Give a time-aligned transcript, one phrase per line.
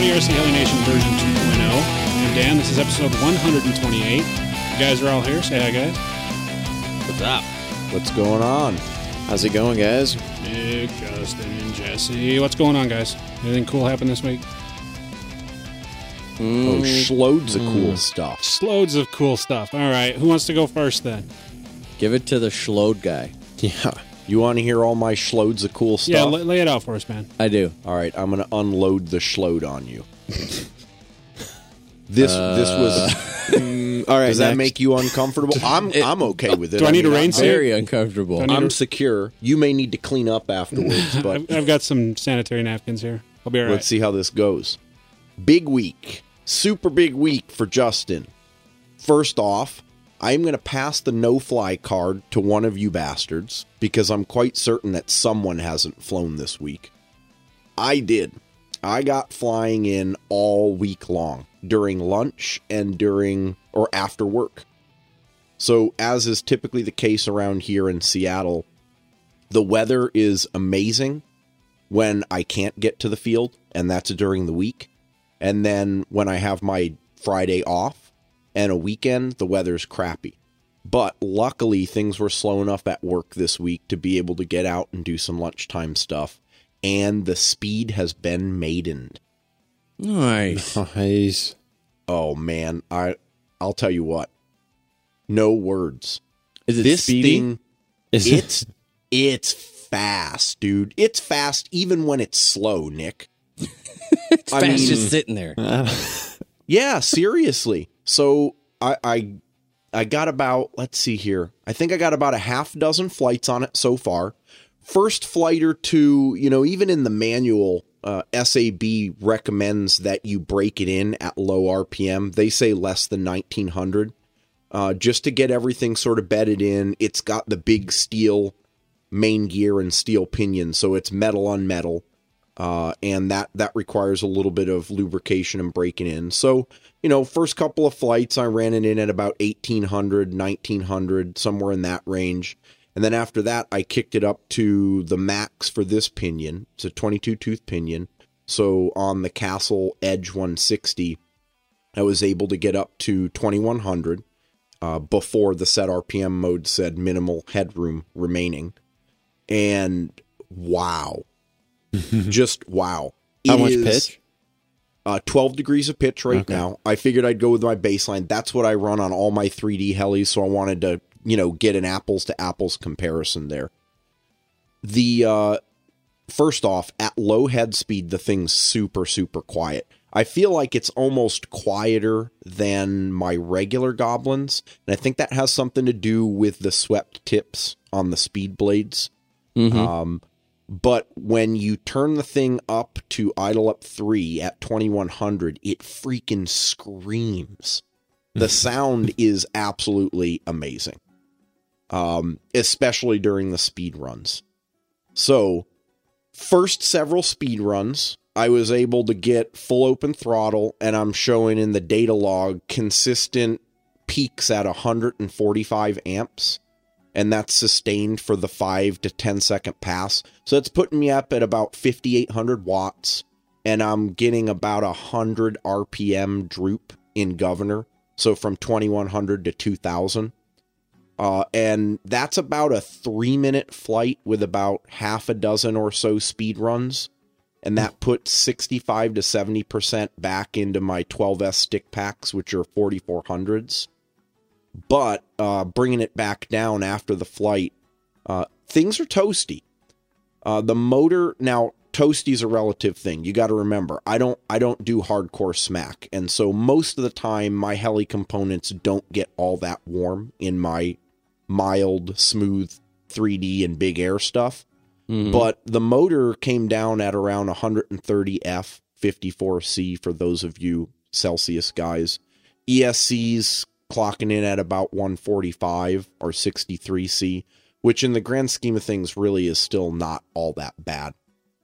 [0.00, 2.26] Hey everybody, RC Heli Nation version 2.0.
[2.26, 2.56] I'm Dan.
[2.56, 4.16] This is episode 128.
[4.16, 4.24] You
[4.78, 5.42] guys are all here.
[5.42, 5.94] Say hi, guys.
[7.06, 7.44] What's up?
[7.92, 8.78] What's going on?
[9.26, 10.16] How's it going, guys?
[10.42, 12.38] Nick, Justin, and Jesse.
[12.40, 13.14] What's going on, guys?
[13.42, 14.40] Anything cool happen this week?
[16.40, 17.14] Oh, hmm.
[17.14, 17.96] loads of cool hmm.
[17.96, 18.62] stuff.
[18.62, 19.74] Loads of cool stuff.
[19.74, 21.28] All right, who wants to go first then?
[21.98, 23.32] Give it to the Schlode guy.
[23.58, 23.92] Yeah.
[24.26, 26.14] You want to hear all my schloads of cool stuff?
[26.14, 27.26] Yeah, lay, lay it out for us, man.
[27.38, 27.72] I do.
[27.84, 30.04] all right, I'm going to unload the schload on you.
[32.08, 33.52] this this was.
[33.54, 34.28] Uh, all right.
[34.28, 34.56] Does that next.
[34.58, 35.54] make you uncomfortable?
[35.64, 36.78] I'm I'm okay with it.
[36.78, 37.44] Do I need a mean, rain I'm- suit?
[37.44, 38.42] very uncomfortable?
[38.42, 39.32] I need I'm a- secure.
[39.40, 43.22] You may need to clean up afterwards, but I've, I've got some sanitary napkins here.
[43.44, 43.72] I'll be all right.
[43.72, 44.78] let's see how this goes.
[45.42, 48.26] Big week, super big week for Justin.
[48.98, 49.82] First off,
[50.20, 54.24] I'm going to pass the no fly card to one of you bastards because I'm
[54.26, 56.92] quite certain that someone hasn't flown this week.
[57.78, 58.32] I did.
[58.82, 64.64] I got flying in all week long during lunch and during or after work.
[65.56, 68.64] So, as is typically the case around here in Seattle,
[69.50, 71.22] the weather is amazing
[71.88, 74.90] when I can't get to the field, and that's during the week.
[75.38, 77.99] And then when I have my Friday off
[78.54, 80.34] and a weekend, the weather's crappy.
[80.84, 84.64] But luckily, things were slow enough at work this week to be able to get
[84.66, 86.40] out and do some lunchtime stuff.
[86.82, 89.20] And the speed has been maidened.
[89.98, 90.76] Nice.
[90.76, 91.54] Nice.
[92.08, 93.16] Oh man, I
[93.60, 94.30] I'll tell you what.
[95.28, 96.20] No words.
[96.66, 97.38] Is it this speedy?
[97.38, 97.58] thing
[98.10, 98.66] Is it- it's
[99.10, 100.94] it's fast, dude.
[100.96, 103.28] It's fast even when it's slow, Nick.
[104.32, 105.54] It's I fast mean- just sitting there.
[106.66, 107.88] Yeah, seriously.
[108.10, 109.34] So I I
[109.92, 111.52] I got about let's see here.
[111.64, 114.34] I think I got about a half dozen flights on it so far.
[114.80, 118.82] First flight or two, you know, even in the manual, uh, SAB
[119.20, 122.34] recommends that you break it in at low RPM.
[122.34, 124.12] They say less than 1900,
[124.72, 126.96] uh, just to get everything sort of bedded in.
[126.98, 128.56] It's got the big steel
[129.08, 132.02] main gear and steel pinion, so it's metal on metal
[132.60, 136.30] uh, and that that requires a little bit of lubrication and breaking in.
[136.30, 136.68] So,
[137.02, 141.72] you know, first couple of flights, I ran it in at about 1800, 1900, somewhere
[141.72, 142.58] in that range.
[142.94, 146.66] And then after that, I kicked it up to the max for this pinion.
[146.74, 148.08] It's a 22 tooth pinion.
[148.44, 151.16] So on the Castle Edge 160,
[151.96, 154.22] I was able to get up to 2100
[154.82, 158.74] uh, before the set RPM mode said minimal headroom remaining.
[159.48, 160.12] And
[160.50, 161.24] wow.
[161.92, 163.14] Just wow.
[163.46, 164.20] How It much is, pitch?
[165.06, 166.78] Uh, 12 degrees of pitch right now.
[166.84, 168.28] I figured I'd go with my baseline.
[168.28, 171.52] That's what I run on all my 3D helis, so I wanted to, you know,
[171.52, 173.70] get an apples to apples comparison there.
[174.82, 175.56] The uh
[176.28, 179.86] first off, at low head speed, the thing's super, super quiet.
[180.12, 185.50] I feel like it's almost quieter than my regular goblins, and I think that has
[185.52, 189.10] something to do with the swept tips on the speed blades.
[189.78, 190.22] Um,
[190.70, 196.48] but when you turn the thing up to idle up three at 2100, it freaking
[196.48, 197.82] screams.
[198.34, 201.00] The sound is absolutely amazing,
[201.90, 204.44] um, especially during the speed runs.
[205.12, 205.66] So,
[206.32, 211.58] first several speed runs, I was able to get full open throttle, and I'm showing
[211.58, 213.60] in the data log consistent
[214.06, 216.60] peaks at 145 amps
[217.14, 220.22] and that's sustained for the 5 to 10 second pass.
[220.44, 223.24] So it's putting me up at about 5800 watts
[223.64, 227.86] and I'm getting about a 100 RPM droop in governor.
[228.16, 230.32] So from 2100 to 2000.
[231.18, 236.18] Uh, and that's about a three minute flight with about half a dozen or so
[236.18, 237.10] speed runs.
[237.62, 243.88] And that puts 65 to 70% back into my 12S stick packs, which are 4400s
[244.88, 247.72] but uh, bringing it back down after the flight,
[248.26, 249.62] uh, things are toasty.
[250.42, 253.24] Uh, the motor now toasty's a relative thing.
[253.24, 257.04] You got to remember, I don't I don't do hardcore smack, and so most of
[257.04, 260.96] the time my heli components don't get all that warm in my
[261.48, 262.72] mild, smooth
[263.08, 264.64] 3D and big air stuff.
[265.32, 271.72] But the motor came down at around 130 F 54C for those of you Celsius
[271.72, 272.20] guys.
[272.68, 277.44] ESC's clocking in at about 145 or 63C,
[277.82, 281.14] which in the grand scheme of things really is still not all that bad.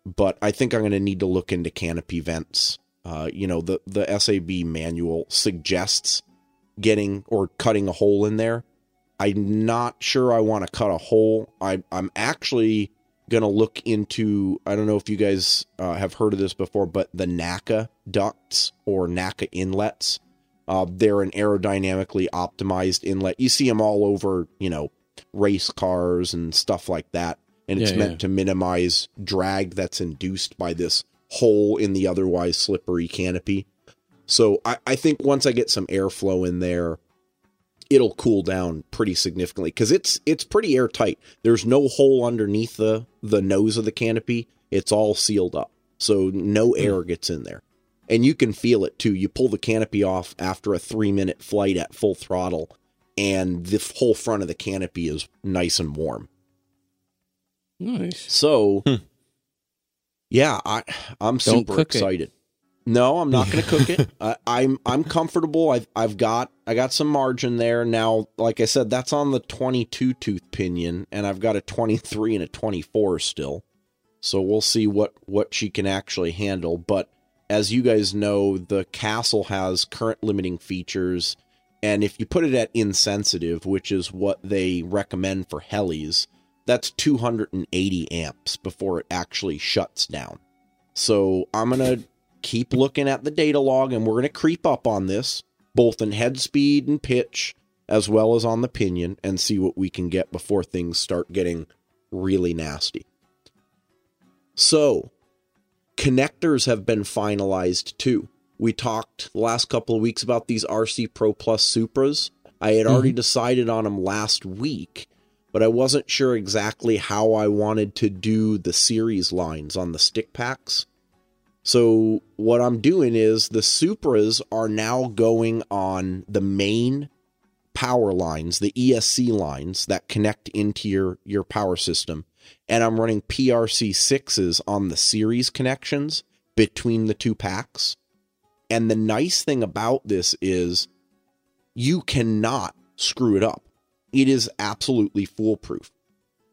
[0.05, 2.79] But I think I'm going to need to look into canopy vents.
[3.05, 6.23] Uh, you know, the, the SAB manual suggests
[6.81, 8.65] getting or cutting a hole in there.
[9.19, 11.53] I'm not sure I want to cut a hole.
[11.61, 12.93] I, I'm actually
[13.31, 16.55] going to look into, I don't know if you guys uh, have heard of this
[16.55, 20.21] before, but the NACA ducts or NACA inlets.
[20.69, 23.39] Uh, they're an aerodynamically optimized inlet.
[23.39, 24.91] You see them all over, you know,
[25.33, 27.39] race cars and stuff like that.
[27.69, 28.19] And it's Yeah, meant yeah.
[28.19, 33.67] to minimize drag that's induced by this hole in the otherwise slippery canopy.
[34.27, 36.99] So I, I think once I get some airflow in there,
[37.89, 41.19] it'll cool down pretty significantly because it's it's pretty airtight.
[41.43, 44.49] There's no hole underneath the the nose of the canopy.
[44.71, 47.63] It's all sealed up, so no air gets in there,
[48.09, 49.15] and you can feel it too.
[49.15, 52.71] You pull the canopy off after a three minute flight at full throttle,
[53.17, 56.29] and the whole front of the canopy is nice and warm.
[57.79, 58.33] Nice.
[58.33, 58.97] So, hmm.
[60.31, 60.83] yeah, I
[61.21, 61.99] I'm Don't super cook it.
[61.99, 62.33] excited.
[62.89, 64.11] No, I'm not going to cook it.
[64.21, 65.71] I, I'm I'm comfortable.
[65.71, 68.27] I've I've got I got some margin there now.
[68.39, 72.45] Like I said, that's on the 22 tooth pinion, and I've got a 23 and
[72.45, 73.65] a 24 still.
[74.21, 76.79] So we'll see what what she can actually handle.
[76.79, 77.11] But
[77.49, 81.37] as you guys know, the castle has current limiting features,
[81.83, 86.27] and if you put it at insensitive, which is what they recommend for helis,
[86.67, 90.41] that's 280 amps before it actually shuts down.
[90.95, 92.09] So I'm going to
[92.43, 95.43] keep looking at the data log and we're going to creep up on this,
[95.75, 97.55] both in head speed and pitch,
[97.89, 101.33] as well as on the pinion, and see what we can get before things start
[101.33, 101.67] getting
[102.11, 103.07] really nasty.
[104.55, 105.13] So,
[105.97, 108.29] connectors have been finalized too.
[108.59, 112.31] We talked the last couple of weeks about these RC Pro Plus Supras.
[112.61, 113.17] I had already mm-hmm.
[113.17, 115.09] decided on them last week,
[115.53, 119.99] but I wasn't sure exactly how I wanted to do the series lines on the
[119.99, 120.87] stick packs.
[121.63, 127.11] So what I'm doing is the Supras are now going on the main
[127.75, 132.25] power lines, the ESC lines that connect into your your power system,
[132.69, 136.25] and I'm running PRC6s on the series connections
[136.57, 137.97] between the two packs.
[138.71, 140.89] And the nice thing about this is
[141.75, 143.63] you cannot screw it up.
[144.13, 145.93] It is absolutely foolproof.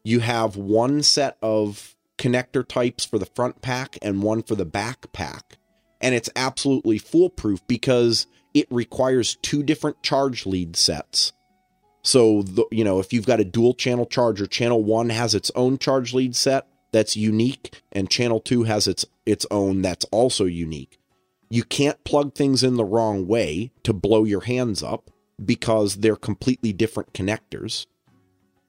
[0.04, 4.66] You have one set of connector types for the front pack and one for the
[4.66, 5.58] back pack.
[6.00, 11.32] And it's absolutely foolproof because it requires two different charge lead sets.
[12.04, 15.50] So, the, you know, if you've got a dual channel charger, channel 1 has its
[15.56, 20.44] own charge lead set that's unique and channel 2 has its its own that's also
[20.44, 20.98] unique.
[21.48, 25.10] You can't plug things in the wrong way to blow your hands up
[25.42, 27.86] because they're completely different connectors.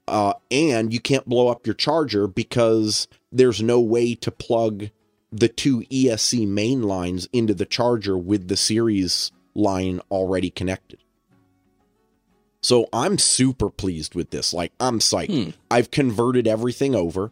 [0.07, 4.89] Uh, and you can't blow up your charger because there's no way to plug
[5.31, 10.99] the two ESC main lines into the charger with the series line already connected.
[12.65, 14.51] So I'm super pleased with this.
[14.51, 15.53] Like, I'm psyched.
[15.69, 17.31] I've converted everything over.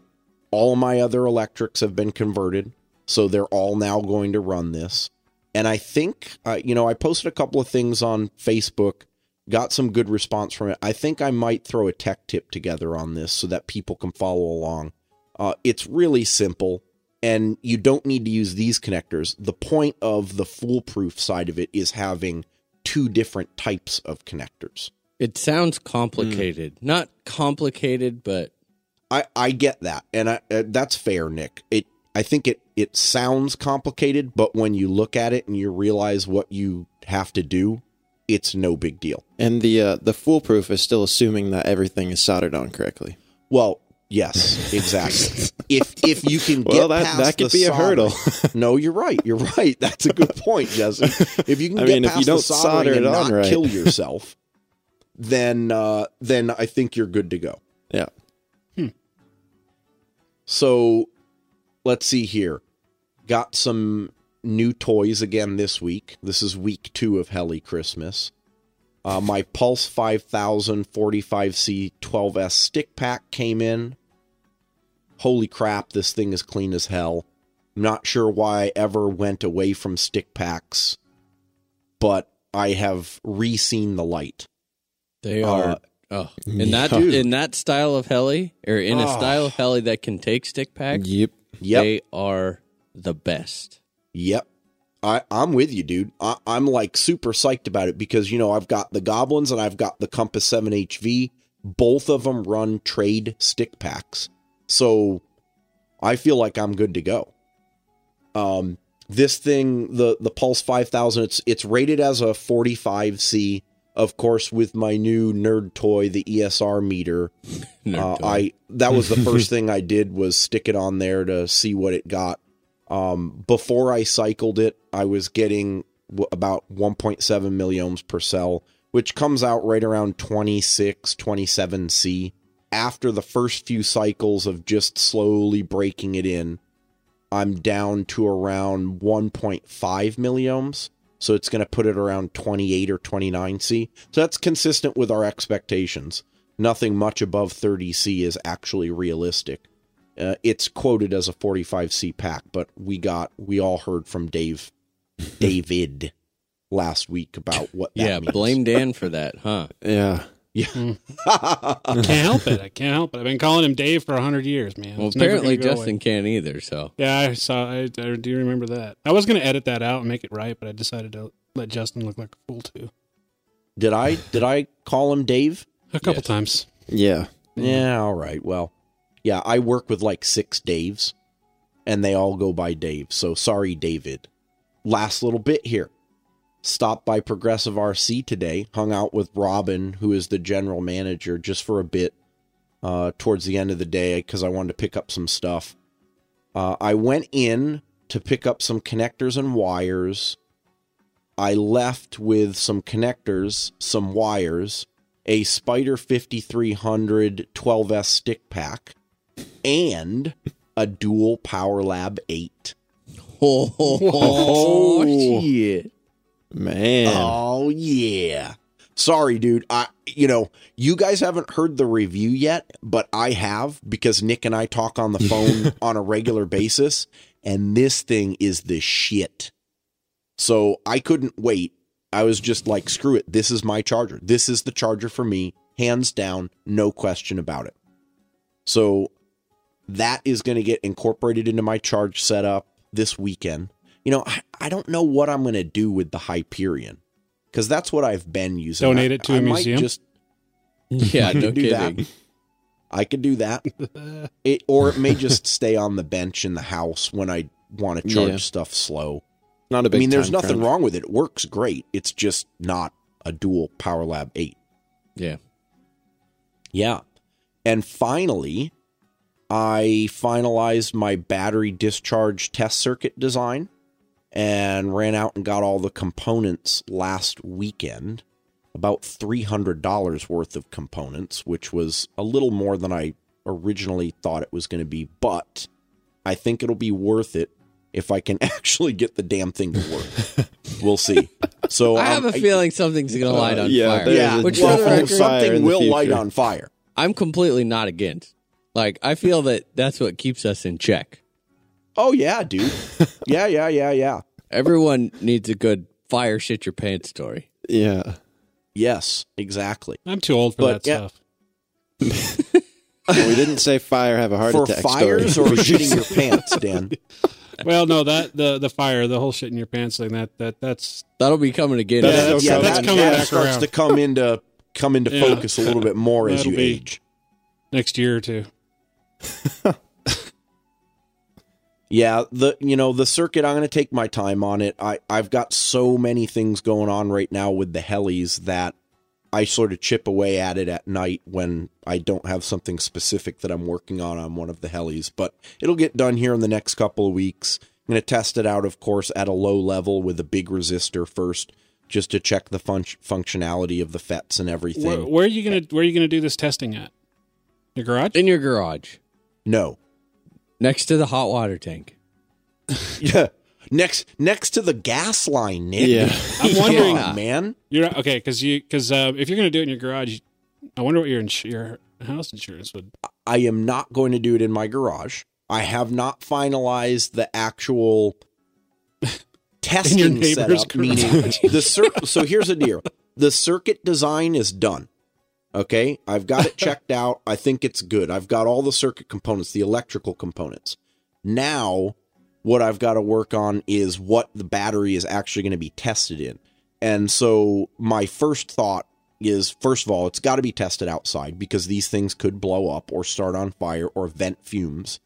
[0.52, 2.72] All my other electrics have been converted.
[3.08, 5.10] So they're all now going to run this.
[5.56, 9.06] And I think, uh, you know, I posted a couple of things on Facebook,
[9.50, 10.78] got some good response from it.
[10.84, 14.12] I think I might throw a tech tip together on this so that people can
[14.12, 14.92] follow along.
[15.40, 16.84] Uh, it's really simple,
[17.24, 19.36] and you don't need to use these connectors.
[19.40, 22.46] The point of the foolproof side of it is having
[22.84, 24.92] two different types of connectors.
[25.24, 26.77] It sounds complicated.
[26.82, 28.51] Not complicated, but
[29.10, 31.62] I I get that, and I, uh, that's fair, Nick.
[31.72, 35.72] It I think it it sounds complicated, but when you look at it and you
[35.72, 37.82] realize what you have to do,
[38.27, 39.24] it's no big deal.
[39.39, 43.15] And the uh, the foolproof is still assuming that everything is soldered on correctly.
[43.50, 45.48] Well, yes, exactly.
[45.70, 48.13] if if you can get Well, that- past that could the be a soldering- hurdle.
[48.53, 49.22] no, you're right.
[49.24, 49.80] You're right.
[49.80, 51.06] That's a good point, Jesse.
[51.50, 53.08] If you can I get mean, if past you don't the soldering solder and it
[53.08, 53.46] on not right.
[53.46, 54.36] kill yourself,
[55.15, 57.62] then uh, then I think you're good to go.
[57.91, 58.08] Yeah.
[60.46, 61.10] So
[61.86, 62.62] let's see here.
[63.27, 64.12] Got some
[64.43, 66.17] new toys again this week.
[66.22, 68.32] This is week two of Heli Christmas.
[69.05, 73.96] Uh, my Pulse 5000 45C 12S stick pack came in.
[75.20, 77.25] Holy crap, this thing is clean as hell.
[77.75, 80.98] I'm not sure why I ever went away from stick packs,
[82.00, 84.48] but I have re-seen the light.
[85.24, 85.77] They Uh, are.
[86.12, 89.18] oh, in that in that style of heli, or in a Oh.
[89.18, 91.32] style of heli that can take stick packs, Yep.
[91.60, 91.84] Yep.
[91.84, 92.62] they are
[92.94, 93.80] the best.
[94.13, 94.48] Yep.
[95.01, 96.12] I, I'm with you, dude.
[96.22, 99.60] I, I'm like super psyched about it because, you know, I've got the Goblins and
[99.60, 101.30] I've got the Compass 7 HV.
[101.63, 104.30] Both of them run trade stick packs.
[104.68, 105.22] So
[106.01, 107.34] I feel like I'm good to go.
[108.36, 108.77] Um,
[109.10, 113.62] this thing, the, the Pulse 5000, it's, it's rated as a 45C.
[113.96, 117.32] Of course, with my new nerd toy, the ESR meter,
[117.94, 118.18] uh.
[118.24, 121.76] I that was the first thing I did was stick it on there to see
[121.76, 122.40] what it got.
[122.88, 129.16] Um, before I cycled it, I was getting w- about 1.7 milliohms per cell, which
[129.16, 132.34] comes out right around 26, 27 C.
[132.72, 136.60] After the first few cycles of just slowly breaking it in,
[137.32, 139.64] I'm down to around 1.5
[140.18, 140.90] milliohms.
[141.24, 143.89] So it's going to put it around 28 or 29 C.
[144.12, 146.24] So that's consistent with our expectations
[146.58, 149.65] nothing much above 30C is actually realistic.
[150.18, 154.72] Uh, it's quoted as a 45C pack, but we got we all heard from Dave
[155.39, 156.13] David
[156.70, 158.32] last week about what that yeah, means.
[158.32, 159.68] blame Dan for that, huh?
[159.82, 160.24] Yeah.
[160.53, 160.67] Yeah.
[160.75, 160.93] I hmm.
[162.01, 162.62] can't help it.
[162.62, 163.17] I can't help it.
[163.17, 164.98] I've been calling him Dave for hundred years, man.
[164.98, 165.98] Well, It's apparently Justin away.
[165.98, 166.62] can't either.
[166.62, 167.72] So Yeah, I saw.
[167.72, 168.98] I, I do remember that.
[169.03, 171.31] I was going to edit that out and make it right, but I decided to
[171.55, 172.89] let Justin look like a fool too.
[173.77, 175.65] did I did I call him Dave?
[175.91, 176.25] A couple Yes.
[176.25, 176.67] times.
[176.88, 177.27] Yeah.
[177.55, 178.43] Yeah, all right.
[178.43, 178.72] Well,
[179.24, 181.13] yeah, I work with like six Daves,
[181.86, 183.07] and they all go by Dave.
[183.10, 184.27] So sorry, David.
[184.83, 185.89] Last little bit here.
[186.65, 191.62] Stopped by Progressive RC today, hung out with Robin, who is the general manager, just
[191.62, 192.13] for a bit
[192.82, 195.75] uh, towards the end of the day because I wanted to pick up some stuff.
[196.55, 200.38] Uh, I went in to pick up some connectors and wires.
[201.38, 204.86] I left with some connectors, some wires,
[205.25, 208.96] a Spider 5300 12S stick pack,
[209.65, 210.34] and
[210.77, 212.74] a dual Power Lab 8.
[213.41, 215.03] oh,
[215.41, 215.91] shit.
[216.53, 217.13] Man.
[217.15, 218.55] Oh yeah.
[218.95, 219.65] Sorry, dude.
[219.69, 224.45] I you know, you guys haven't heard the review yet, but I have because Nick
[224.45, 227.07] and I talk on the phone on a regular basis,
[227.43, 229.51] and this thing is the shit.
[230.38, 231.74] So I couldn't wait.
[232.12, 233.31] I was just like, screw it.
[233.31, 234.19] This is my charger.
[234.22, 237.75] This is the charger for me, hands down, no question about it.
[238.65, 239.12] So
[239.88, 243.73] that is going to get incorporated into my charge setup this weekend.
[244.03, 246.98] You know, I, I don't know what I'm going to do with the Hyperion
[247.51, 248.88] because that's what I've been using.
[248.88, 249.79] Donate I- it to I a might museum?
[249.79, 250.01] Just,
[250.89, 251.95] Yeah, I no could do kidding.
[251.98, 252.07] that.
[252.91, 253.65] I could do that.
[254.43, 258.01] It, or it may just stay on the bench in the house when I want
[258.01, 258.38] to charge Yeah.
[258.38, 259.24] stuff slow.
[259.72, 260.63] Not a I big I mean, there's time nothing crunch.
[260.65, 261.03] wrong with it.
[261.03, 261.86] It works great.
[261.93, 262.93] It's just not
[263.25, 264.57] a dual Power Lab 8.
[265.15, 265.38] Yeah.
[266.74, 267.00] Yeah.
[267.65, 268.74] And finally,
[269.50, 273.69] I finalized my battery discharge test circuit design
[274.34, 278.24] and ran out and got all the components last weekend.
[278.75, 283.13] About $300 worth of components, which was a little more than I
[283.46, 285.68] originally thought it was going to be, but
[286.25, 287.52] I think it'll be worth it
[287.94, 290.48] if I can actually get the damn thing to work.
[290.82, 291.30] we'll see.
[291.70, 294.10] So I have um, a feeling something's going to light on yeah, fire.
[294.10, 296.70] yeah, Which well, record- something in the will light on fire.
[296.98, 298.34] I'm completely not against.
[298.74, 301.23] Like, I feel that that's what keeps us in check.
[301.98, 302.72] Oh yeah, dude.
[303.28, 304.22] yeah, yeah, yeah, yeah.
[304.52, 307.50] Everyone needs a good fire shit your pants story.
[307.70, 308.16] Yeah.
[308.76, 309.98] Yes, exactly.
[310.06, 311.08] I'm too old for But, that yeah.
[311.08, 312.64] stuff.
[313.06, 315.52] Well, we didn't say fire have a heart For attack fires story.
[315.52, 316.90] or shitting your pants, Dan.
[317.66, 320.14] Well, no, that the the fire, the whole shit in your pants thing.
[320.14, 322.04] That that that's That'll be coming again.
[322.04, 323.60] That's yeah, still yeah, coming- that, that's coming that back starts around.
[323.60, 324.42] to come into
[324.74, 325.36] come into Yeah.
[325.36, 327.02] focus a little bit more as That'll you age.
[327.74, 328.46] next year or two.
[331.94, 333.46] Yeah, the you know the circuit.
[333.46, 334.76] I'm going to take my time on it.
[334.80, 338.74] I I've got so many things going on right now with the helis that
[339.32, 343.42] I sort of chip away at it at night when I don't have something specific
[343.42, 345.12] that I'm working on on one of the helis.
[345.16, 347.60] But it'll get done here in the next couple of weeks.
[347.62, 350.50] I'm going to test it out, of course, at a low level with a big
[350.50, 351.52] resistor first,
[351.88, 354.84] just to check the fun- functionality of the FETs and everything.
[354.84, 356.92] Where, where are you gonna Where are you gonna do this testing at?
[357.76, 358.16] Your garage?
[358.16, 358.98] In your garage,
[359.46, 359.78] no,
[360.60, 361.98] next to the hot water tank.
[363.00, 363.27] yeah,
[363.72, 365.88] next next to the gas line, Nick.
[365.88, 366.15] Yeah.
[366.41, 367.55] I'm wondering, Come on, man.
[367.69, 370.19] You're okay because you because uh, if you're gonna do it in your garage,
[370.77, 372.91] I wonder what your ins- your house insurance would.
[373.25, 375.24] I am not going to do it in my garage.
[375.50, 378.15] I have not finalized the actual
[379.01, 379.12] your
[379.62, 380.75] testing neighbor's setup.
[380.75, 382.81] Meaning the cir- so here's the deal:
[383.15, 384.89] the circuit design is done.
[385.55, 387.22] Okay, I've got it checked out.
[387.27, 388.10] I think it's good.
[388.10, 390.77] I've got all the circuit components, the electrical components.
[391.24, 391.95] Now,
[392.41, 395.72] what I've got to work on is what the battery is actually going to be
[395.72, 396.39] tested in.
[396.81, 398.88] And so, my first thought
[399.22, 402.69] is first of all, it's got to be tested outside because these things could blow
[402.75, 405.00] up or start on fire or vent fumes.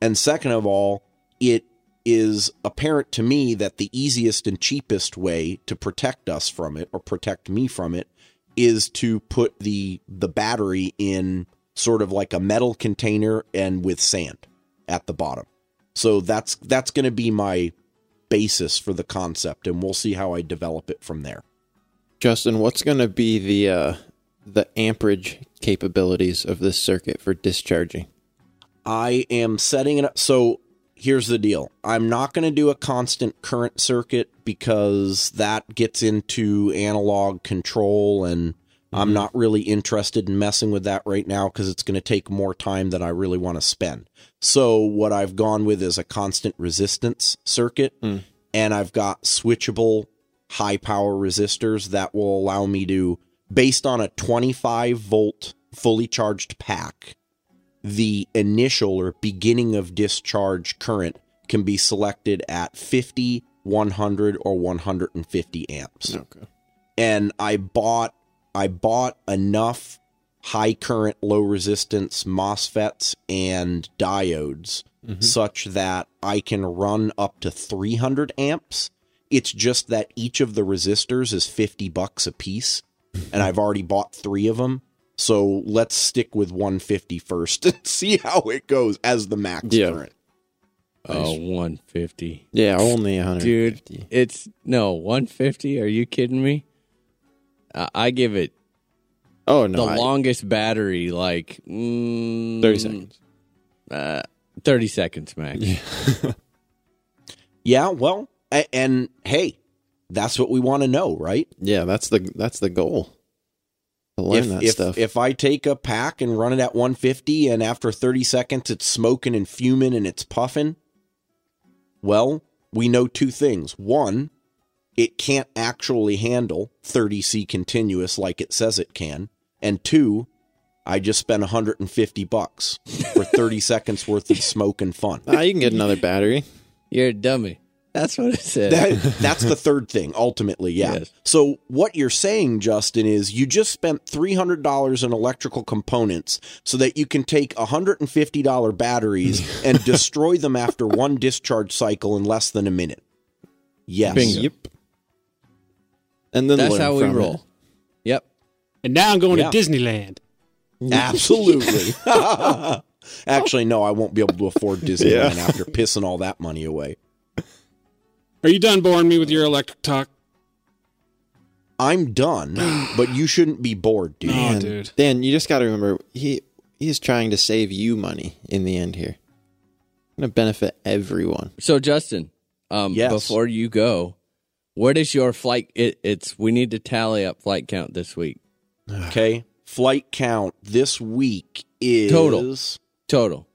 [0.00, 1.02] And second of all,
[1.40, 1.64] it
[2.04, 6.88] is apparent to me that the easiest and cheapest way to protect us from it
[6.92, 8.08] or protect me from it
[8.56, 14.00] is to put the the battery in sort of like a metal container and with
[14.00, 14.46] sand
[14.88, 15.46] at the bottom.
[15.94, 17.72] So that's that's going to be my
[18.28, 21.42] basis for the concept and we'll see how I develop it from there.
[22.18, 23.94] Justin, what's going to be the uh,
[24.46, 28.06] the amperage capabilities of this circuit for discharging?
[28.84, 30.18] I am setting it up.
[30.18, 30.60] So
[31.02, 31.70] here's the deal.
[31.82, 38.24] I'm not going to do a constant current circuit because that gets into analog control,
[38.24, 38.54] and
[38.92, 39.14] I'm mm-hmm.
[39.14, 42.54] not really interested in messing with that right now because it's going to take more
[42.54, 44.08] time than I really want to spend.
[44.40, 48.22] So, what I've gone with is a constant resistance circuit, mm.
[48.54, 50.06] and I've got switchable
[50.52, 53.18] high power resistors that will allow me to,
[53.52, 57.16] based on a 25 volt fully charged pack,
[57.82, 65.70] the initial or beginning of discharge current can be selected at 50, 100, or 150
[65.70, 66.16] amps.
[66.16, 66.46] Okay.
[66.96, 68.14] And I bought
[68.54, 69.98] I bought enough
[70.42, 75.20] high current, low resistance MOSFETs and diodes mm-hmm.
[75.20, 78.90] such that I can run up to 300 amps.
[79.30, 82.82] It's just that each of the resistors is 50 bucks a piece,
[83.32, 84.82] and I've already bought three of them.
[85.22, 89.90] So let's stick with 150 first and see how it goes as the max Yeah.
[89.90, 90.12] current.
[91.08, 92.46] Oh, 150.
[92.52, 94.06] Yeah, only Dude, 150.
[94.10, 95.80] it's no 150.
[95.80, 96.64] Are you kidding me?
[97.74, 98.52] I, I give it
[99.48, 103.20] Oh no, the I- longest battery, like mm, 30 seconds.
[103.90, 104.22] Uh,
[104.64, 105.58] 30 seconds max.
[105.60, 106.32] Yeah,
[107.64, 109.58] yeah well, a- and hey,
[110.10, 111.48] that's what we want to know, right?
[111.60, 113.12] Yeah, that's the that's the goal.
[114.22, 114.98] To learn if, that if, stuff.
[114.98, 118.86] if I take a pack and run it at 150 and after 30 seconds it's
[118.86, 120.76] smoking and fuming and it's puffing,
[122.02, 123.72] well, we know two things.
[123.72, 124.30] One,
[124.96, 129.28] it can't actually handle 30C continuous like it says it can.
[129.60, 130.26] And two,
[130.84, 132.78] I just spent 150 bucks
[133.12, 135.20] for 30 seconds worth of smoke and fun.
[135.28, 136.44] ah, you can get another battery.
[136.90, 137.60] You're a dummy.
[137.92, 138.72] That's what it said.
[138.72, 140.94] That, that's the third thing, ultimately, yeah.
[140.94, 141.12] Yes.
[141.24, 146.96] So, what you're saying, Justin, is you just spent $300 in electrical components so that
[146.96, 152.66] you can take $150 batteries and destroy them after one discharge cycle in less than
[152.66, 153.02] a minute.
[153.84, 154.14] Yes.
[154.14, 154.40] Bingo.
[154.40, 154.68] Yep.
[156.32, 157.14] And then That's learn how we from it.
[157.14, 157.44] roll.
[158.04, 158.24] Yep.
[158.84, 159.50] And now I'm going Yeah.
[159.50, 160.18] to Disneyland.
[160.90, 161.94] Absolutely.
[163.26, 166.96] Actually, no, I won't be able to afford Disneyland after pissing all that money away.
[168.44, 170.08] Are you done boring me with your electric talk?
[171.78, 172.54] I'm done,
[172.96, 174.30] but you shouldn't be bored, dude.
[174.34, 174.90] Oh, dude.
[174.96, 176.42] Dan, you just got to remember he
[176.78, 179.16] he's trying to save you money in the end here.
[180.18, 181.52] Going to benefit everyone.
[181.58, 182.30] So Justin,
[182.70, 183.12] um, Yes.
[183.12, 184.16] before you go,
[184.74, 185.70] what is your flight?
[185.74, 188.38] It, it's we need to tally up flight count this week.
[189.08, 189.44] Okay.
[189.64, 192.54] Flight count this week is Total.
[193.08, 193.46] Total.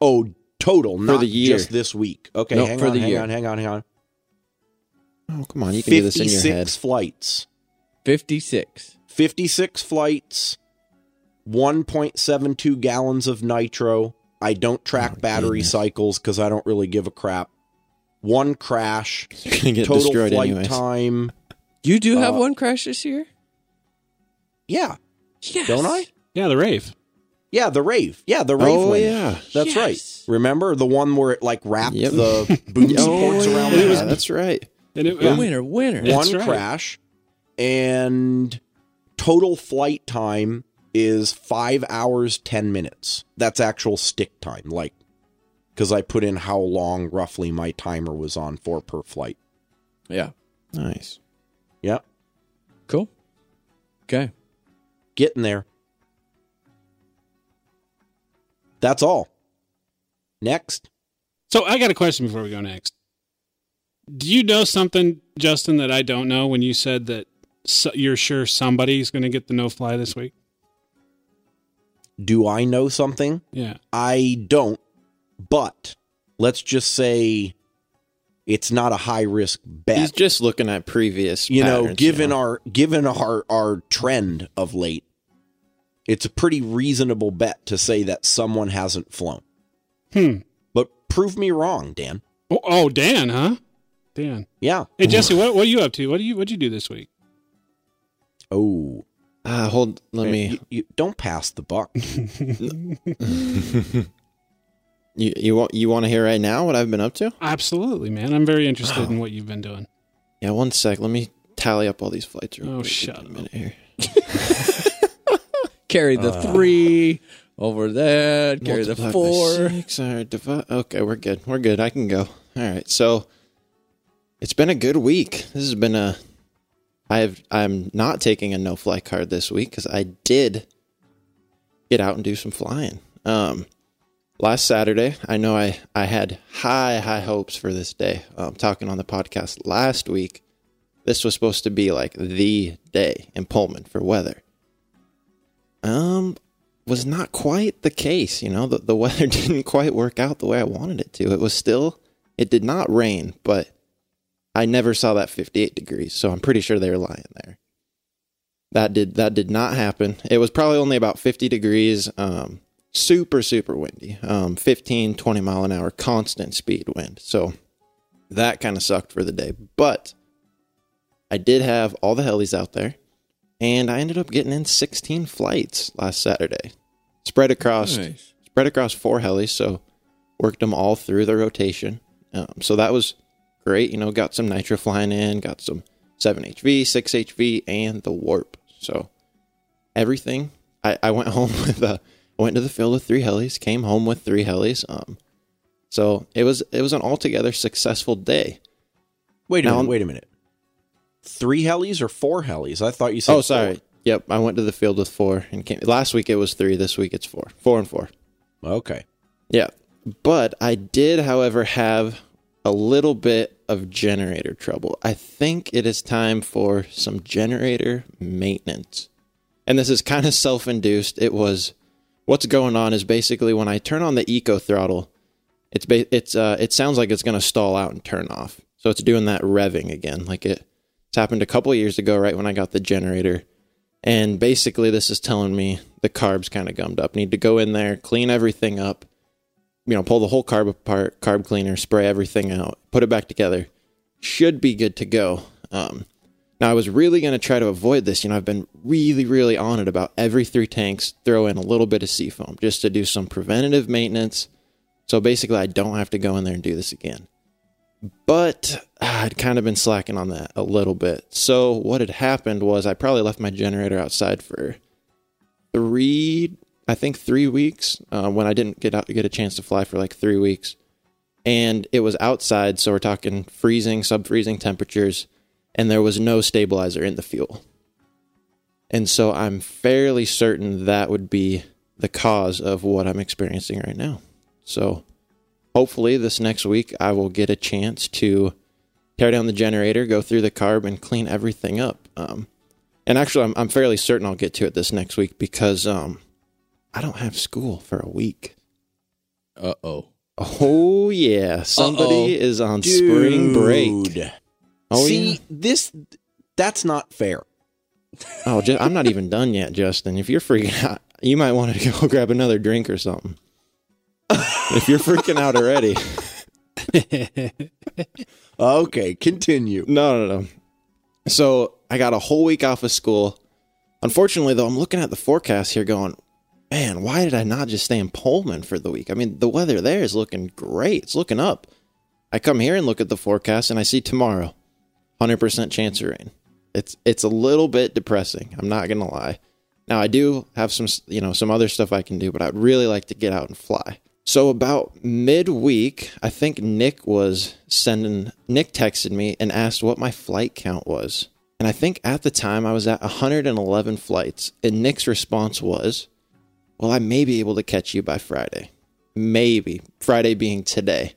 [0.00, 0.26] Oh,
[0.58, 1.56] total, not the year.
[1.56, 2.30] just this week.
[2.34, 3.22] Okay, No, hang for on, the hang year.
[3.22, 3.84] on, hang on, hang on.
[5.32, 5.74] Oh, come on.
[5.74, 6.42] You can do this in your head.
[6.42, 7.46] Fifty-six flights.
[8.04, 8.96] Fifty six.
[9.08, 10.58] Fifty-six flights.
[11.44, 14.14] One point seven two gallons of nitro.
[14.40, 15.70] I don't track Oh, battery goodness.
[15.70, 17.48] cycles because I don't really give a crap.
[18.20, 19.28] One crash.
[19.44, 20.68] You're going to get total destroyed flight anyways.
[20.68, 21.32] time.
[21.84, 23.26] You do have Uh, one crash this year.
[24.68, 24.96] Yeah,
[25.42, 25.66] Yes.
[25.66, 26.06] don't I?
[26.34, 26.94] Yeah, the rave.
[27.50, 28.22] Yeah, the rave.
[28.26, 28.68] Yeah, the rave.
[28.78, 29.02] Oh, wing.
[29.04, 29.38] yeah.
[29.52, 29.76] that's Yes.
[29.76, 30.32] right.
[30.32, 32.12] Remember the one where it like wrapped Yep.
[32.12, 34.64] the boom Oh, supports around yeah, the that's right.
[34.94, 36.00] And it, The winner, winner.
[36.00, 36.44] One That's right.
[36.44, 36.98] crash
[37.58, 38.60] and
[39.16, 44.92] total flight time is five hours ten minutes that's actual stick time like
[45.74, 49.36] because i put in how long roughly my timer was on for per flight
[50.08, 50.30] Yeah.
[50.74, 51.18] Nice.
[51.82, 52.04] yep
[52.88, 53.08] Cool.
[54.04, 54.32] Okay.
[55.14, 55.64] getting there
[58.80, 59.28] that's all
[60.42, 60.90] next
[61.50, 62.94] So I got a question before we go next.
[64.14, 67.26] Do you know something, Justin, that I don't know when you said that
[67.64, 70.34] so, you're sure somebody's going to get the no fly this week?
[72.22, 73.78] do i know something Yeah.
[73.92, 74.78] i don't
[75.48, 75.96] but
[76.38, 77.54] let's just say
[78.46, 79.96] it's not a high risk bet.
[79.98, 81.48] He's just looking at previous.
[81.48, 82.36] you know, patterns, given know.
[82.38, 85.04] our given our our trend of late,
[86.06, 89.42] it's a pretty reasonable bet to say that someone hasn't flown.
[90.12, 90.38] Hmm.
[90.74, 92.20] But prove me wrong, Dan.
[92.50, 93.56] Oh, oh, Dan, huh?
[94.14, 94.46] Dan.
[94.60, 94.84] Yeah.
[94.98, 96.08] Hey, Jesse, what what are you up to?
[96.08, 97.08] What do you what'd you do this week?
[98.50, 99.04] Oh,
[99.44, 100.00] Ah, hold.
[100.12, 100.46] Let me.
[100.48, 101.90] You, you- don't pass the buck.
[105.14, 107.30] You you want you want to hear right now what I've been up to?
[107.42, 108.32] Absolutely, man.
[108.32, 109.86] I'm very interested in what you've been doing.
[110.40, 111.00] Yeah, one sec.
[111.00, 112.58] Let me tally up all these flights.
[112.58, 112.86] Real Oh, quick.
[112.86, 113.26] shut up.
[113.26, 113.74] a minute here.
[115.88, 117.20] Carry the three
[117.58, 118.56] over there.
[118.56, 119.68] Carry the Multiply by four.
[119.68, 121.46] Six, all right, divi- okay, we're good.
[121.46, 121.78] We're good.
[121.78, 122.20] I can go.
[122.56, 122.88] All right.
[122.88, 123.26] So
[124.42, 125.46] it's been a good week.
[125.54, 126.16] This has been a.
[127.08, 127.40] I have.
[127.52, 130.66] I'm not taking a no fly card this week because I did
[131.88, 132.98] get out and do some flying.
[133.24, 133.66] Um,
[134.40, 138.24] last Saturday, I know I I had high high hopes for this day.
[138.36, 140.42] Um, talking on the podcast last week,
[141.04, 144.42] this was supposed to be like the day in Pullman for weather.
[145.84, 146.36] Um,
[146.84, 148.42] was not quite the case.
[148.42, 151.32] You know, the, the weather didn't quite work out the way I wanted it to.
[151.32, 152.00] It was still,
[152.36, 153.71] it did not rain, but
[154.54, 156.12] I never saw that 58 degrees.
[156.12, 157.58] So I'm pretty sure they were lying there.
[158.72, 160.16] That did, that did not happen.
[160.30, 162.10] It was probably only about 50 degrees.
[162.16, 162.60] Um,
[162.92, 164.18] super, super windy.
[164.22, 167.18] Um, 15, 20 mile an hour constant speed wind.
[167.22, 167.52] So
[168.30, 170.14] that kind of sucked for the day, but
[171.30, 172.94] I did have all the helis out there
[173.60, 176.72] and I ended up getting in 16 flights last Saturday,
[177.26, 178.32] spread across Nice.
[178.46, 179.50] spread across four helis.
[179.50, 179.80] So
[180.40, 182.00] worked them all through the rotation.
[182.34, 183.14] Um, so that was
[183.64, 183.90] great.
[183.90, 185.82] You know, got some nitro flying in, got some
[186.18, 188.56] 7HV, 6HV, and the warp.
[188.78, 189.08] So
[189.94, 190.50] everything.
[190.84, 191.98] I, I went home with uh,
[192.38, 194.84] I went to the field with three helis, came home with three helis.
[194.88, 195.18] Um,
[195.90, 198.60] so it was it was an altogether successful day.
[199.48, 199.88] Wait a Now- minute.
[199.88, 200.28] Wait a minute.
[201.24, 202.84] Three helis or four helis?
[202.84, 203.34] I thought you said.
[203.34, 203.80] Oh, sorry.
[204.04, 205.78] Yep, I went to the field with four and came.
[205.84, 206.74] Last week it was three.
[206.74, 207.48] This week it's four.
[207.58, 208.08] Four and four.
[208.60, 208.72] four.
[208.72, 209.04] Okay.
[209.48, 209.68] Yeah.
[210.24, 212.20] But I did, however, have
[212.64, 214.98] a little bit of generator trouble.
[215.02, 219.08] I think it is time for some generator maintenance.
[219.66, 221.20] And this is kind of self induced.
[221.20, 221.74] It was
[222.24, 225.10] what's going on is basically when I turn on the eco throttle,
[225.70, 228.60] it's ba- it's uh it sounds like it's going to stall out and turn off.
[228.76, 230.24] So it's doing that revving again.
[230.24, 230.66] Like it
[231.08, 233.44] it's happened a couple years ago right when I got the generator.
[234.04, 237.14] And basically this is telling me the carb's kind of gummed up.
[237.14, 239.04] Need to go in there, clean everything up,
[239.86, 243.28] you know, pull the whole carb apart, carb cleaner, spray everything out, put it back
[243.28, 243.68] together.
[244.20, 245.42] Should be good to go.
[245.70, 246.06] Um,
[246.60, 248.22] now, I was really going to try to avoid this.
[248.22, 251.60] You know, I've been really, really on it about every three tanks, throw in a
[251.60, 254.48] little bit of seafoam just to do some preventative maintenance.
[255.08, 257.26] So basically, I don't have to go in there and do this again.
[258.26, 261.26] But ah, I'd kind of been slacking on that a little bit.
[261.30, 264.76] So what had happened was I probably left my generator outside for
[265.72, 266.56] three,
[266.88, 269.84] I think three weeks uh, when I didn't get out get a chance to fly
[269.84, 270.76] for like three weeks,
[271.44, 275.26] and it was outside, so we're talking freezing, sub freezing temperatures,
[275.74, 277.64] and there was no stabilizer in the fuel,
[278.90, 281.64] and so I'm fairly certain that would be
[281.96, 284.20] the cause of what I'm experiencing right now.
[284.64, 285.04] So
[285.74, 288.54] hopefully this next week I will get a chance to
[289.18, 292.08] tear down the generator, go through the carb, and clean everything up.
[292.16, 292.48] Um,
[293.06, 296.18] and actually, I'm, I'm fairly certain I'll get to it this next week because um,
[296.94, 298.56] I don't have school for a week.
[299.56, 300.08] Uh oh.
[300.38, 302.44] Oh yeah, somebody Uh-oh.
[302.44, 303.90] is on spring break.
[304.90, 305.38] Oh See yeah.
[305.50, 305.92] this.
[306.56, 307.42] That's not fair.
[308.46, 310.18] Oh, ju- I'm not even done yet, Justin.
[310.18, 313.36] If you're freaking out, you might want to go grab another drink or something.
[314.30, 315.94] if you're freaking out already,
[318.58, 319.84] Okay, continue.
[319.88, 320.46] no, no, no.
[321.28, 323.38] So I got a whole week off of school.
[324.02, 326.16] Unfortunately, though, I'm looking at the forecast here, going,
[326.72, 329.10] man, why did I not just stay in Pullman for the week?
[329.10, 331.02] I mean, the weather there is looking great.
[331.02, 331.66] It's looking up.
[332.32, 334.54] I come here and look at the forecast, and I see tomorrow,
[335.20, 336.30] hundred percent chance of rain.
[336.74, 338.54] It's it's a little bit depressing.
[338.58, 339.38] I'm not gonna lie.
[339.86, 342.56] Now I do have some you know some other stuff I can do, but I'd
[342.56, 344.00] really like to get out and fly.
[344.24, 350.10] So about midweek, I think Nick was sending Nick texted me and asked what my
[350.10, 351.28] flight count was.
[351.60, 356.08] And I think at the time I was at 111 flights and Nick's response was,
[356.82, 358.70] "Well, I may be able to catch you by Friday.
[359.14, 359.80] Maybe.
[360.00, 361.14] Friday being today."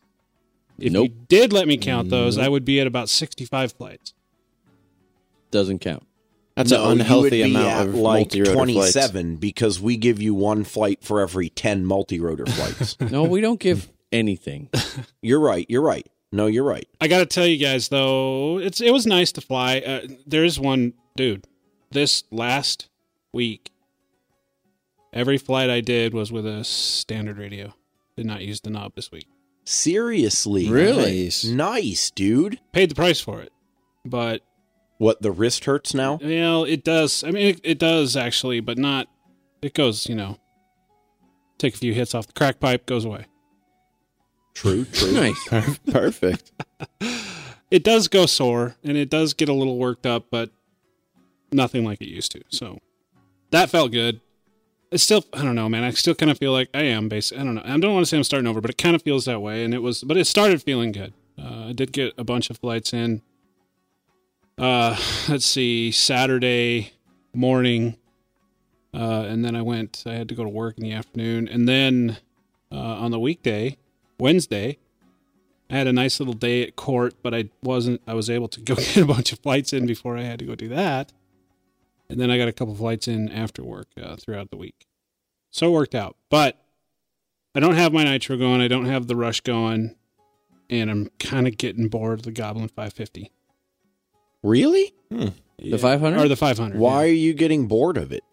[0.79, 1.09] If Nope.
[1.09, 4.14] you did let me count those, I would be at about 65 flights.
[5.51, 6.07] Doesn't count.
[6.57, 8.57] That's No, an you would unhealthy be amount at of like multi-rotor flights.
[8.75, 12.97] twenty-seven because we give you one flight for every ten multi-rotor flights.
[13.11, 14.68] No, we don't give anything.
[15.23, 15.64] you're right.
[15.71, 16.07] You're right.
[16.31, 16.87] No, you're right.
[17.01, 19.79] I got to tell you guys though, it's it was nice to fly.
[19.79, 21.47] Uh, there is one dude.
[21.90, 22.88] This last
[23.33, 23.71] week,
[25.12, 27.75] every flight I did was with a standard radio.
[28.16, 29.27] Did not use the knob this week.
[29.64, 31.25] Seriously, Really?
[31.25, 31.44] Nice.
[31.44, 32.59] nice, dude.
[32.72, 33.53] Paid the price for it,
[34.05, 34.42] but
[34.98, 36.18] What the wrist hurts now?
[36.22, 37.22] well, it does.
[37.25, 39.09] I mean, it, it does actually, but not.
[39.62, 40.38] It goes, you know.
[41.59, 43.27] Take a few hits off the crack pipe, goes away.
[44.55, 45.12] True, true.
[45.12, 45.48] nice.
[45.90, 46.53] Perfect.
[47.70, 50.51] It does go sore, and it does get a little worked up, but
[51.51, 52.42] nothing like it used to.
[52.51, 52.81] So
[53.51, 54.20] that felt good.
[54.92, 55.85] It's still, I don't know, man.
[55.85, 57.38] I still kind of feel like I am basic.
[57.38, 57.62] I don't know.
[57.64, 59.64] I don't want to say I'm starting over, but it kind of feels that way.
[59.64, 61.14] And it was, but it started feeling good.
[61.38, 63.22] Uh, I did get a bunch of flights in.
[64.59, 64.96] Uh,
[65.31, 66.92] let's see, Saturday
[67.33, 67.96] morning,
[68.92, 70.02] uh, and then I went.
[70.07, 72.18] I had to go to work in the afternoon, and then
[72.70, 73.78] uh, on the weekday,
[74.20, 74.76] Wednesday,
[75.70, 78.02] I had a nice little day at court, but I wasn't.
[78.07, 80.44] I was able to go get a bunch of flights in before I had to
[80.44, 81.12] go do that,
[82.12, 84.87] and then I got a couple flights in after work uh, throughout the week.
[85.51, 86.59] So it worked out, but
[87.55, 88.61] I don't have my nitro going.
[88.61, 89.96] I don't have the rush going,
[90.70, 93.31] and I'm kind of getting bored of the Goblin 550.
[94.42, 94.94] Really?
[95.11, 96.18] The 500?
[96.20, 96.79] or the 500?
[96.79, 98.25] Why are you getting bored of it?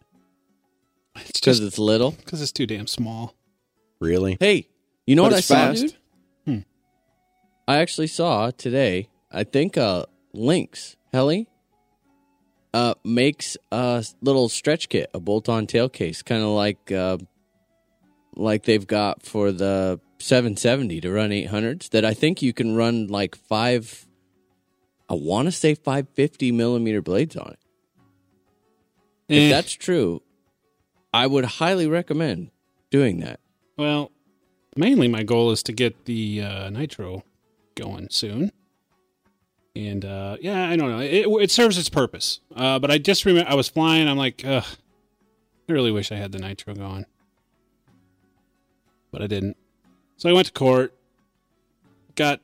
[1.18, 2.12] It's Because it's little.
[2.12, 3.36] because it's too damn small.
[4.00, 4.38] Really?
[4.39, 4.70] Hey,
[5.06, 5.96] you know But what I it's saw, dude?
[6.46, 6.60] Hmm.
[7.68, 9.10] I actually saw today.
[9.32, 11.48] I think uh, Lynx Heli
[12.74, 17.18] uh, makes a little stretch kit, a bolt-on tail case, kind of like uh,
[18.36, 21.90] like they've got for the 770 to run 800s.
[21.90, 24.06] That I think you can run like five.
[25.10, 27.60] I want to say 550 millimeter blades on it.
[29.34, 30.22] Eh, If that's true,
[31.14, 32.52] I would highly recommend
[32.92, 33.40] doing that.
[33.78, 34.12] well,
[34.76, 37.24] mainly my goal is to get the uh, nitro
[37.76, 38.52] going soon.
[39.88, 41.00] And uh, yeah, I don't know.
[41.00, 42.42] It, it serves its purpose.
[42.56, 44.08] Uh, but I just remember I was flying.
[44.08, 44.65] I'm like, ugh,
[45.70, 47.06] I really wish I had the nitro going,
[49.12, 49.58] but I didn't.
[50.18, 50.94] So I went to court,
[52.15, 52.42] got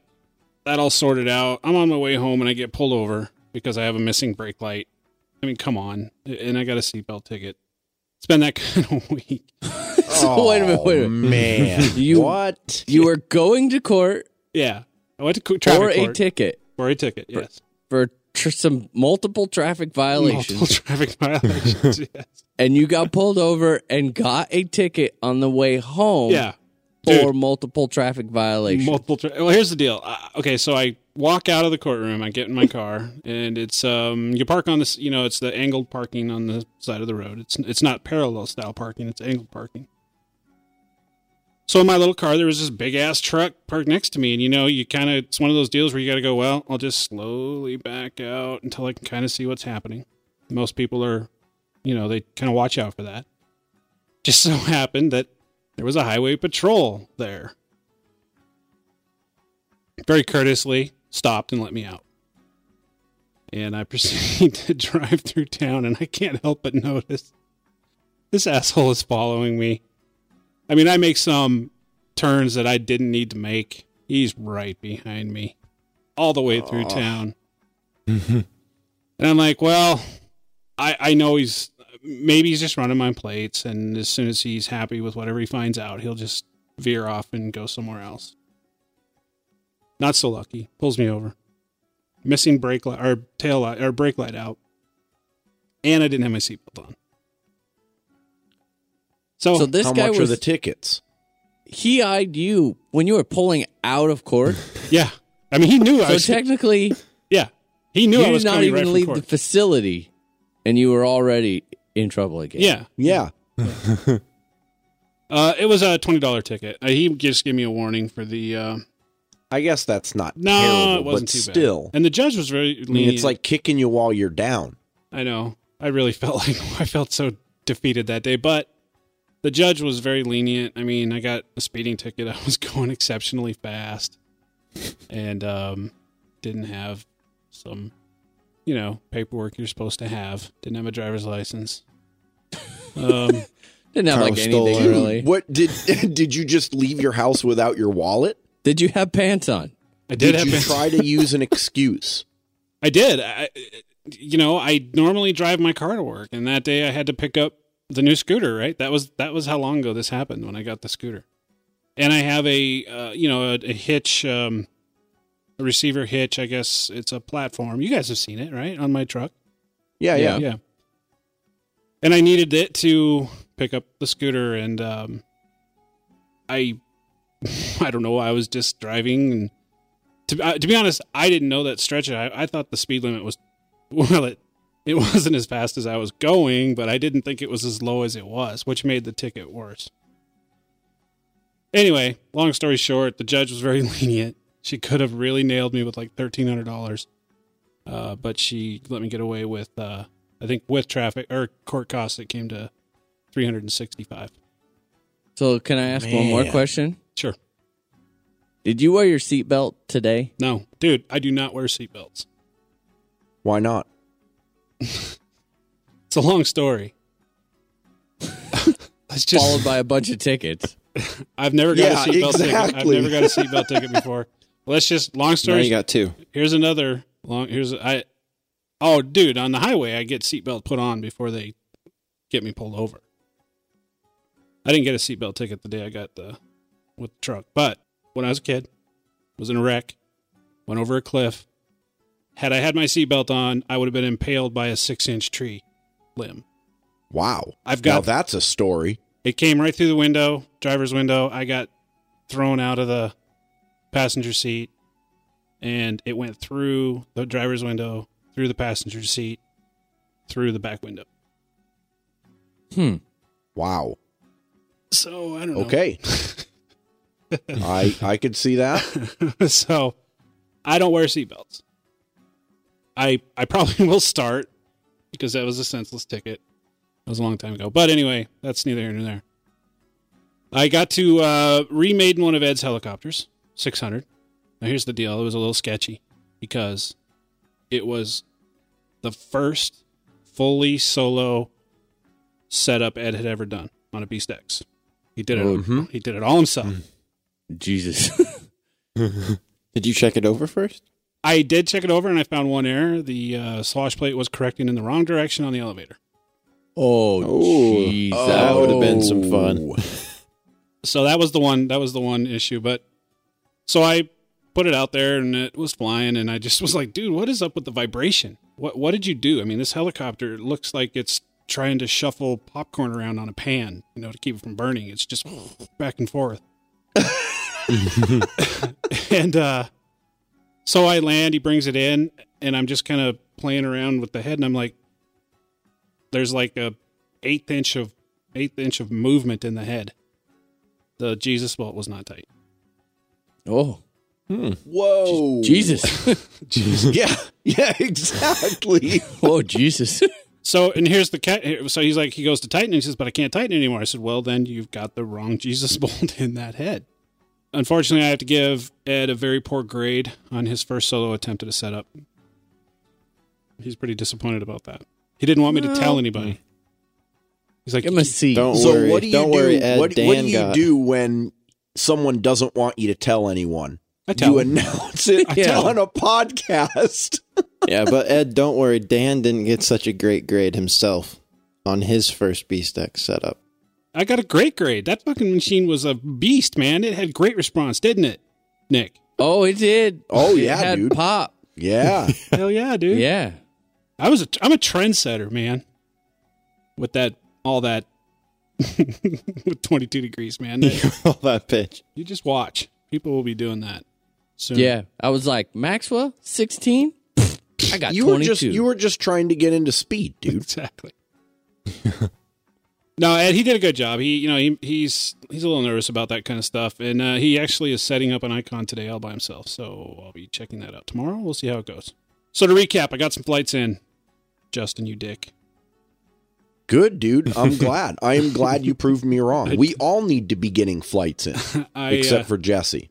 [0.65, 1.59] that all sorted out.
[1.63, 4.33] I'm on my way home, and I get pulled over because I have a missing
[4.33, 4.87] brake light.
[5.43, 7.57] I mean, come on, and I got a seatbelt ticket.
[8.17, 9.43] It's been that kind of week.
[10.05, 11.29] So wait a minute, wait a Oh, minute.
[11.29, 11.91] man.
[11.97, 12.85] You- what?
[12.87, 14.83] You are going to court Yeah,
[15.19, 17.25] I went to co- traffic for a ticket for a ticket.
[17.29, 21.99] Yes, for tr- some multiple traffic violations, multiple traffic violations.
[22.13, 22.25] yes.
[22.59, 26.31] and you got pulled over and got a ticket on the way home.
[26.31, 26.53] Yeah,
[27.03, 27.35] for Dude.
[27.35, 28.85] multiple traffic violations.
[28.87, 29.17] multiple.
[29.17, 30.01] Tra- well, here's the deal.
[30.03, 32.21] Uh, okay, so I walk out of the courtroom.
[32.23, 34.97] I get in my car, and it's um you park on this.
[34.97, 37.39] You know, it's the angled parking on the side of the road.
[37.39, 39.07] It's it's not parallel style parking.
[39.07, 39.87] It's angled parking.
[41.67, 44.33] So in my little car, there was this big ass truck parked next to me,
[44.33, 46.21] and you know, you kind of it's one of those deals where you got to
[46.21, 46.35] go.
[46.35, 50.05] Well, I'll just slowly back out until I can kind of see what's happening.
[50.49, 51.27] Most people are,
[51.83, 53.25] you know, they kind of watch out for that.
[54.23, 55.27] Just so happened that
[55.75, 57.53] there was a highway patrol there.
[60.05, 62.03] Very courteously stopped and let me out.
[63.51, 67.33] And I proceed to drive through town, and I can't help but notice
[68.29, 69.81] this asshole is following me.
[70.69, 71.71] I mean, I make some
[72.15, 73.85] turns that I didn't need to make.
[74.07, 75.57] He's right behind me,
[76.17, 77.35] all the way through town.
[78.07, 78.45] and
[79.19, 80.03] I'm like, well,
[80.77, 81.71] I I know he's
[82.03, 85.45] maybe he's just running my plates, and as soon as he's happy with whatever he
[85.45, 86.45] finds out, he'll just
[86.77, 88.35] veer off and go somewhere else.
[89.99, 90.69] Not so lucky.
[90.77, 91.35] Pulls me over.
[92.23, 94.57] Missing brake light or tail light or brake light out.
[95.83, 96.95] And I didn't have my seatbelt on.
[99.45, 101.03] So, So this How guy much are was the tickets?
[101.65, 104.55] he eyed you when you were pulling out of court.
[104.89, 105.09] yeah.
[105.51, 106.25] I mean, he knew I so was.
[106.25, 106.93] technically,
[107.29, 107.49] yeah.
[107.93, 110.09] He knew you I was did not coming even right leave from the facility,
[110.65, 112.61] and you were already in trouble again.
[112.97, 113.29] Yeah.
[113.57, 114.17] Yeah.
[115.27, 116.77] Uh, it was a twenty dollar ticket.
[116.83, 118.55] Uh, he just gave me a warning for the.
[118.55, 118.77] Uh,
[119.51, 121.83] I guess that's not no, terrible, it wasn't but too still.
[121.85, 121.91] bad.
[121.95, 122.83] And the judge was very.
[122.87, 124.75] I mean, it's like kicking you while you're down.
[125.11, 125.57] I know.
[125.79, 127.31] I really felt like I felt so
[127.65, 128.69] defeated that day, but
[129.45, 130.73] the judge was very lenient.
[130.75, 132.27] I mean, I got a speeding ticket.
[132.35, 134.17] I was going exceptionally fast,
[135.07, 135.91] and um,
[136.41, 137.05] didn't have
[137.51, 137.91] some,
[138.65, 140.51] you know, paperwork you're supposed to have.
[140.63, 141.83] Didn't have a driver's license.
[142.95, 143.29] Um,
[143.93, 144.89] didn't have Carl like anything it.
[144.89, 145.21] really.
[145.21, 145.69] What did
[146.15, 148.39] did you just leave your house without your wallet?
[148.63, 149.73] Did you have pants on?
[150.09, 152.25] I did, Did have you been- try to use an excuse?
[152.81, 153.19] I did.
[153.19, 153.49] I,
[154.11, 157.13] you know, I normally drive my car to work, and that day I had to
[157.13, 157.53] pick up
[157.89, 158.55] the new scooter.
[158.55, 158.77] Right.
[158.77, 161.25] That was that was how long ago this happened when I got the scooter,
[161.97, 164.67] and I have a uh, you know a, a hitch, um,
[165.59, 166.39] a receiver hitch.
[166.39, 167.81] I guess it's a platform.
[167.81, 169.31] You guys have seen it, right, on my truck.
[169.99, 170.37] Yeah, yeah.
[170.37, 170.55] Yeah.
[172.01, 173.27] And I needed it to
[173.57, 175.23] pick up the scooter, and um,
[176.47, 176.79] I,
[177.81, 178.17] I don't know.
[178.17, 179.49] I was just driving, and
[180.27, 182.09] to uh, to be honest, I didn't know that stretch.
[182.09, 183.37] I, I thought the speed limit was,
[183.91, 184.39] well, it
[184.85, 187.81] it wasn't as fast as I was going, but I didn't think it was as
[187.81, 189.89] low as it was, which made the ticket worse.
[191.73, 194.37] Anyway, long story short, the judge was very lenient.
[194.61, 197.07] She could have really nailed me with like thirteen hundred dollars,
[197.85, 200.05] uh, but she let me get away with, uh,
[200.41, 202.17] I think, with traffic or court costs.
[202.17, 202.71] It came to
[203.31, 204.31] three hundred and sixty-five.
[205.35, 206.97] So can I ask one more question?
[207.15, 207.35] Sure.
[208.63, 210.33] Did you wear your seatbelt today?
[210.39, 212.25] No, dude, I do not wear seatbelts.
[213.43, 213.85] Why not?
[216.07, 216.93] It's a long story.
[219.09, 219.43] Let's just.
[219.45, 220.77] Followed by a bunch of tickets.
[221.37, 222.55] I've never got Yeah, a seatbelt ticket.
[222.55, 224.27] I've never got a seatbelt ticket before.
[224.65, 225.63] Let's just long Now story.
[225.63, 226.13] you got two.
[226.31, 227.49] here's another long.
[227.49, 228.05] Here's I.
[228.79, 231.53] Oh, dude, on the highway, I get seatbelt put on before they
[232.29, 233.01] get me pulled over.
[234.65, 236.37] I didn't get a seatbelt ticket the day I got the
[236.97, 237.77] with the truck, but
[238.13, 238.69] when I was a kid,
[239.37, 239.97] was in a wreck,
[240.65, 241.45] went over a cliff.
[242.35, 245.63] Had I had my seatbelt on, I would have been impaled by a six-inch tree
[246.17, 246.43] limb.
[247.11, 247.53] Wow.
[247.65, 248.99] I've got Now that's a story.
[249.23, 251.29] it came right through the window, driver's window.
[251.31, 251.69] I got
[252.29, 253.13] thrown out of the
[253.91, 254.69] passenger seat
[255.61, 259.39] and it went through the driver's window, through the passenger seat,
[260.27, 261.03] through the back window.
[262.73, 262.95] Hmm.
[263.55, 263.95] Wow.
[264.91, 265.61] So, I don't know.
[265.61, 265.99] Okay.
[267.49, 268.81] I I could see that.
[269.47, 269.95] so,
[270.63, 271.61] I don't wear seatbelts.
[272.97, 274.49] I I probably will start
[275.11, 276.41] because that was a senseless ticket.
[277.05, 277.69] That was a long time ago.
[277.69, 279.23] But anyway, that's neither here nor there.
[280.51, 284.05] I got to uh, remade one of Ed's helicopters, 600.
[284.61, 286.01] Now here's the deal: it was a little sketchy
[286.39, 286.95] because
[287.69, 288.23] it was
[289.01, 289.83] the first
[290.23, 291.49] fully solo
[292.49, 294.63] setup Ed had ever done on a Beast X.
[295.15, 295.45] He did it.
[295.45, 295.89] Mhm.
[295.91, 296.73] He did it all himself.
[297.57, 298.09] Jesus.
[298.95, 300.81] Did you check it over first?
[301.25, 303.01] I did check it over and I found one error.
[303.01, 305.97] The uh, swash plate was correcting in the wrong direction on the elevator.
[307.25, 309.73] oh, Oh, that would have been some fun.
[310.85, 311.67] So that was the one.
[311.69, 312.59] That was the one issue.
[312.59, 312.85] But
[313.65, 314.07] so I
[314.53, 317.27] put it out there and it was flying, and I just was like, "Dude, what
[317.27, 318.37] is up with the vibration?
[318.55, 319.41] What What did you do?
[319.41, 323.81] I mean, this helicopter looks like it's trying to shuffle popcorn around on a pan,
[323.95, 324.89] you know, to keep it from burning.
[324.89, 325.25] It's just
[325.79, 326.41] back and forth."
[329.11, 329.63] and uh,
[330.65, 331.33] so I land.
[331.33, 332.11] He brings it in,
[332.41, 334.75] and I'm just kind of playing around with the head, and I'm like,
[336.11, 336.73] "There's like a
[337.23, 337.93] eighth inch of
[338.35, 339.93] eighth inch of movement in the head."
[340.97, 342.27] The Jesus bolt was not tight.
[343.47, 343.83] Oh,
[344.27, 344.53] hmm.
[344.63, 345.41] Whoa.
[345.43, 346.95] Jesus.
[346.95, 347.13] Yeah.
[347.43, 349.01] Yeah, exactly.
[349.23, 350.01] oh, Jesus.
[350.41, 351.43] So, and here's the cat.
[351.67, 353.81] So he's like, he goes to tighten, and he says, "But I can't tighten anymore."
[353.81, 356.85] I said, "Well, then you've got the wrong Jesus bolt in that head."
[357.55, 361.41] Unfortunately, I have to give Ed a very poor grade on his first solo attempt
[361.43, 361.87] at a setup.
[363.61, 364.83] He's pretty disappointed about that.
[365.17, 366.41] He didn't want me to tell anybody.
[367.63, 368.35] He's like, Give him a C.
[368.35, 368.89] Don't so worry.
[368.91, 369.37] what do you Don't do?
[369.37, 369.79] worry, Ed.
[369.79, 370.53] what, Dan what do you got.
[370.53, 371.31] do when
[371.75, 373.79] someone doesn't want you to tell anyone?
[374.07, 374.51] I tell you him.
[374.51, 377.21] announce it I tell on a podcast.
[377.67, 378.79] yeah, but Ed, don't worry.
[378.79, 381.19] Dan didn't get such a great grade himself
[381.65, 383.39] on his first Beast X setup.
[383.95, 384.85] I got a great grade.
[384.85, 386.83] That fucking machine was a beast, man.
[386.83, 388.21] It had great response, didn't it,
[388.69, 388.99] Nick?
[389.17, 390.03] Oh, it did.
[390.09, 390.91] Oh, It yeah, had dude.
[390.91, 391.33] Pop.
[391.55, 392.09] Yeah.
[392.31, 392.99] Hell yeah, dude.
[392.99, 393.31] Yeah.
[393.97, 395.63] I was a, I'm a trendsetter, man.
[396.77, 397.15] With that,
[397.45, 397.85] all that,
[398.59, 400.59] with 22 degrees, man.
[400.61, 401.83] That- All that pitch.
[401.95, 402.67] you just watch.
[402.91, 403.85] People will be doing that
[404.35, 404.59] soon.
[404.59, 404.81] Yeah.
[404.99, 406.93] I was like, Maxwell, 16?
[407.71, 408.07] I got you 22.
[408.07, 410.35] were just you were just trying to get into speed, dude.
[410.35, 410.91] exactly.
[412.97, 413.99] No, Ed, he did a good job.
[413.99, 417.01] He, you know, he, he's he's a little nervous about that kind of stuff, and
[417.01, 419.47] uh, he actually is setting up an icon today all by himself.
[419.47, 421.17] So I'll be checking that out tomorrow.
[421.17, 421.93] We'll see how it goes.
[422.31, 423.79] So to recap, I got some flights in.
[424.51, 425.33] Justin, you dick.
[426.67, 427.35] Good, dude.
[427.37, 427.97] I'm glad.
[428.01, 429.55] I am glad you proved me wrong.
[429.57, 432.89] We all need to be getting flights in, I, except uh, for Jesse.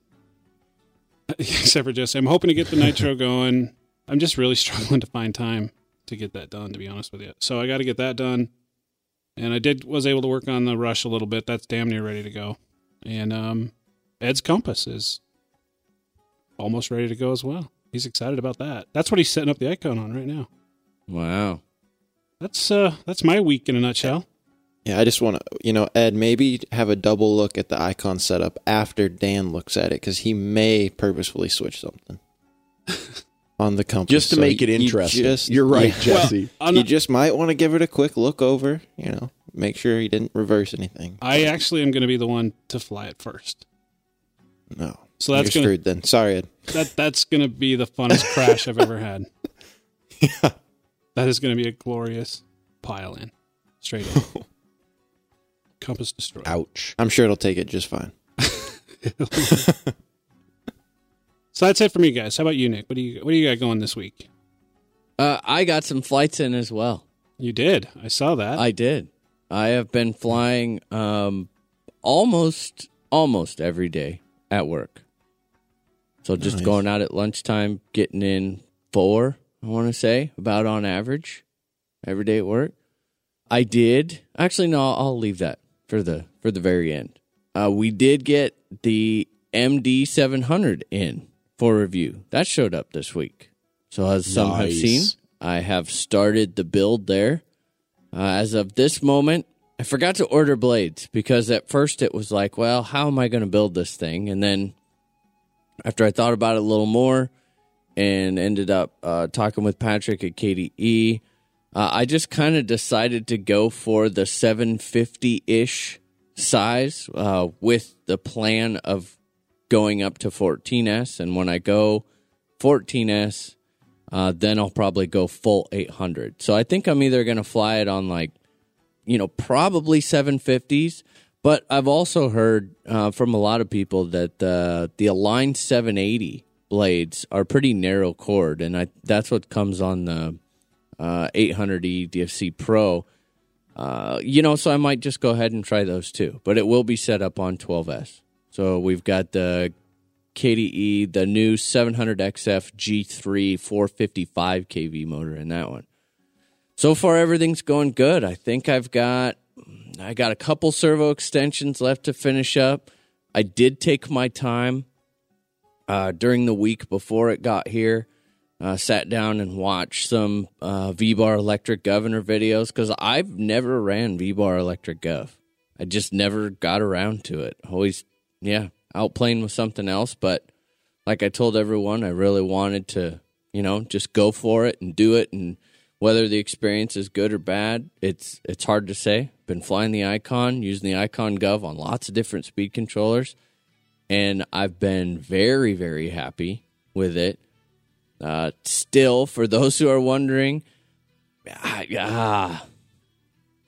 [1.39, 3.75] except for Jesse, I'm hoping to get the nitro going.
[4.07, 5.71] I'm just really struggling to find time
[6.07, 7.33] to get that done, to be honest with you.
[7.41, 8.51] So I got to get that done,
[9.37, 11.47] and I did was able to work on the rush a little bit.
[11.47, 12.57] That's damn near ready to go,
[13.05, 13.73] and um,
[14.21, 15.21] Ed's compass is
[16.59, 17.71] almost ready to go as well.
[17.93, 18.87] He's excited about that.
[18.93, 20.49] That's what he's setting up the icon on right now.
[21.07, 21.61] Wow.
[22.41, 24.27] That's uh that's my week in a nutshell.
[24.85, 27.81] Yeah, I just want to, you know, Ed, maybe have a double look at the
[27.81, 32.19] icon setup after Dan looks at it because he may purposefully switch something
[33.59, 35.23] on the compass Just to So make it you- you interesting.
[35.23, 36.15] just- You're right, yeah.
[36.23, 36.49] Jesse.
[36.61, 38.83] I'm you not- just might want to give it a quick look over.
[38.97, 41.19] You know, make sure he didn't reverse anything.
[41.23, 43.67] I actually am going to be the one to fly it first.
[44.77, 46.03] No, So that's you're gonna- screwed then.
[46.05, 46.49] Sorry, Ed.
[46.73, 49.27] That that's going to be the funnest crash I've ever had.
[50.21, 50.51] Yeah.
[51.17, 52.43] That is going to be a glorious
[52.83, 53.31] pile in.
[53.81, 54.23] Straight in.
[55.81, 56.49] Compass destroyed.
[56.49, 56.95] Ouch.
[56.99, 58.13] I'm sure it'll take it just fine.
[61.55, 62.37] So that's it for me, guys.
[62.37, 62.89] How about you, Nick?
[62.89, 64.29] What do you what do you got going this week?
[65.19, 67.07] Uh, I got some flights in as well.
[67.39, 67.89] You did.
[68.03, 68.59] I saw that.
[68.59, 69.09] I did.
[69.51, 71.49] I have been flying um,
[72.03, 75.03] almost almost every day at work.
[76.25, 76.65] So just Nice.
[76.65, 81.45] going out at lunchtime, getting in four, I want to say, about on average,
[82.07, 82.73] every day at work.
[83.51, 87.21] I did actually no, I'll leave that for the for the very end.
[87.55, 91.29] Uh, we did get the MD seven hundred in
[91.59, 92.25] for review.
[92.31, 93.51] That showed up this week.
[93.91, 95.03] So as some have seen,
[95.41, 97.43] I have started the build there.
[98.13, 99.47] Uh, as of this moment,
[99.79, 103.29] I forgot to order blades because at first it was like, well, how am I
[103.29, 104.29] going to build this thing?
[104.29, 104.75] And then
[105.85, 107.31] after I thought about it a little more
[107.97, 111.21] and ended up uh, talking with Patrick at KDE,
[111.75, 116.01] uh, I just kind of decided to go for the 750 ish
[116.37, 119.17] size uh, with the plan of
[119.75, 121.19] going up to 14S.
[121.19, 122.05] And when I go
[122.61, 123.57] 14S,
[124.13, 126.41] uh, then I'll probably go full 800.
[126.41, 128.31] So I think I'm either going to fly it on like,
[129.05, 131.03] you know, probably 750s.
[131.43, 136.45] But I've also heard uh, from a lot of people that uh, the Align 780
[136.69, 140.39] blades are pretty narrow chord, and I that's what comes on the
[140.99, 143.05] uh, 800E DFC Pro.
[143.77, 146.41] Uh, you know, so I might just go ahead and try those too.
[146.45, 148.23] But it will be set up on 12S.
[148.55, 149.73] So we've got the
[150.37, 155.89] KDE, the new 700XF G3 455 kV motor in that one.
[156.77, 158.23] So far, everything's going good.
[158.23, 159.39] I think I've got
[159.99, 162.93] I got a couple servo extensions left to finish up.
[163.35, 164.85] I did take my time
[165.89, 168.07] uh, during the week before it got here.
[168.61, 174.17] Uh, sat down and watched some uh, V-Bar Electric Governor videos because I've never ran
[174.17, 175.31] V-Bar Electric Gov.
[175.79, 177.57] I just never got around to it.
[177.69, 178.05] Always,
[178.45, 180.15] yeah, out playing with something else.
[180.15, 180.51] But
[181.07, 183.21] like I told everyone, I really wanted to,
[183.53, 185.33] you know, just go for it and do it.
[185.33, 185.57] And
[185.99, 189.31] whether the experience is good or bad, it's it's hard to say.
[189.47, 193.35] Been flying the Icon, using the Icon Gov on lots of different speed controllers,
[194.11, 197.39] and I've been very very happy with it.
[198.21, 200.63] Uh, still, for those who are wondering,
[201.51, 202.67] ah,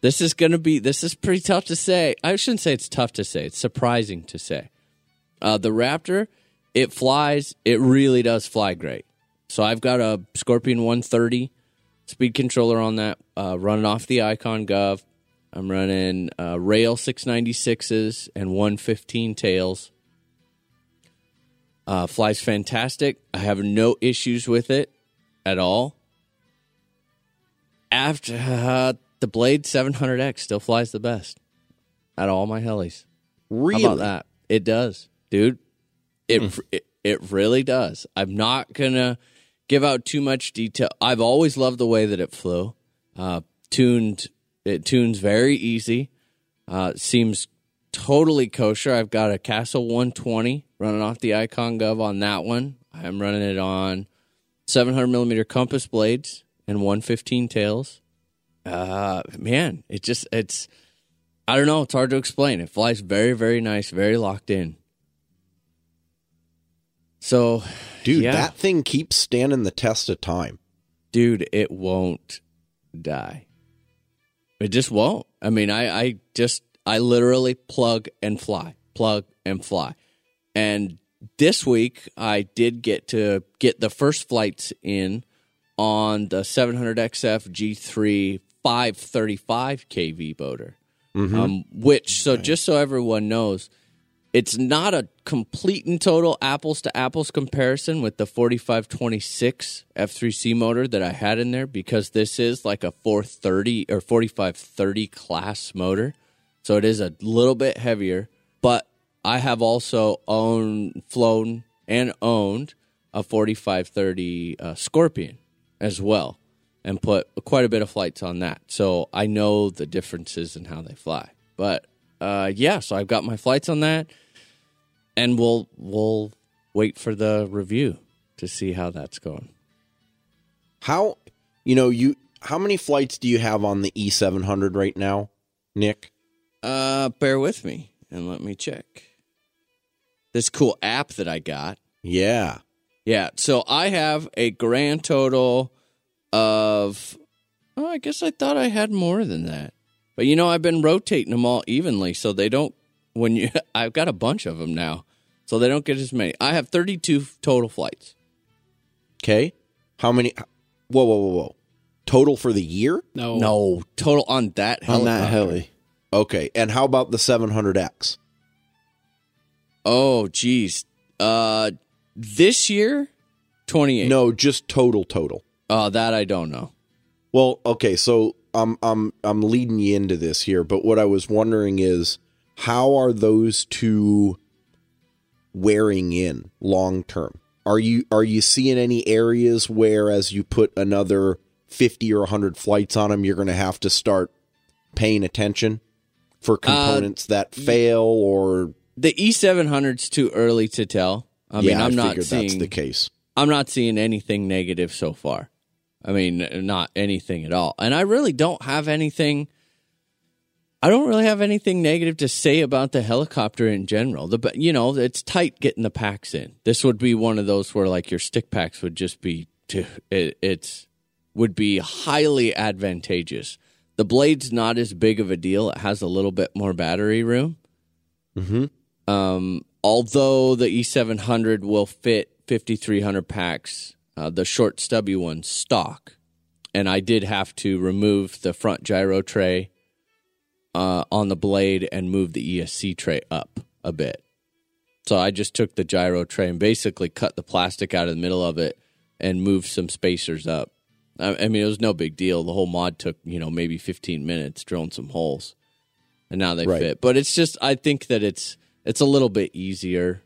[0.07, 2.15] this is going to be this is pretty tough to say.
[2.23, 3.47] I shouldn't say it's tough to say.
[3.47, 4.71] It's surprising to say.
[5.43, 6.29] Uh, the Raptor,
[6.75, 7.57] it flies.
[7.65, 9.05] It really does fly great.
[9.49, 11.51] So I've got a Scorpion 130
[12.05, 15.03] speed controller on that, uh, running off the Icon Gov.
[15.53, 19.91] I'm running uh, Rail 696s and 115 tails.
[21.85, 23.19] Uh, flies fantastic.
[23.35, 24.93] I have no issues with it
[25.45, 25.97] at all.
[27.91, 31.41] After uh, the Blade 700X still flies the best
[32.17, 33.05] at all my helis.
[33.51, 33.83] Really?
[33.83, 34.27] How about that?
[34.49, 35.59] It does, dude.
[36.29, 38.07] It, it it really does.
[38.17, 39.19] I'm not gonna
[39.69, 40.89] give out too much detail.
[41.01, 42.75] I've always loved the way that it flew.
[43.17, 44.27] Uh, tuned,
[44.64, 46.11] it tunes very easy.
[46.67, 47.47] Uh, seems
[47.93, 48.93] totally kosher.
[48.93, 52.77] I've got a Castle 120 running off the Icon Gov on that one.
[52.93, 54.07] I'm running it on
[54.67, 58.01] 700 millimeter compass blades and 115 tails.
[58.67, 60.69] Uh, man, it just it's
[61.49, 61.83] I don't know.
[61.83, 62.61] It's hard to explain.
[62.61, 64.77] It flies very, very nice, very locked in.
[67.21, 67.62] So,
[68.05, 68.33] Dude, yeah.
[68.33, 70.59] that thing keeps standing the test of time.
[71.12, 72.41] dude, it won't
[73.01, 73.47] die.
[74.61, 75.27] It just won't.
[75.43, 79.95] I mean, I, I just, I literally plug and fly, plug and fly.
[80.55, 80.99] And
[81.39, 85.25] this week, I did get to get the first flights in
[85.77, 90.77] on the 700XF G3 535 kV boater.
[91.37, 93.71] Um, which, so just so everyone knows,
[94.33, 100.89] it's not a complete and total apples to apples comparison with the 4526 F3C motor
[100.89, 106.14] that I had in there because this is like a 430 or 4530 class motor.
[106.64, 108.29] So it is a little bit heavier,
[108.62, 108.89] but
[109.25, 112.75] I have also owned, flown, and owned
[113.14, 115.39] a 4530 uh, Scorpion
[115.81, 116.41] as well
[116.87, 118.62] and put quite a bit of flights on that.
[118.68, 121.32] So I know the differences in how they fly.
[121.57, 121.87] But
[122.20, 124.07] uh, yeah, so I've got my flights on that
[125.16, 126.32] and we'll we'll
[126.72, 127.99] wait for the review
[128.37, 129.49] to see how that's going.
[130.82, 131.18] How,
[131.64, 135.30] you know, you how many flights do you have on the E700 right now,
[135.74, 136.12] Nick?
[136.62, 139.03] Uh, bear with me and let me check.
[140.32, 141.78] This cool app that I got.
[142.03, 142.59] Yeah.
[143.05, 145.72] Yeah, so I have a grand total
[146.33, 147.18] of.
[147.77, 149.74] Oh, I guess I thought I had more than that,
[150.16, 152.74] but you know I've been rotating them all evenly, so they don't.
[153.12, 155.05] When you, I've got a bunch of them now,
[155.45, 156.35] so they don't get as many.
[156.41, 158.14] I have thirty-two total flights.
[159.22, 159.53] Okay.
[159.99, 160.35] How many?
[160.89, 161.57] Whoa, whoa, whoa, whoa.
[162.07, 163.03] Total for the year?
[163.14, 163.39] No.
[163.39, 165.70] No, total on that on that heli.
[166.12, 166.51] Okay.
[166.55, 168.16] And how about the 700X?
[169.85, 170.85] Oh, geez.
[171.18, 171.72] Uh,
[172.14, 173.09] this year,
[173.66, 174.09] twenty-eight.
[174.09, 175.43] No, just total, total.
[175.69, 176.73] Oh, that I don't know.
[177.33, 181.29] Well, okay, so I'm I'm I'm leading you into this here, but what I was
[181.29, 182.19] wondering is
[182.59, 184.39] how are those two
[185.53, 187.41] wearing in long term?
[187.64, 191.39] Are you are you seeing any areas where as you put another
[191.69, 194.31] 50 or 100 flights on them you're going to have to start
[194.95, 195.81] paying attention
[196.41, 201.27] for uh, components that fail or The E seven hundred's too early to tell.
[201.51, 202.43] I mean, yeah, I'm I not seeing.
[202.43, 203.11] that's the case.
[203.37, 205.51] I'm not seeing anything negative so far.
[206.05, 207.74] I mean, not anything at all.
[207.78, 209.49] And I really don't have anything.
[210.82, 214.28] I don't really have anything negative to say about the helicopter in general.
[214.28, 216.57] The you know it's tight getting the packs in.
[216.64, 219.84] This would be one of those where like your stick packs would just be to
[220.11, 220.86] it, it's
[221.34, 223.59] would be highly advantageous.
[223.97, 225.70] The blade's not as big of a deal.
[225.70, 227.57] It has a little bit more battery room.
[228.36, 229.12] Mm-hmm.
[229.12, 236.17] Um, although the E700 will fit 5,300 packs, uh, the short stubby one stock,
[236.75, 239.71] and I did have to remove the front gyro tray
[240.75, 244.23] uh, on the blade and move the ESC tray up a bit.
[245.07, 248.21] So I just took the gyro tray and basically cut the plastic out of the
[248.21, 248.79] middle of it
[249.21, 250.73] and moved some spacers up.
[251.19, 252.43] I, I mean, it was no big deal.
[252.43, 255.55] The whole mod took you know maybe 15 minutes drilling some holes,
[256.31, 256.81] and now they Right.
[256.81, 257.01] fit.
[257.01, 260.23] But it's just I think that it's it's a little bit easier.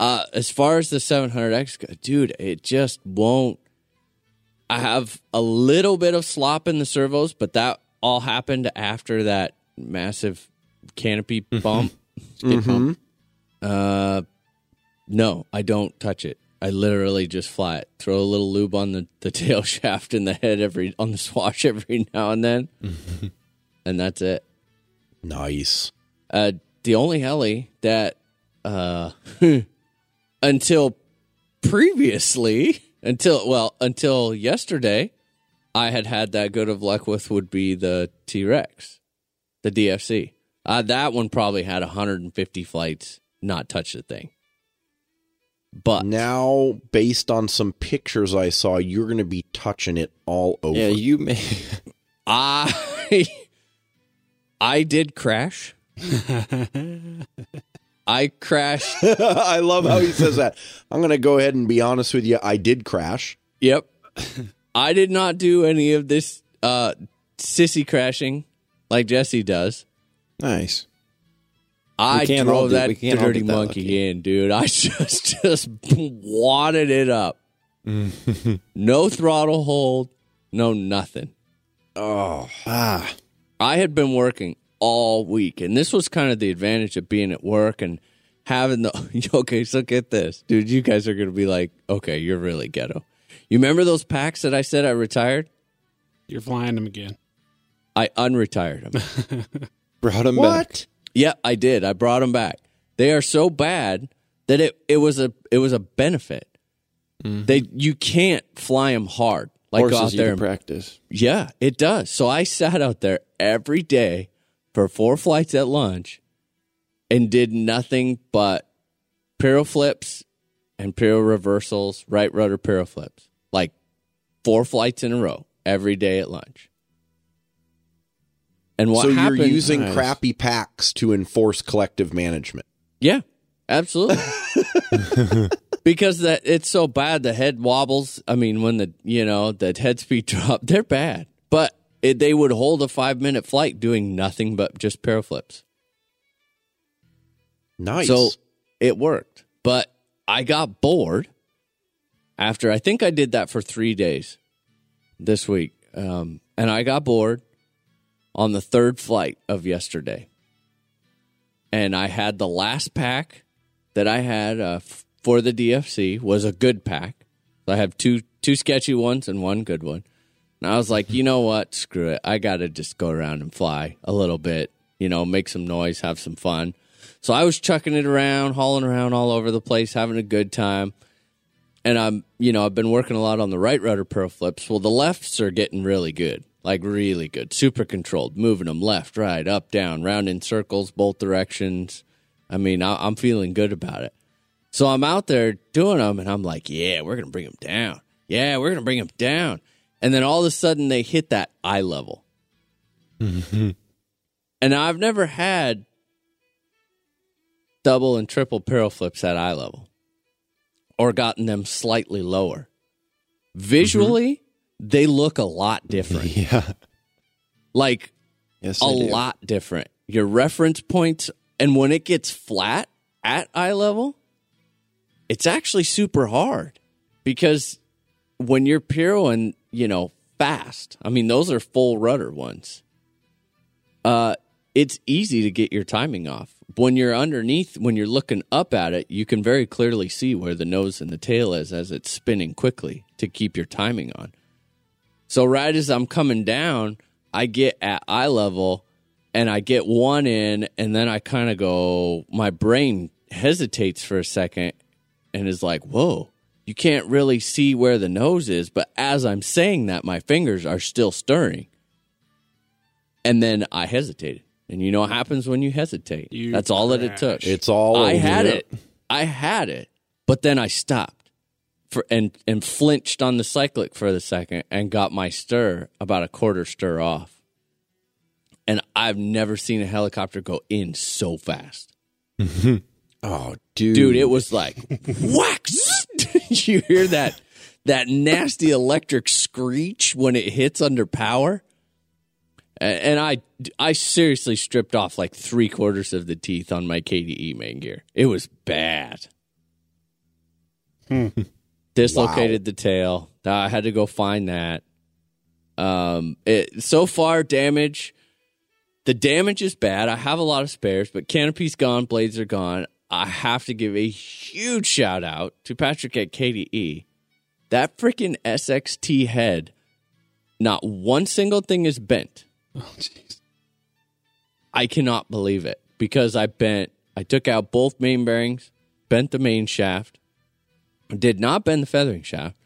[0.00, 3.58] Uh, as far as the 700X, go- dude, it just won't.
[4.68, 9.24] I have a little bit of slop in the servos, but that all happened after
[9.24, 10.48] that massive
[10.96, 11.92] canopy bump.
[12.42, 12.96] Mhm.
[13.62, 14.22] Uh,
[15.06, 16.38] no, I don't touch it.
[16.60, 17.88] I literally just fly it.
[18.00, 21.18] Throw a little lube on the, the tail shaft and the head every on the
[21.18, 22.68] swash every now and then,
[23.86, 24.44] and that's it.
[25.22, 25.92] Nice.
[26.30, 28.16] Uh, the only heli that
[28.64, 29.10] uh,
[30.42, 30.96] until
[31.62, 35.12] previously, until well, until yesterday,
[35.74, 39.00] I had had that good of luck with would be the T Rex,
[39.62, 40.32] the DFC.
[40.64, 44.30] Uh, that one probably had 150 flights, not touch the thing.
[45.72, 50.58] But Now, based on some pictures I saw, you're going to be touching it all
[50.62, 50.78] over.
[50.78, 51.40] Yeah, you may.
[52.26, 53.26] I
[54.60, 55.74] I did crash.
[58.06, 58.96] I crashed.
[59.04, 60.56] I love how he says that.
[60.90, 62.38] I'm going to go ahead and be honest with you.
[62.42, 63.38] I did crash.
[63.60, 63.86] Yep.
[64.74, 66.94] I did not do any of this uh
[67.38, 68.44] sissy crashing
[68.90, 69.86] like Jesse does.
[70.40, 70.86] nice.
[71.98, 74.08] I drove do- that dirty that monkey lucky.
[74.10, 74.50] in, dude.
[74.50, 77.38] I just just wadded it up.
[78.74, 80.08] no throttle hold,
[80.50, 81.30] no nothing.
[81.94, 83.12] Oh, Ah,
[83.60, 85.60] I had been working all week.
[85.60, 88.00] And this was kind of the advantage of being at work and
[88.46, 90.42] having the okay, so get this.
[90.48, 93.04] Dude, you guys are gonna be like, okay, you're really ghetto.
[93.48, 95.48] You remember those packs that I said I retired?
[96.26, 97.16] You're flying them again.
[97.94, 99.44] I unretired them.
[100.00, 100.42] Brought him back.
[100.42, 100.86] What?
[101.14, 101.84] yeah, I did.
[101.84, 102.58] I brought them back.
[102.96, 104.08] They are so bad
[104.48, 106.48] that it, it was a it was a benefit.
[107.22, 107.44] Mm-hmm.
[107.44, 110.98] They you can't fly them hard like go out Horses you there to and practice.
[111.08, 112.10] Yeah, it does.
[112.10, 114.30] So I sat out there every day
[114.74, 116.20] for four flights at lunch
[117.10, 118.68] and did nothing but
[119.38, 120.24] pyro flips
[120.78, 123.28] and pyro reversals, right rudder pyro flips.
[123.52, 123.72] Like
[124.44, 126.70] four flights in a row every day at lunch.
[128.78, 129.38] And what so happened?
[129.38, 129.94] you're using Nice.
[129.94, 132.66] crappy packs to enforce collective management.
[133.00, 133.20] Yeah,
[133.68, 134.16] absolutely.
[135.84, 137.22] because that it's so bad.
[137.22, 138.22] The head wobbles.
[138.26, 141.26] I mean, when the you know the head speed drop, they're bad.
[141.50, 145.62] But it, they would hold a five minute flight doing nothing but just pyro flips.
[147.78, 148.08] Nice.
[148.08, 148.30] So
[148.80, 149.44] it worked.
[149.62, 149.92] But
[150.26, 151.28] I got bored
[152.36, 154.38] after I think I did that for three days
[155.18, 155.74] this week.
[155.94, 157.42] Um, and I got bored
[158.34, 160.28] on the third flight of yesterday.
[161.72, 163.44] And I had the last pack
[163.94, 164.80] that I had uh,
[165.22, 167.26] for the DFC was a good pack.
[167.68, 170.04] I have two two sketchy ones and one good one.
[170.62, 171.74] And I was like, you know what?
[171.74, 172.20] Screw it.
[172.22, 175.66] I got to just go around and fly a little bit, you know, make some
[175.66, 176.76] noise, have some fun.
[177.20, 180.52] So I was chucking it around, hauling around all over the place, having a good
[180.52, 180.92] time.
[181.84, 184.70] And I'm, you know, I've been working a lot on the right rudder pearl flips.
[184.70, 189.16] Well, the lefts are getting really good, like really good, super controlled, moving them left,
[189.16, 192.04] right, up, down, round in circles, both directions.
[192.48, 194.14] I mean, I, I'm feeling good about it.
[194.70, 198.00] So I'm out there doing them, and I'm like, yeah, we're gonna bring them down.
[198.28, 199.60] Yeah, we're gonna bring them down.
[200.02, 202.24] And then all of a sudden, they hit that eye level.
[203.20, 203.70] Mm-hmm.
[204.60, 205.86] and I've never had
[207.84, 209.88] double and triple barrel flips at eye level
[210.98, 212.68] or gotten them slightly lower.
[213.54, 214.88] Visually, mm-hmm.
[214.88, 216.36] they look a lot different.
[216.36, 216.72] Yeah.
[217.72, 218.12] Like
[218.60, 218.80] Yes.
[218.80, 219.88] a lot different.
[220.08, 222.88] Your reference points, and when it gets flat
[223.24, 224.16] at eye level,
[225.28, 226.78] it's actually super hard
[227.24, 227.78] because
[228.38, 232.82] when you're pyroing, you know, fast, I mean, those are full rudder ones.
[234.04, 234.36] Uh,
[234.74, 236.54] it's easy to get your timing off.
[236.76, 240.54] When you're underneath, when you're looking up at it, you can very clearly see where
[240.54, 244.32] the nose and the tail is as it's spinning quickly to keep your timing on.
[245.28, 246.98] So right as I'm coming down,
[247.32, 248.84] I get at eye level
[249.34, 254.18] and I get one in and then I kind of go my brain hesitates for
[254.18, 254.72] a second
[255.32, 256.31] and is like, "Whoa,
[256.64, 260.64] you can't really see where the nose is." But as I'm saying that, my fingers
[260.66, 261.66] are still stirring.
[263.24, 264.42] And then I hesitated.
[264.68, 266.32] And you know what happens when you hesitate?
[266.32, 267.44] You That's all that it took.
[267.46, 268.20] it's all I over.
[268.20, 268.72] had it.
[269.10, 269.88] I had it,
[270.26, 271.30] but then I stopped
[271.90, 276.22] for and and flinched on the cyclic for the second and got my stir about
[276.22, 277.42] a quarter stir off.
[278.66, 281.92] And I've never seen a helicopter go in so fast,
[283.24, 283.94] Oh, dude.
[283.94, 284.16] dude.
[284.16, 284.76] It was like
[285.20, 285.66] whack.
[286.48, 287.40] you hear that
[287.84, 291.62] that nasty electric screech when it hits under power.
[292.80, 293.42] And I,
[293.78, 298.02] I seriously stripped off like three quarters of the teeth on my KDE main gear.
[298.14, 299.26] It was bad.
[301.94, 303.30] Dislocated the tail.
[303.44, 304.82] I had to go find that.
[305.78, 308.14] Um, it so far damage.
[309.04, 310.08] The damage is bad.
[310.08, 312.86] I have a lot of spares, but canopy's gone, blades are gone.
[313.12, 317.04] I have to give a huge shout out to Patrick at KDE.
[317.68, 319.74] That freaking SXT head,
[320.58, 322.46] not one single thing is bent.
[322.74, 323.40] Oh, jeez.
[324.72, 328.70] I cannot believe it because I bent, I took out both main bearings,
[329.10, 330.18] bent the main shaft,
[331.10, 332.56] did not bend the feathering shaft,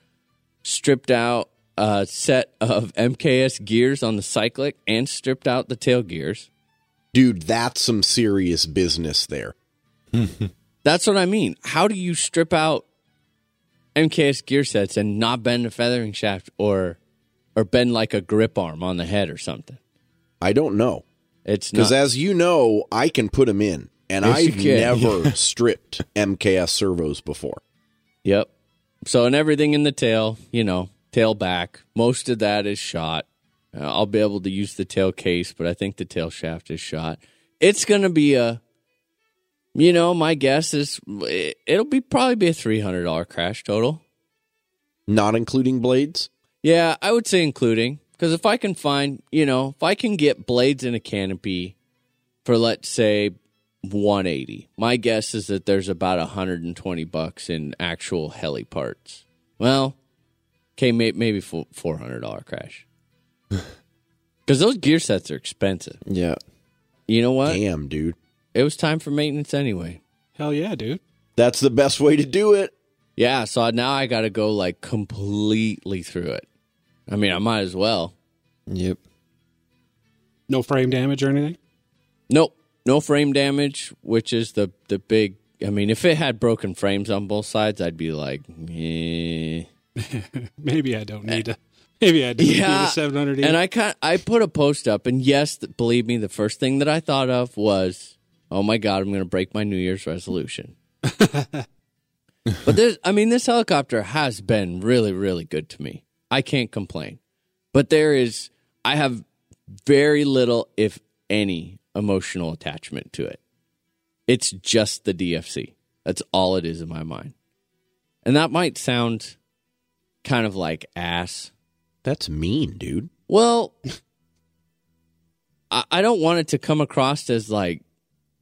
[0.63, 6.05] stripped out a set of MKS gears on the cyclic, and stripped out the tail
[6.05, 6.51] gears.
[7.13, 9.57] Dude, that's some serious business there.
[10.83, 11.57] That's what I mean.
[11.65, 12.87] How do you strip out
[13.95, 16.99] MKS gear sets and not bend a feathering shaft or
[17.55, 19.79] or bend like a grip arm on the head or something?
[20.41, 21.05] I don't know.
[21.45, 23.89] It's Because as you know, I can put them in.
[24.09, 27.63] And Yes, I've never stripped MKS servos before.
[28.25, 28.51] Yep.
[29.07, 31.83] So and everything in the tail, you know, tail back.
[31.95, 33.27] Most of that is shot.
[33.77, 36.71] Uh, I'll be able to use the tail case, but I think the tail shaft
[36.71, 37.19] is shot.
[37.61, 38.61] It's going to be a,
[39.77, 43.63] you know, my guess is it- it'll be probably be a three hundred dollar crash
[43.65, 44.03] total.
[45.07, 46.31] Not including blades?
[46.63, 50.17] Yeah, I would say including because if I can find, you know, if I can
[50.17, 51.77] get blades in a canopy
[52.45, 53.31] for let's say
[53.83, 54.69] 180.
[54.77, 59.25] My guess is that there's about 120 bucks in actual heli parts.
[59.59, 59.95] Well,
[60.75, 62.87] okay, may, maybe fo- $400 crash.
[64.45, 65.99] Because those gear sets are expensive.
[66.07, 66.37] Yeah.
[67.09, 67.53] You know what?
[67.55, 68.15] Damn, dude.
[68.57, 70.01] It was time for maintenance anyway.
[70.33, 71.01] Hell yeah, dude.
[71.37, 72.73] That's the best way to do it.
[73.15, 76.49] Yeah, so now I got to go like completely through it.
[77.11, 78.15] I mean, I might as well.
[78.67, 78.99] Yep.
[80.49, 81.59] No frame damage or anything?
[82.31, 85.37] Nope, no frame damage, which is the the big.
[85.65, 88.41] I mean, if it had broken frames on both sides, I'd be like,
[88.71, 89.65] eh.
[90.59, 91.59] Maybe I don't need to.
[92.01, 95.07] Maybe I do need Yeah, a 700 And I kind I put a post up,
[95.07, 98.16] and yes, believe me, the first thing that I thought of was,
[98.51, 101.67] "Oh my god, I'm going to break my New Year's resolution." but
[102.67, 106.05] this, I mean, this helicopter has been really, really good to me.
[106.31, 107.19] I can't complain.
[107.73, 108.51] But there is,
[108.85, 109.25] I have
[109.87, 113.41] very little, if any, emotional attachment to it.
[114.27, 115.75] It's just the DFC.
[116.05, 117.35] That's all it is in my mind.
[118.25, 119.37] And that might sound
[120.25, 121.53] kind of like ass.
[122.03, 123.09] That's mean, dude.
[123.29, 123.75] Well,
[125.71, 127.83] I, I don't want it to come across as like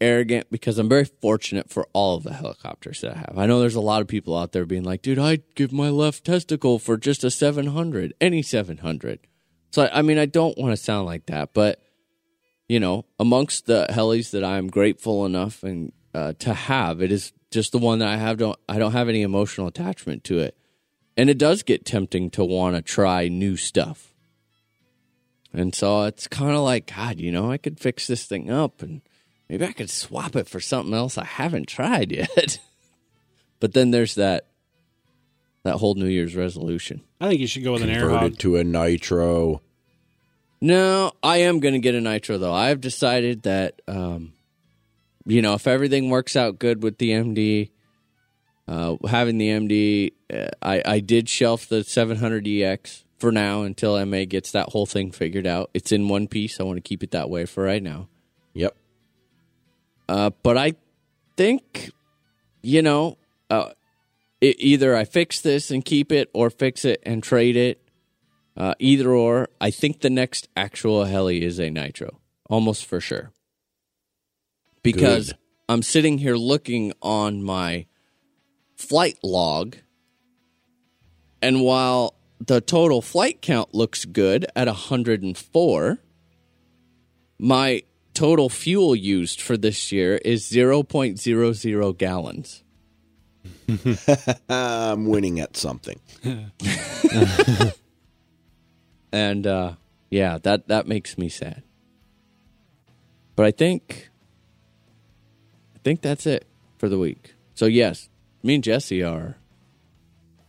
[0.04, 3.34] arrogant because I'm very fortunate for all of the helicopters that I have.
[3.36, 5.88] I know there's a lot of people out there being like, dude, I'd give my
[5.88, 9.20] left testicle for just a 700, any 700.
[9.70, 11.80] So, I, mean, I don't want to sound like that, but,
[12.68, 17.32] you know, amongst the helis that I'm grateful enough and uh, to have, it is
[17.50, 18.38] just the one that I have.
[18.38, 20.56] Don't I don't have any emotional attachment to it,
[21.16, 24.14] and it does get tempting to want to try new stuff.
[25.52, 28.82] And so it's kind of like, God, you know, I could fix this thing up
[28.82, 29.02] and
[29.48, 32.58] maybe I could swap it for something else I haven't tried yet.
[33.60, 34.46] but then there's that
[35.64, 37.02] that whole New Year's resolution.
[37.20, 38.38] I think you should go with an air Converted hog.
[38.40, 39.62] to a nitro.
[40.60, 42.52] No, I am going to get a nitro though.
[42.52, 44.34] I've decided that, um,
[45.26, 47.70] you know, if everything works out good with the MD,
[48.68, 54.24] uh, having the MD, uh, I, I did shelf the 700EX for now until MA
[54.24, 55.70] gets that whole thing figured out.
[55.74, 56.60] It's in one piece.
[56.60, 58.08] I want to keep it that way for right now.
[58.54, 58.76] Yep.
[60.08, 60.74] Uh, but I
[61.36, 61.90] think,
[62.62, 63.18] you know,
[63.50, 63.70] uh,
[64.40, 67.80] it, either I fix this and keep it or fix it and trade it.
[68.56, 73.32] Uh, either or, I think the next actual heli is a nitro, almost for sure.
[74.82, 75.38] Because Good.
[75.68, 77.86] I'm sitting here looking on my
[78.76, 79.76] flight log,
[81.42, 85.98] and while the total flight count looks good at 104,
[87.38, 87.82] my
[88.14, 92.62] total fuel used for this year is 0.00 gallons.
[94.48, 96.00] I'm winning at something.
[99.12, 99.74] and uh,
[100.10, 101.62] yeah, that that makes me sad.
[103.36, 104.10] But I think,
[105.74, 106.46] I think that's it
[106.78, 107.34] for the week.
[107.54, 108.08] So yes,
[108.42, 109.36] me and Jesse are.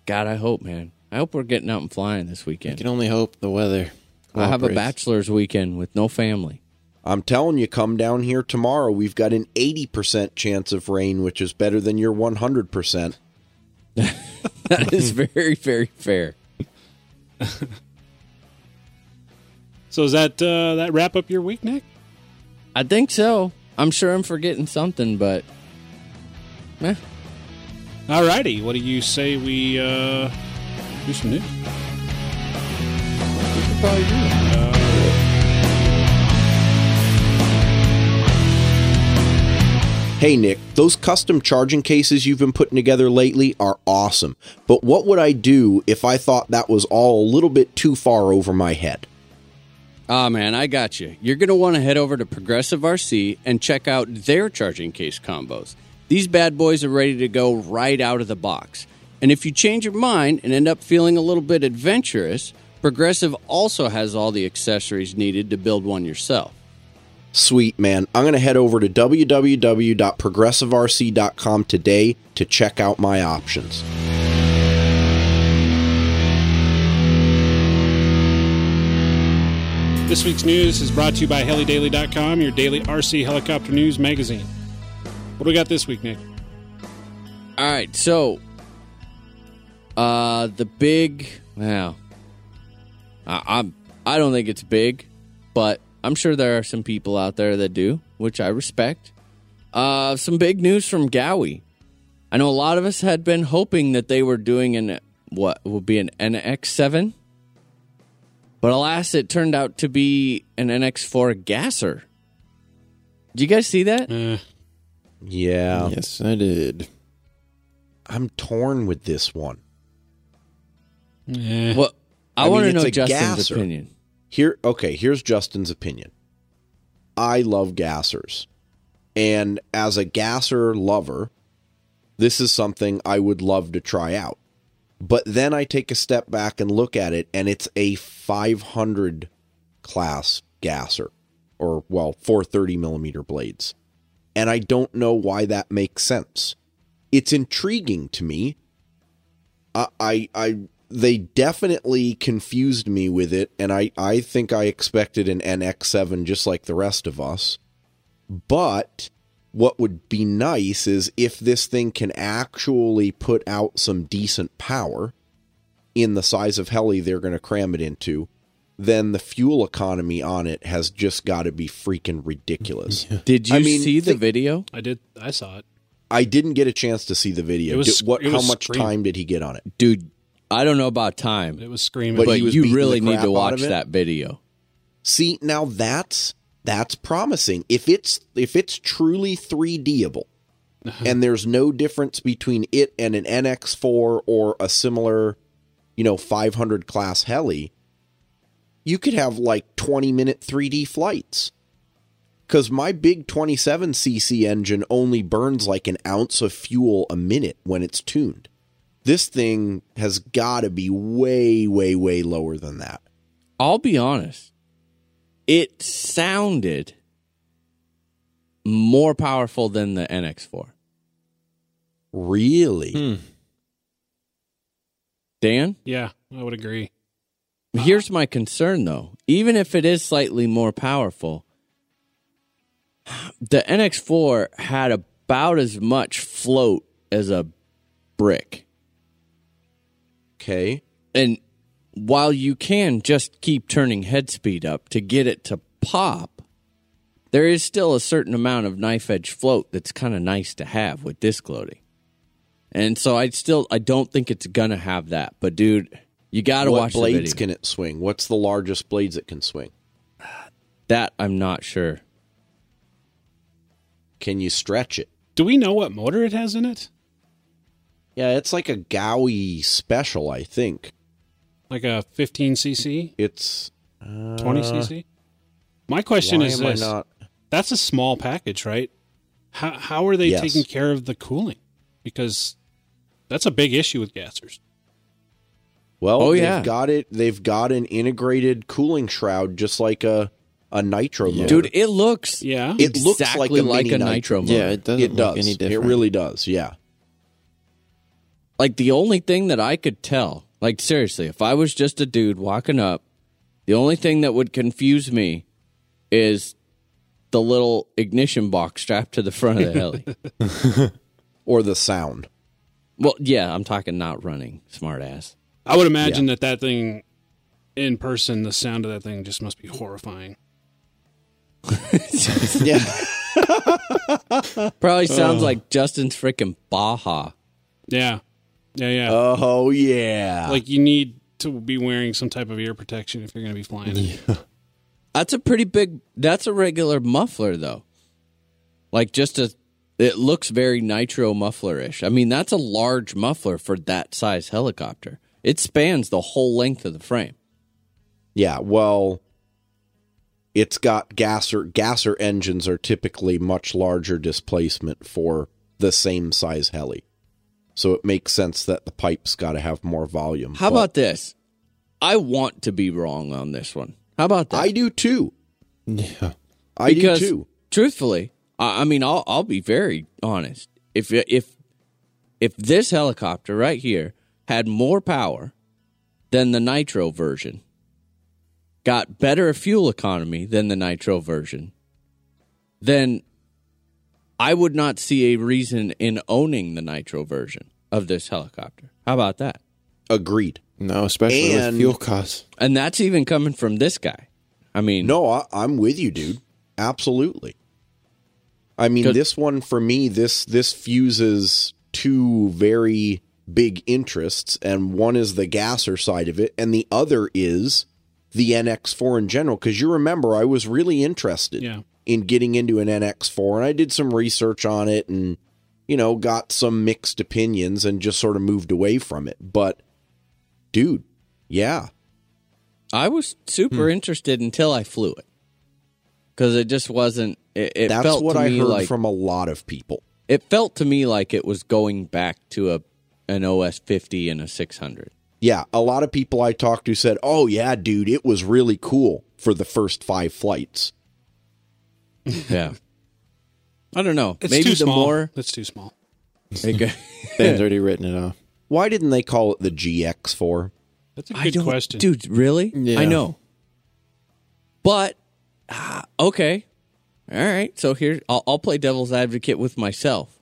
[0.05, 0.91] God, I hope, man.
[1.11, 2.76] I hope we're getting out and flying this weekend.
[2.76, 3.91] I can only hope the weather.
[4.36, 6.61] I have a bachelor's weekend with no family.
[7.05, 8.91] I'm telling you, come down here tomorrow.
[8.91, 13.17] We've got an 80% chance of rain, which is better than your 100%.
[13.95, 16.35] That is very, very fair.
[19.95, 21.81] So is that uh, that wrap up your week, Nick?
[22.75, 23.53] I think so.
[23.77, 25.45] I'm sure I'm forgetting something, but
[26.81, 26.95] eh,
[28.07, 30.29] Alrighty, what do you say we uh,
[31.05, 31.43] do some news?
[40.26, 44.36] Hey, Nick, those custom charging cases you've been putting together lately are awesome.
[44.65, 47.95] But what would I do if I thought that was all a little bit too
[47.95, 49.05] far over my head?
[50.09, 51.15] Ah, man, I got you.
[51.21, 54.91] You're going to want to head over to Progressive RC and check out their charging
[54.91, 55.76] case combos.
[56.07, 58.88] These bad boys are ready to go right out of the box.
[59.21, 62.51] And if you change your mind and end up feeling a little bit adventurous,
[62.82, 66.51] Progressive also has all the accessories needed to build one yourself.
[67.36, 68.07] Sweet, man.
[68.15, 73.83] I'm going to head over to www.progressiverc.com today to check out my options.
[80.07, 84.45] This week's news is brought to you by HeliDaily.com, your daily RC helicopter news magazine.
[85.36, 86.17] What do we got this week, Nick?
[87.57, 88.39] All right, so
[89.97, 91.27] uh the big
[91.57, 91.97] well
[93.27, 93.75] I, I'm
[94.05, 95.05] I don't think it's big,
[95.53, 99.11] but I'm sure there are some people out there that do, which I respect.
[99.73, 101.61] Uh some big news from Gaui.
[102.31, 104.99] I know a lot of us had been hoping that they were doing an
[105.29, 107.13] what would be an NX7,
[108.61, 112.03] but alas, it turned out to be an NX4 gasser.
[113.35, 114.09] Did you guys see that?
[114.11, 114.37] Eh,
[115.21, 115.89] Yeah.
[115.89, 116.87] Yes, I did.
[118.05, 119.57] I'm torn with this one.
[121.33, 121.73] eh.
[121.75, 121.91] Well,
[122.37, 123.55] I, I want to mean, it's know Justin's gasser.
[123.55, 123.94] opinion.
[124.30, 126.11] Here, okay, here's Justin's opinion.
[127.17, 128.47] I love gassers.
[129.15, 131.32] And as a gasser lover,
[132.17, 134.38] this is something I would love to try out.
[134.99, 139.30] But then I take a step back and look at it, and it's a 500
[139.82, 141.11] class gasser,
[141.59, 143.73] or, well, 430 millimeter blades.
[144.36, 146.55] And I don't know why that makes sense.
[147.11, 148.57] It's intriguing to me.
[149.73, 150.59] I, I, I
[150.89, 156.45] they definitely confused me with it, and I, I think I expected an NX7 just
[156.45, 157.57] like the rest of us.
[158.29, 159.09] But
[159.51, 165.13] what would be nice is if this thing can actually put out some decent power
[165.93, 168.27] in the size of heli they're going to cram it into,
[168.77, 173.03] then the fuel economy on it has just got to be freaking ridiculous.
[173.25, 174.65] Did you I mean, see the think- video?
[174.73, 174.99] I did.
[175.19, 175.65] I saw it.
[176.11, 177.73] I didn't get a chance to see the video.
[177.73, 178.23] It was Did- what?
[178.23, 178.88] How much screaming.
[178.88, 179.63] time did he get on it?
[179.77, 180.11] Dude,
[180.51, 182.17] I don't know about time, It was screaming.
[182.17, 184.39] But but was you really need to watch that video.
[185.03, 186.33] See, now that's
[186.63, 187.65] that's promising.
[187.69, 190.23] If it's if it's truly 3Dable
[190.85, 191.03] uh-huh.
[191.05, 195.37] and there's no difference between it and an NX4 or a similar,
[195.95, 197.71] you know, 500 class heli,
[198.83, 201.51] you could have like 20 minute 3D flights.
[202.47, 207.81] Cuz my big 27cc engine only burns like an ounce of fuel a minute when
[207.81, 208.47] it's tuned.
[209.05, 213.01] This thing has got to be way way way lower than that.
[213.59, 214.51] I'll be honest.
[215.47, 216.95] It sounded
[218.65, 220.71] more powerful than the NX4.
[222.11, 222.91] Really?
[222.91, 223.21] Hmm.
[225.41, 225.75] Dan?
[225.83, 226.89] yeah, I would agree.
[227.73, 229.11] Here's my concern though.
[229.27, 231.45] Even if it is slightly more powerful,
[233.39, 237.45] the NX4 had about as much float as a
[238.17, 238.64] brick.
[240.45, 240.83] Okay.
[241.15, 241.39] And
[241.93, 246.43] while you can just keep turning head speed up to get it to pop,
[247.31, 250.65] there is still a certain amount of knife edge float that's kind of nice to
[250.65, 251.79] have with disc loading.
[252.71, 255.35] And so I still I don't think it's gonna have that.
[255.39, 257.37] But dude, you got to what watch the blades video.
[257.37, 257.99] can it swing?
[257.99, 259.71] What's the largest blades it can swing?
[260.89, 262.01] that I'm not sure.
[264.19, 265.09] Can you stretch it?
[265.33, 266.89] Do we know what motor it has in it?
[268.16, 270.91] Yeah, it's like a Gaui special, I think.
[271.70, 275.05] Like a 15cc, It's uh, 20cc?
[275.88, 277.07] My question why is am I this: not?
[277.49, 278.89] That's a small package, right?
[279.51, 280.41] How how are they Yes.
[280.41, 281.57] taking care of the cooling?
[282.03, 282.55] Because
[283.30, 284.59] that's a big issue with gassers.
[285.99, 286.61] Well, Oh, they've yeah.
[286.63, 287.07] got it.
[287.11, 290.32] They've got an integrated cooling shroud, just like a
[290.72, 291.47] a nitro motor.
[291.47, 292.76] Dude, it looks Yeah.
[292.78, 294.53] it looks like exactly a, like a nitro motor.
[294.53, 295.59] Yeah, it doesn't It look does.
[295.59, 296.47] any It really does.
[296.47, 296.74] Yeah.
[298.57, 302.05] Like the only thing that I could tell, like seriously, if I was just a
[302.05, 303.03] dude walking up,
[303.65, 305.45] the only thing that would confuse me
[306.11, 306.55] is
[307.31, 310.91] the little ignition box strapped to the front of the heli.
[311.47, 312.27] Or the sound.
[312.97, 315.35] well, yeah, I'm talking not running, smart ass.
[315.63, 317.03] I would imagine that that thing
[317.75, 320.37] in person, the sound of that thing just must be horrifying.
[322.63, 322.83] Yeah.
[324.79, 325.45] Probably sounds oh.
[325.45, 327.31] like Justin's freaking Baja.
[327.87, 328.19] Yeah.
[328.76, 329.07] Yeah, yeah.
[329.11, 330.47] oh yeah.
[330.49, 333.59] like you need to be wearing some type of ear protection if you're going to
[333.59, 334.21] be flying it.
[335.13, 336.01] That's a pretty big.
[336.17, 337.84] That's a regular muffler, though.
[338.91, 339.55] Like just a.
[339.97, 342.03] It looks very nitro muffler-ish.
[342.03, 345.19] I mean, that's a large muffler for that size helicopter.
[345.41, 347.36] It spans the whole length of the frame.
[348.34, 349.21] Yeah, well,
[350.53, 355.47] it's got gasser gasser engines are typically much larger displacement for
[355.78, 357.04] the same size heli.
[357.76, 360.55] So it makes sense that the pipe's got to have more volume.
[360.55, 361.36] How But about this?
[362.01, 363.95] I want to be wrong on this one.
[364.17, 364.57] How about that?
[364.57, 365.34] I do too.
[365.86, 366.34] Yeah.
[366.78, 367.47] I because do too.
[367.71, 370.69] truthfully, I, I mean, I'll I'll be very honest.
[370.93, 371.55] If if
[372.39, 374.13] if this helicopter right here
[374.47, 375.53] had more power
[376.32, 377.61] than the nitro version,
[378.84, 381.71] got better fuel economy than the nitro version,
[382.82, 383.21] then
[384.39, 388.91] I would not see a reason in owning the nitro version of this helicopter.
[389.07, 389.61] How about that?
[390.09, 390.59] Agreed.
[390.77, 392.45] No, especially And- with fuel costs.
[392.57, 394.27] And that's even coming from this guy.
[394.73, 396.39] I mean, No, I, I'm with you, dude.
[396.77, 397.55] Absolutely.
[398.77, 403.21] I mean, this one for me, this this fuses two very
[403.51, 407.86] big interests, and one is the gasser side of it, and the other is
[408.31, 409.55] the NX4 in general.
[409.55, 411.83] Because you remember, I was really interested Yeah.
[412.05, 415.37] In getting into an NX4 and I did some research on it and
[415.87, 419.37] you know, got some mixed opinions and just sort of moved away from it.
[419.39, 419.81] But
[420.71, 421.03] dude,
[421.47, 421.89] yeah.
[422.93, 423.89] I was super hmm.
[423.89, 425.25] interested until I flew it
[426.35, 427.37] because it just wasn't.
[427.53, 430.03] It, it That's felt what I heard like from a lot of people.
[430.27, 432.81] it felt to me like it was going back to a
[433.27, 435.11] an OS fifty and a six hundred.
[435.41, 438.77] Yeah, a lot of people I talked to said, "Oh yeah, dude, it was really
[438.79, 440.93] cool for the first 5 flights."
[442.49, 442.73] Yeah,
[443.95, 444.38] I don't know.
[444.41, 445.05] It's Maybe too the small.
[445.05, 445.93] more It's too small.
[446.63, 448.36] Ben's already written it off.
[448.67, 450.71] Why didn't they call it the GX4?
[451.15, 451.99] That's a I good don't, question.
[451.99, 452.28] dude.
[452.28, 452.71] Really?
[452.76, 452.99] Yeah.
[452.99, 453.38] I know.
[454.84, 455.17] But
[455.69, 456.65] ah, okay,
[457.32, 457.78] all right.
[457.80, 460.38] So here, I'll, I'll play devil's advocate with myself.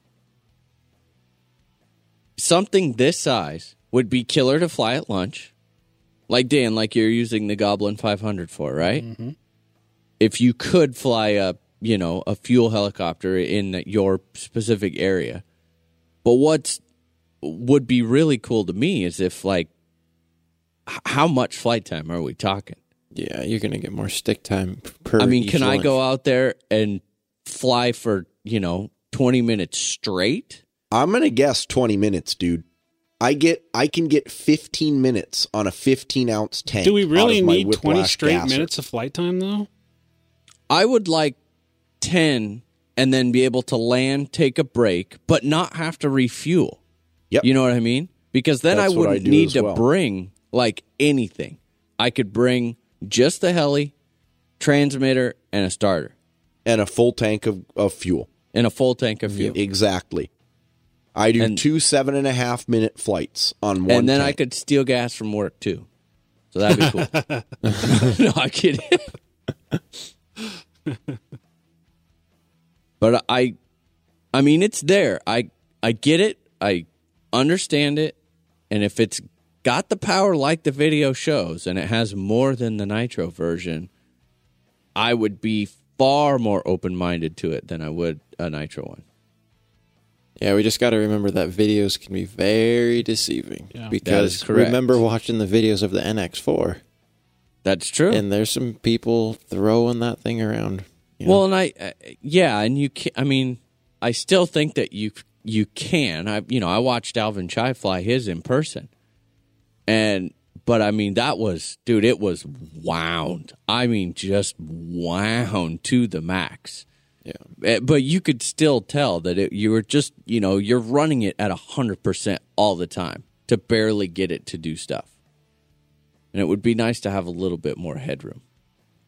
[2.37, 5.53] Something this size would be killer to fly at lunch,
[6.27, 9.35] like Dan, like you're using the Goblin 500 for, right?
[10.19, 11.53] If you could fly a,
[11.83, 15.43] you know, a fuel helicopter in your specific area,
[16.23, 16.79] but what's
[17.41, 19.67] would be really cool to me is if like
[20.89, 22.77] h- how much flight time are we talking?
[23.11, 25.19] Yeah, you're gonna get more stick time per.
[25.19, 27.01] I mean, each can I go out there and
[27.45, 30.63] fly for, you know, 20 minutes straight?
[30.91, 32.63] I'm going to guess 20 minutes, dude.
[33.19, 36.85] I get I can get 15 minutes on a 15 ounce tank.
[36.85, 38.47] Do we really need 20 straight gasser.
[38.47, 39.67] minutes of flight time, though?
[40.69, 41.37] I would like
[42.03, 42.61] 10
[42.97, 46.79] and then be able to land, take a break, but not have to refuel.
[47.31, 47.43] Yep.
[47.45, 48.09] You know what I mean?
[48.31, 49.75] Because then That's I wouldn't do need as to well.
[49.75, 51.57] bring like anything.
[51.97, 52.77] I could bring
[53.07, 53.95] just the heli,
[54.59, 56.15] transmitter, and a starter,
[56.65, 58.29] and a full tank of, of fuel.
[58.53, 59.53] and a full tank of fuel.
[59.57, 60.29] Exactly.
[61.15, 63.91] I do And- two seven and a half minute flights on one.
[63.91, 65.85] and then I could steal gas from work too.
[66.51, 67.07] So that'd be cool.
[68.25, 68.81] no, I kidding.
[73.03, 73.55] but I,
[74.33, 75.19] I mean, it's there.
[75.27, 75.49] I
[75.83, 76.39] I get it.
[76.61, 76.85] I
[77.33, 78.15] understand it.
[78.71, 79.19] And if it's
[79.63, 83.89] got the power like the video shows, and it has more than the nitro version,
[84.95, 89.03] I would be far more open minded to it than I would a nitro one.
[90.41, 93.69] Yeah, we just got to remember that videos can be very deceiving.
[93.75, 93.89] Yeah.
[93.89, 94.67] because correct.
[94.67, 96.77] remember watching the videos of the NX4,
[97.63, 98.11] That's true.
[98.13, 100.85] and there's some people throwing that thing around.
[101.23, 101.33] You know?
[101.33, 103.59] Well, and I, uh, yeah, and you can I mean,
[104.01, 105.11] I still think that you
[105.43, 106.27] you can.
[106.27, 108.89] I, you know, I watched Alvin Chai fly his in person,
[109.87, 110.33] and
[110.65, 113.51] but I mean, that was, dude, it was wound.
[113.67, 116.85] I mean, just wound to the max.
[117.23, 120.79] yeah, Eh, But you could still tell that it, you were just, you know, you're
[120.79, 125.09] running it at hundred percent all the time to barely get it to do stuff.
[126.31, 128.41] And it would be nice to have a little bit more headroom.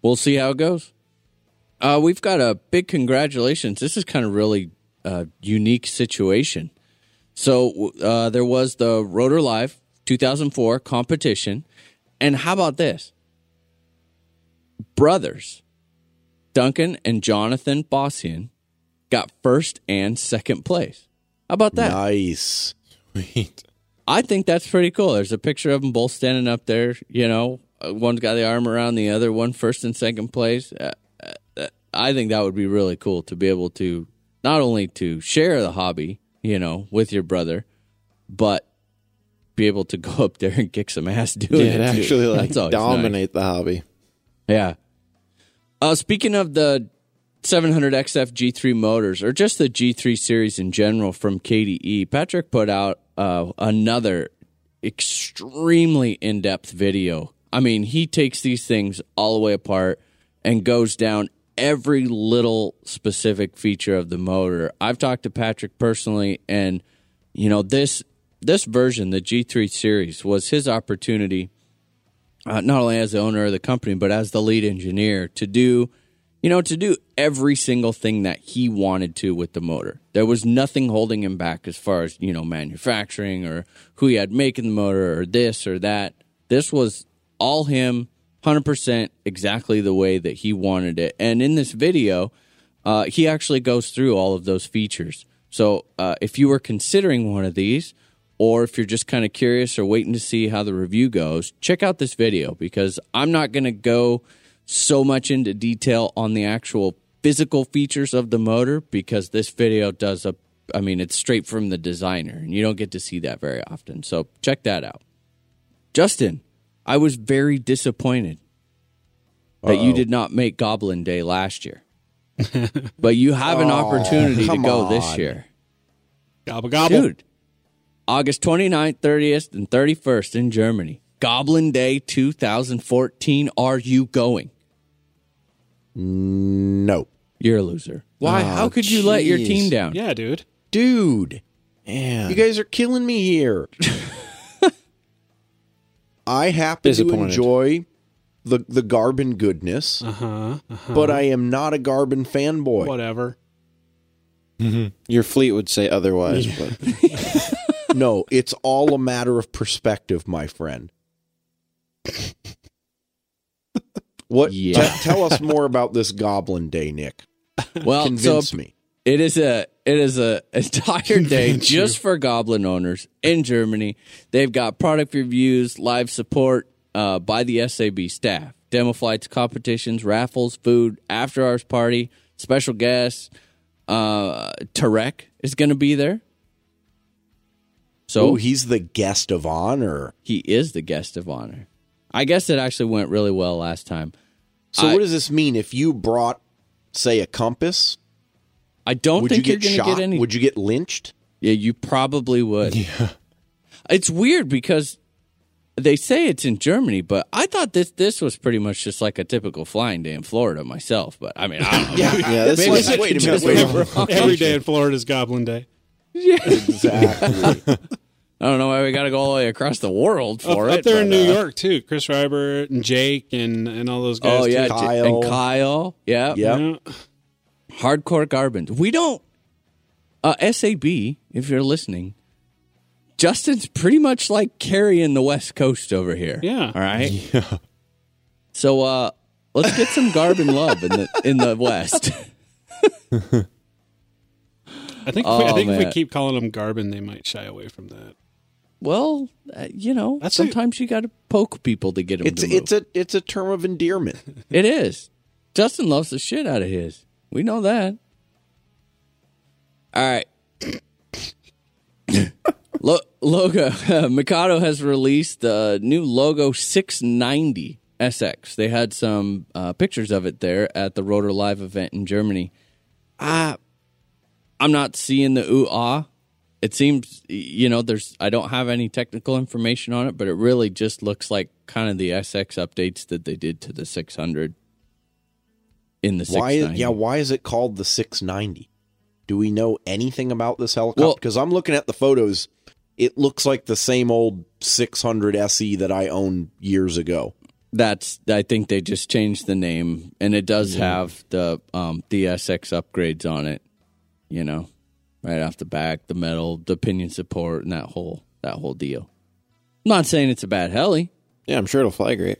[0.01, 0.91] We'll see how it goes.
[1.85, 3.79] Uh, we've got a big congratulations.
[3.79, 4.71] This is kind of really
[5.03, 6.71] uh, unique situation.
[7.35, 11.63] So uh, there was the Rotor Live 2004 competition,
[12.19, 13.11] and how about this?
[14.95, 15.61] Brothers
[16.55, 18.49] Duncan and Jonathan Bossian
[19.11, 21.07] got first and second place.
[21.49, 21.91] How about that?
[21.91, 22.73] nice.
[23.13, 23.63] Sweet.
[24.07, 25.13] I think that's pretty cool.
[25.13, 26.95] There's a picture of them both standing up there.
[27.09, 30.73] You know, Uh, one's got the arm around the other, one first and second place.
[31.95, 34.07] I think that would be really cool to be able to
[34.43, 37.65] not only to share the hobby, you know, with your brother,
[38.29, 38.67] but
[39.55, 41.81] be able to go up there and kick some ass doing Yeah, it.
[41.99, 42.71] actually like always nice.
[42.71, 43.83] dominate the hobby.
[44.47, 44.75] Yeah.
[45.81, 46.89] Uh, speaking of the
[47.43, 52.99] 700XF G3 motors, or just the G3 series in general from KDE, Patrick put out
[53.17, 54.29] uh, another
[54.83, 57.33] extremely in depth video.
[57.53, 59.99] I mean, he takes these things all the way apart
[60.43, 64.71] and goes down every little specific feature of the motor.
[64.79, 66.83] I've talked to Patrick personally, and
[67.33, 68.03] you know this
[68.41, 71.49] this version, the G3 series, was his opportunity
[72.45, 75.47] uh, not only as the owner of the company but as the lead engineer to
[75.47, 75.89] do
[76.41, 80.25] you know to do every single thing that he wanted to with the motor there
[80.25, 83.65] was nothing holding him back as far as you know manufacturing or
[83.95, 86.13] who he had making the motor or this or that
[86.47, 87.05] this was
[87.39, 88.07] all him
[88.45, 92.31] 100% exactly the way that he wanted it and in this video
[92.85, 97.33] uh, he actually goes through all of those features so uh, if you were considering
[97.33, 97.93] one of these
[98.37, 101.53] or if you're just kind of curious or waiting to see how the review goes,
[101.61, 104.23] check out this video because I'm not going to go
[104.65, 109.91] so much into detail on the actual physical features of the motor because this video
[109.91, 110.35] does a
[110.73, 113.63] I mean it's straight from the designer and you don't get to see that very
[113.67, 114.03] often.
[114.03, 115.03] So check that out.
[115.93, 116.41] Justin,
[116.85, 118.39] I was very disappointed
[119.63, 121.81] that you did not make Goblin Day last year.
[122.99, 125.45] but you have an Oh, opportunity to come go this year.
[126.45, 127.01] Gobble gobble.
[127.01, 127.23] Dude,
[128.07, 131.01] August 29th, 30th, and 31st in Germany.
[131.19, 133.49] Goblin Day 2014.
[133.57, 134.51] Are you going?
[135.95, 137.07] No.
[137.39, 138.03] You're a loser.
[138.19, 138.41] Why?
[138.41, 139.93] Oh, How could you let your team down?
[139.95, 140.43] Yeah, dude.
[140.71, 141.41] Dude,
[141.85, 142.27] Yeah.
[142.29, 143.69] you guys are killing me here.
[146.27, 147.85] I happen to enjoy
[148.43, 150.25] the the Garbin goodness, Uh huh.
[150.69, 150.93] Uh-huh.
[150.93, 152.87] but I am not a Garbin fanboy.
[152.87, 153.37] Whatever.
[155.07, 157.53] Your fleet would say otherwise, but
[157.95, 160.91] No, it's all a matter of perspective, my friend.
[164.27, 164.51] What?
[164.53, 164.81] Yeah.
[164.81, 167.23] te- tell us more about this Goblin Day, Nick.
[167.83, 168.74] Well, so Convince me.
[169.05, 173.97] It is a it is a entire day just for Goblin owners in Germany.
[174.31, 180.55] They've got product reviews, live support uh, by the SAB staff, demo flights, competitions, raffles,
[180.57, 183.29] food, after hours party, special guests.
[183.87, 186.21] Uh, Tarek is going to be there,
[188.07, 190.15] so oh, he's the guest of honor.
[190.23, 191.67] he is the guest of honor.
[192.11, 194.13] I guess it actually went really well last time.
[194.71, 195.55] So I- what does this mean?
[195.55, 196.41] If you brought,
[196.93, 197.97] say, a compass,
[198.85, 200.19] I don't would you think you are going to get any.
[200.19, 201.13] Would you get lynched?
[201.39, 202.75] Yeah, you probably would.
[202.75, 203.09] Yeah.
[203.89, 204.97] It's weird because
[205.75, 209.19] they say it's in Germany, but I thought this this was pretty much just like
[209.19, 211.17] a typical flying day in Florida myself.
[211.19, 211.95] But I mean, I don't know.
[211.95, 214.09] yeah, this Maybe is wait a minute, wait a minute.
[214.09, 215.67] Every day in Florida is Goblin Day.
[216.17, 217.77] Yeah, exactly.
[218.39, 220.69] I don't know why we got to go all the way across the world for
[220.69, 220.79] up it.
[220.79, 221.81] Up there in New uh, York too.
[221.81, 224.43] Chris Reiber and Jake and and all those guys.
[224.43, 224.73] Oh yeah, too.
[224.73, 225.05] Kyle.
[225.05, 225.95] and Kyle.
[226.05, 226.37] Yeah, Yep.
[226.37, 226.93] Yeah.
[227.79, 228.71] Hardcore Garbins.
[228.71, 229.21] We don't.
[230.23, 232.15] Uh, Sab, if you're listening,
[233.17, 236.39] Justin's pretty much like carrying the West Coast over here.
[236.43, 236.71] Yeah.
[236.73, 237.11] All right.
[237.33, 237.57] Yeah.
[238.53, 239.11] So uh,
[239.53, 242.09] let's get some Garbin love in the in the West.
[245.07, 247.67] I think Oh, I think if we keep calling them Garbin, they might shy away
[247.67, 248.15] from that.
[248.81, 252.27] well, uh, you know, That's a- sometimes you got to poke people to get them
[252.27, 252.57] it's to move.
[252.61, 254.45] it's a it's a term of endearment.
[254.49, 255.09] It is.
[255.53, 257.05] Justin loves the shit out of his.
[257.35, 257.97] We know that.
[259.93, 260.25] All right.
[262.79, 263.71] Lo- logo
[264.09, 268.55] Mikado has released the new logo 690 SX.
[268.55, 272.53] They had some uh, pictures of it there at the Rotor Live event in Germany.
[273.19, 273.57] I,
[274.61, 276.05] I'm not seeing the ooh ah.
[276.61, 280.35] It seems you know there's I don't have any technical information on it, but it
[280.35, 284.55] really just looks like kind of the SX updates that they did to the 600
[286.03, 286.51] in the Why?
[286.53, 286.79] 690.
[286.79, 286.89] Yeah.
[286.89, 288.69] Why is it called the 690?
[289.27, 291.01] Do we know anything about this helicopter?
[291.03, 292.47] Well- Because I'm looking at the photos.
[292.97, 297.33] It looks like the same old 600 SE that I owned years ago.
[297.73, 302.23] That's I think they just changed the name and it does have the um the
[302.25, 303.61] SX upgrades on it,
[304.29, 304.69] you know.
[305.23, 309.09] Right off the back, the metal, the pinion support and that whole that whole deal.
[309.85, 311.11] I'm not saying it's a bad heli.
[311.47, 312.37] yeah, I'm sure it'll fly great.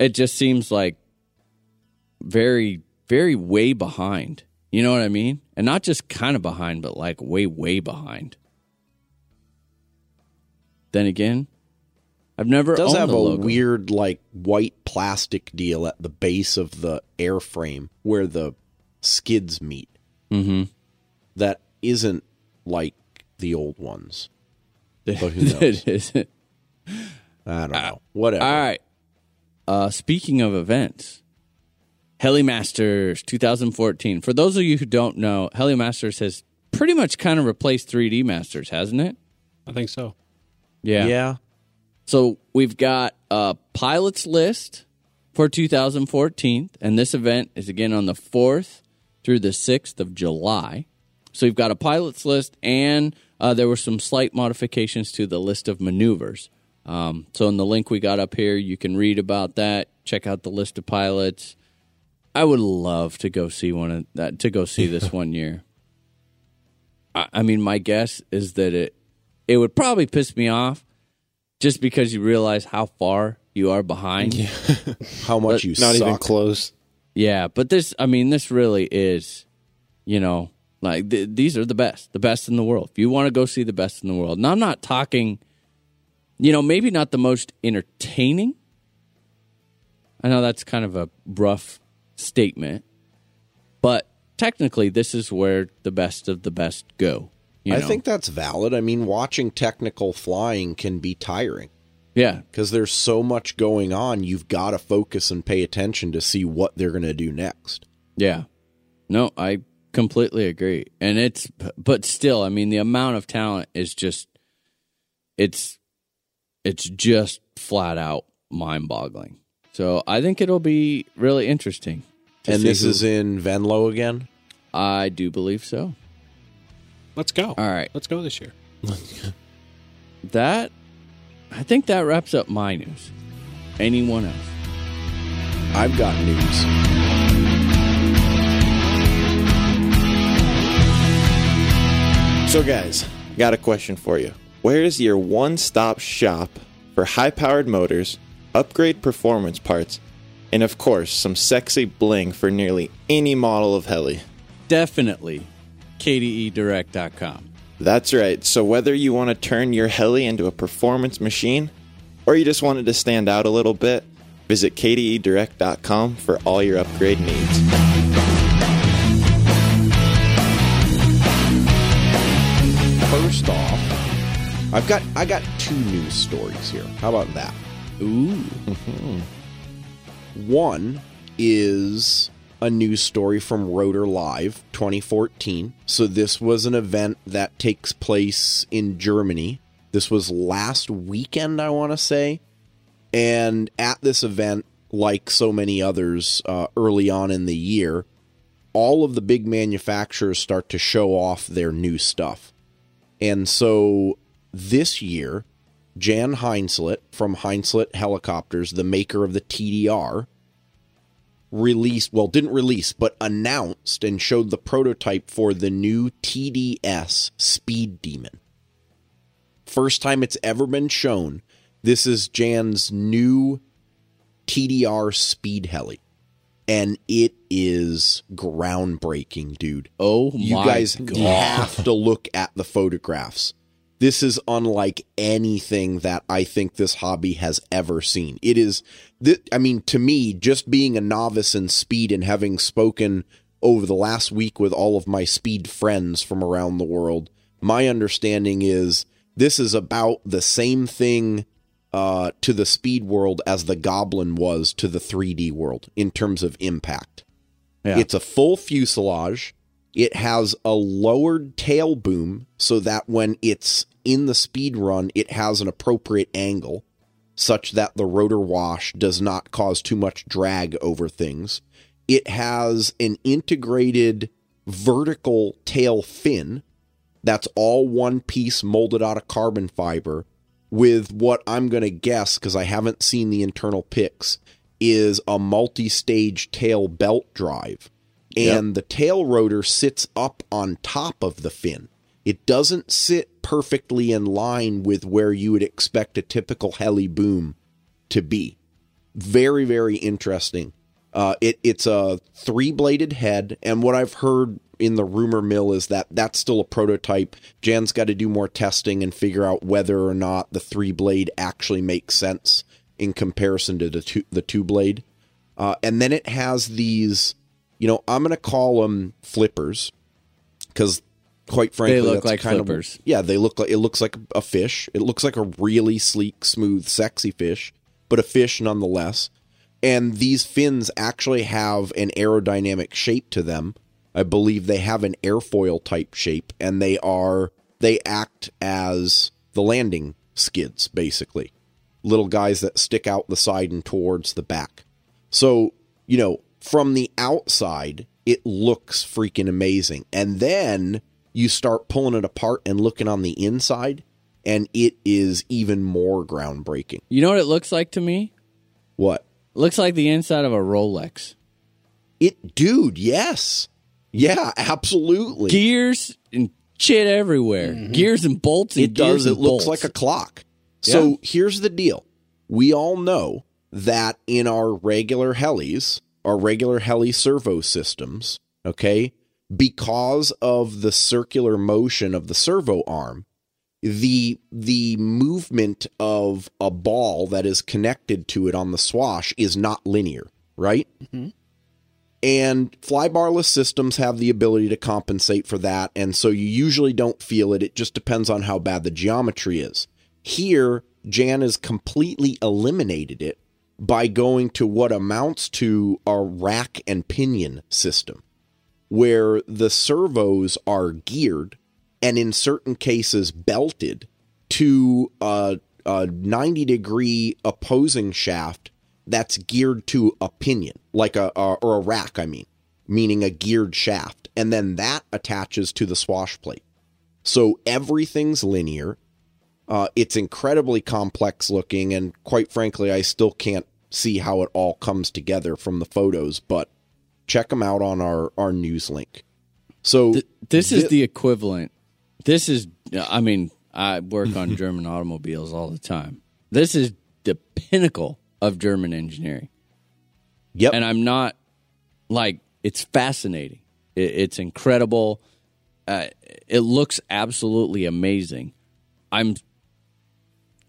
[0.00, 0.96] It just seems like
[2.20, 4.44] very very way behind.
[4.72, 5.40] You know what I mean?
[5.56, 8.36] And not just kind of behind, but like way way behind.
[10.92, 11.46] Then again,
[12.38, 13.42] I've never It does have a logo.
[13.42, 18.54] weird like white plastic deal at the base of the airframe where the
[19.00, 19.88] skids meet.
[20.30, 20.68] Mhm.
[21.36, 22.24] That isn't
[22.64, 22.94] like
[23.38, 24.28] the old ones.
[25.04, 25.62] But who knows?
[25.62, 26.28] It isn't.
[27.46, 28.00] I don't know.
[28.12, 28.44] Whatever.
[28.44, 28.80] All right.
[29.68, 31.22] Uh, speaking of events,
[32.24, 34.22] Helimasters 2014.
[34.22, 36.42] For those of you who don't know, Helimasters has
[36.72, 39.18] pretty much kind of replaced 3D Masters, hasn't it?
[39.66, 40.14] I think so.
[40.80, 41.04] yeah.
[41.04, 41.34] Yeah.
[42.06, 44.86] So we've got a pilots list
[45.34, 48.80] for 2014, and this event is again on the 4th
[49.22, 50.86] through the 6th of July.
[51.34, 55.40] So we've got a pilots list, and uh, there were some slight modifications to the
[55.40, 56.48] list of maneuvers.
[56.86, 59.88] Um, so in the link we got up here, you can read about that.
[60.04, 61.56] Check out the list of pilots.
[62.34, 65.62] I would love to go see one of that to go see this one year.
[67.14, 68.94] I, I mean, my guess is that it
[69.46, 70.84] it would probably piss me off
[71.60, 74.34] just because you realize how far you are behind.
[74.34, 74.48] Yeah,
[75.24, 76.06] How much you Not suck.
[76.08, 76.72] even close.
[77.14, 79.46] Yeah, but this, I mean, this really is,
[80.04, 80.50] you know,
[80.80, 82.88] like th- these are the best, the best in the world.
[82.90, 85.38] If you want to go see the best in the world, and I'm not talking,
[86.38, 88.54] you know, maybe not the most entertaining.
[90.24, 91.78] I know that's kind of a rough
[92.16, 92.84] statement,
[93.82, 97.30] but technically, this is where the best of the best go.
[97.64, 98.74] you I think that's valid.
[98.74, 101.70] I mean, watching technical flying can be tiring
[102.14, 104.22] yeah, because there's so much going on.
[104.22, 107.86] You've got to focus and pay attention to see what they're going to do next.
[108.16, 108.44] Yeah.
[109.08, 109.62] No, I
[109.92, 110.86] completely agree.
[111.00, 114.28] And it's, but still, I mean, the amount of talent is just,
[115.36, 115.78] it's,
[116.62, 119.38] it's just flat out mind boggling.
[119.74, 122.04] So I think it'll be really interesting.
[122.44, 124.28] to And see this who- is in Venlo again.
[124.72, 125.94] I do believe so.
[127.16, 127.54] Let's go.
[127.58, 127.90] All right.
[127.94, 128.52] Let's go this year.
[130.32, 130.72] That,
[131.52, 133.10] I think that wraps up my news.
[133.78, 134.34] Anyone else?
[135.74, 136.64] I've got news.
[142.50, 143.04] So, guys,
[143.36, 144.32] got a question for you.
[144.62, 146.48] Where is your one stop shop
[146.94, 148.16] for high powered motors,
[148.54, 150.00] upgrade performance parts,
[150.52, 154.20] and of course, some sexy bling for nearly any model of heli?
[154.68, 155.46] Definitely
[155.98, 157.50] KDEDirect.com.
[157.80, 158.44] That's right.
[158.44, 161.70] So, whether you want to turn your heli into a performance machine
[162.26, 164.04] or you just wanted to stand out a little bit,
[164.48, 167.58] visit kdedirect.com for all your upgrade needs.
[173.10, 176.84] First off, I've got I got two news stories here.
[176.98, 177.54] How about that?
[178.00, 178.44] Ooh.
[180.34, 181.00] One
[181.38, 182.30] is
[182.60, 185.74] a news story from Rotor Live 2014.
[185.86, 189.60] So this was an event that takes place in Germany.
[189.92, 192.40] This was last weekend, I want to say.
[193.12, 198.06] And at this event, like so many others uh, early on in the year,
[198.72, 202.52] all of the big manufacturers start to show off their new stuff.
[203.20, 204.18] And so
[204.52, 205.44] this year,
[205.96, 210.26] Jan Henseleit from Henseleit Helicopters, the maker of the TDR,
[211.50, 218.02] released, well, didn't release, but announced and showed the prototype for the new TDS Speed
[218.02, 218.40] Demon.
[219.66, 221.42] First time it's ever been shown.
[221.82, 223.60] This is Jan's new
[224.46, 226.00] TDR Speed Heli.
[226.66, 231.16] And it is groundbreaking, dude Oh you guys God.
[231.18, 233.52] have to look at the photographs.
[233.98, 238.38] This is unlike anything that I think this hobby has ever seen.
[238.42, 238.82] It is,
[239.22, 243.24] th- I mean, to me, just being a novice in speed and having spoken
[243.62, 247.30] over the last week with all of my speed friends from around the world,
[247.60, 249.06] my understanding is
[249.36, 251.46] this is about the same thing
[251.92, 256.42] uh, to the speed world as the Goblin was to the 3D world in terms
[256.42, 257.24] of impact.
[257.84, 257.98] Yeah.
[257.98, 259.54] It's a full fuselage.
[259.94, 265.32] It has a lowered tail boom so that when it's in the speed run, it
[265.32, 266.84] has an appropriate angle
[267.36, 271.62] such that the rotor wash does not cause too much drag over things.
[272.06, 274.30] It has an integrated
[274.66, 276.62] vertical tail fin
[277.24, 280.26] that's all one piece molded out of carbon fiber
[280.70, 284.38] with what I'm going to guess because I haven't seen the internal pics
[284.78, 287.90] is a multi-stage tail belt drive
[288.36, 291.88] and the tail rotor sits up on top of the fin.
[292.24, 297.54] It doesn't sit perfectly in line with where you would expect a typical heli boom
[298.08, 298.56] to be.
[299.14, 300.72] Very, very interesting.
[301.12, 305.72] Uh, it it's a three bladed head, and what I've heard in the rumor mill
[305.72, 307.36] is that that's still a prototype.
[307.62, 311.30] Jan's got to do more testing and figure out whether or not the three blade
[311.38, 312.64] actually makes sense
[312.98, 315.04] in comparison to the two the two blade.
[315.56, 317.36] Uh, and then it has these,
[317.78, 319.92] you know, I'm gonna call them flippers
[320.68, 321.02] because
[321.48, 322.96] quite frankly, they look like kind flippers.
[322.96, 324.88] Of, yeah, they look like it looks like a fish.
[324.94, 327.72] It looks like a really sleek, smooth, sexy fish,
[328.08, 329.30] but a fish nonetheless.
[329.82, 333.74] And these fins actually have an aerodynamic shape to them.
[334.14, 339.62] I believe they have an airfoil type shape, and they are they act as the
[339.62, 341.52] landing skids, basically.
[342.02, 344.84] Little guys that stick out the side and towards the back.
[345.30, 345.74] So,
[346.06, 350.06] you know, from the outside, it looks freaking amazing.
[350.12, 351.02] And then
[351.34, 354.02] you start pulling it apart and looking on the inside,
[354.46, 357.00] and it is even more groundbreaking.
[357.10, 358.32] You know what it looks like to me?
[358.96, 359.26] What?
[359.54, 361.34] It looks like the inside of a Rolex.
[362.18, 363.68] It, dude, yes.
[364.10, 365.50] Yeah, absolutely.
[365.50, 367.72] Gears and shit everywhere.
[367.74, 367.92] Mm-hmm.
[367.92, 369.26] Gears and bolts and it does.
[369.26, 369.66] It looks bolts.
[369.66, 370.44] like a clock.
[370.80, 371.16] So Yeah.
[371.22, 372.06] here's the deal.
[372.48, 379.12] We all know that in our regular helis, our regular heli servo systems, okay,
[379.54, 383.26] because of the circular motion of the servo arm,
[383.82, 389.56] the the movement of a ball that is connected to it on the swash is
[389.56, 390.26] not linear,
[390.56, 390.88] right?
[391.02, 391.28] Mm-hmm.
[392.22, 397.22] And flybarless systems have the ability to compensate for that, and so you usually don't
[397.22, 397.62] feel it.
[397.62, 399.86] It just depends on how bad the geometry is.
[400.22, 403.38] Here, Jan has completely eliminated it
[403.78, 408.22] by going to what amounts to a rack and pinion system,
[408.88, 411.58] where the servos are geared
[412.00, 414.06] and in certain cases belted
[414.50, 418.70] to a, a 90 degree opposing shaft
[419.06, 422.46] that's geared to a pinion, like a, a or a rack, I mean,
[422.86, 426.62] meaning a geared shaft, and then that attaches to the swash plate.
[427.22, 428.98] So everything's linear.
[429.68, 434.74] Uh, it's incredibly complex looking, and quite frankly, I still can't see how it all
[434.74, 436.40] comes together from the photos.
[436.40, 436.68] But
[437.26, 439.24] check them out on our our news link.
[439.82, 441.72] So Th- this is thi- the equivalent.
[442.24, 446.22] This is, I mean, I work on German automobiles all the time.
[446.50, 446.92] This is
[447.24, 449.48] the pinnacle of German engineering.
[450.54, 451.36] yep, And I'm not
[452.08, 453.60] like, it's fascinating.
[453.94, 455.20] It, it's incredible.
[455.86, 456.06] Uh,
[456.46, 458.54] it looks absolutely amazing.
[459.12, 459.34] I'm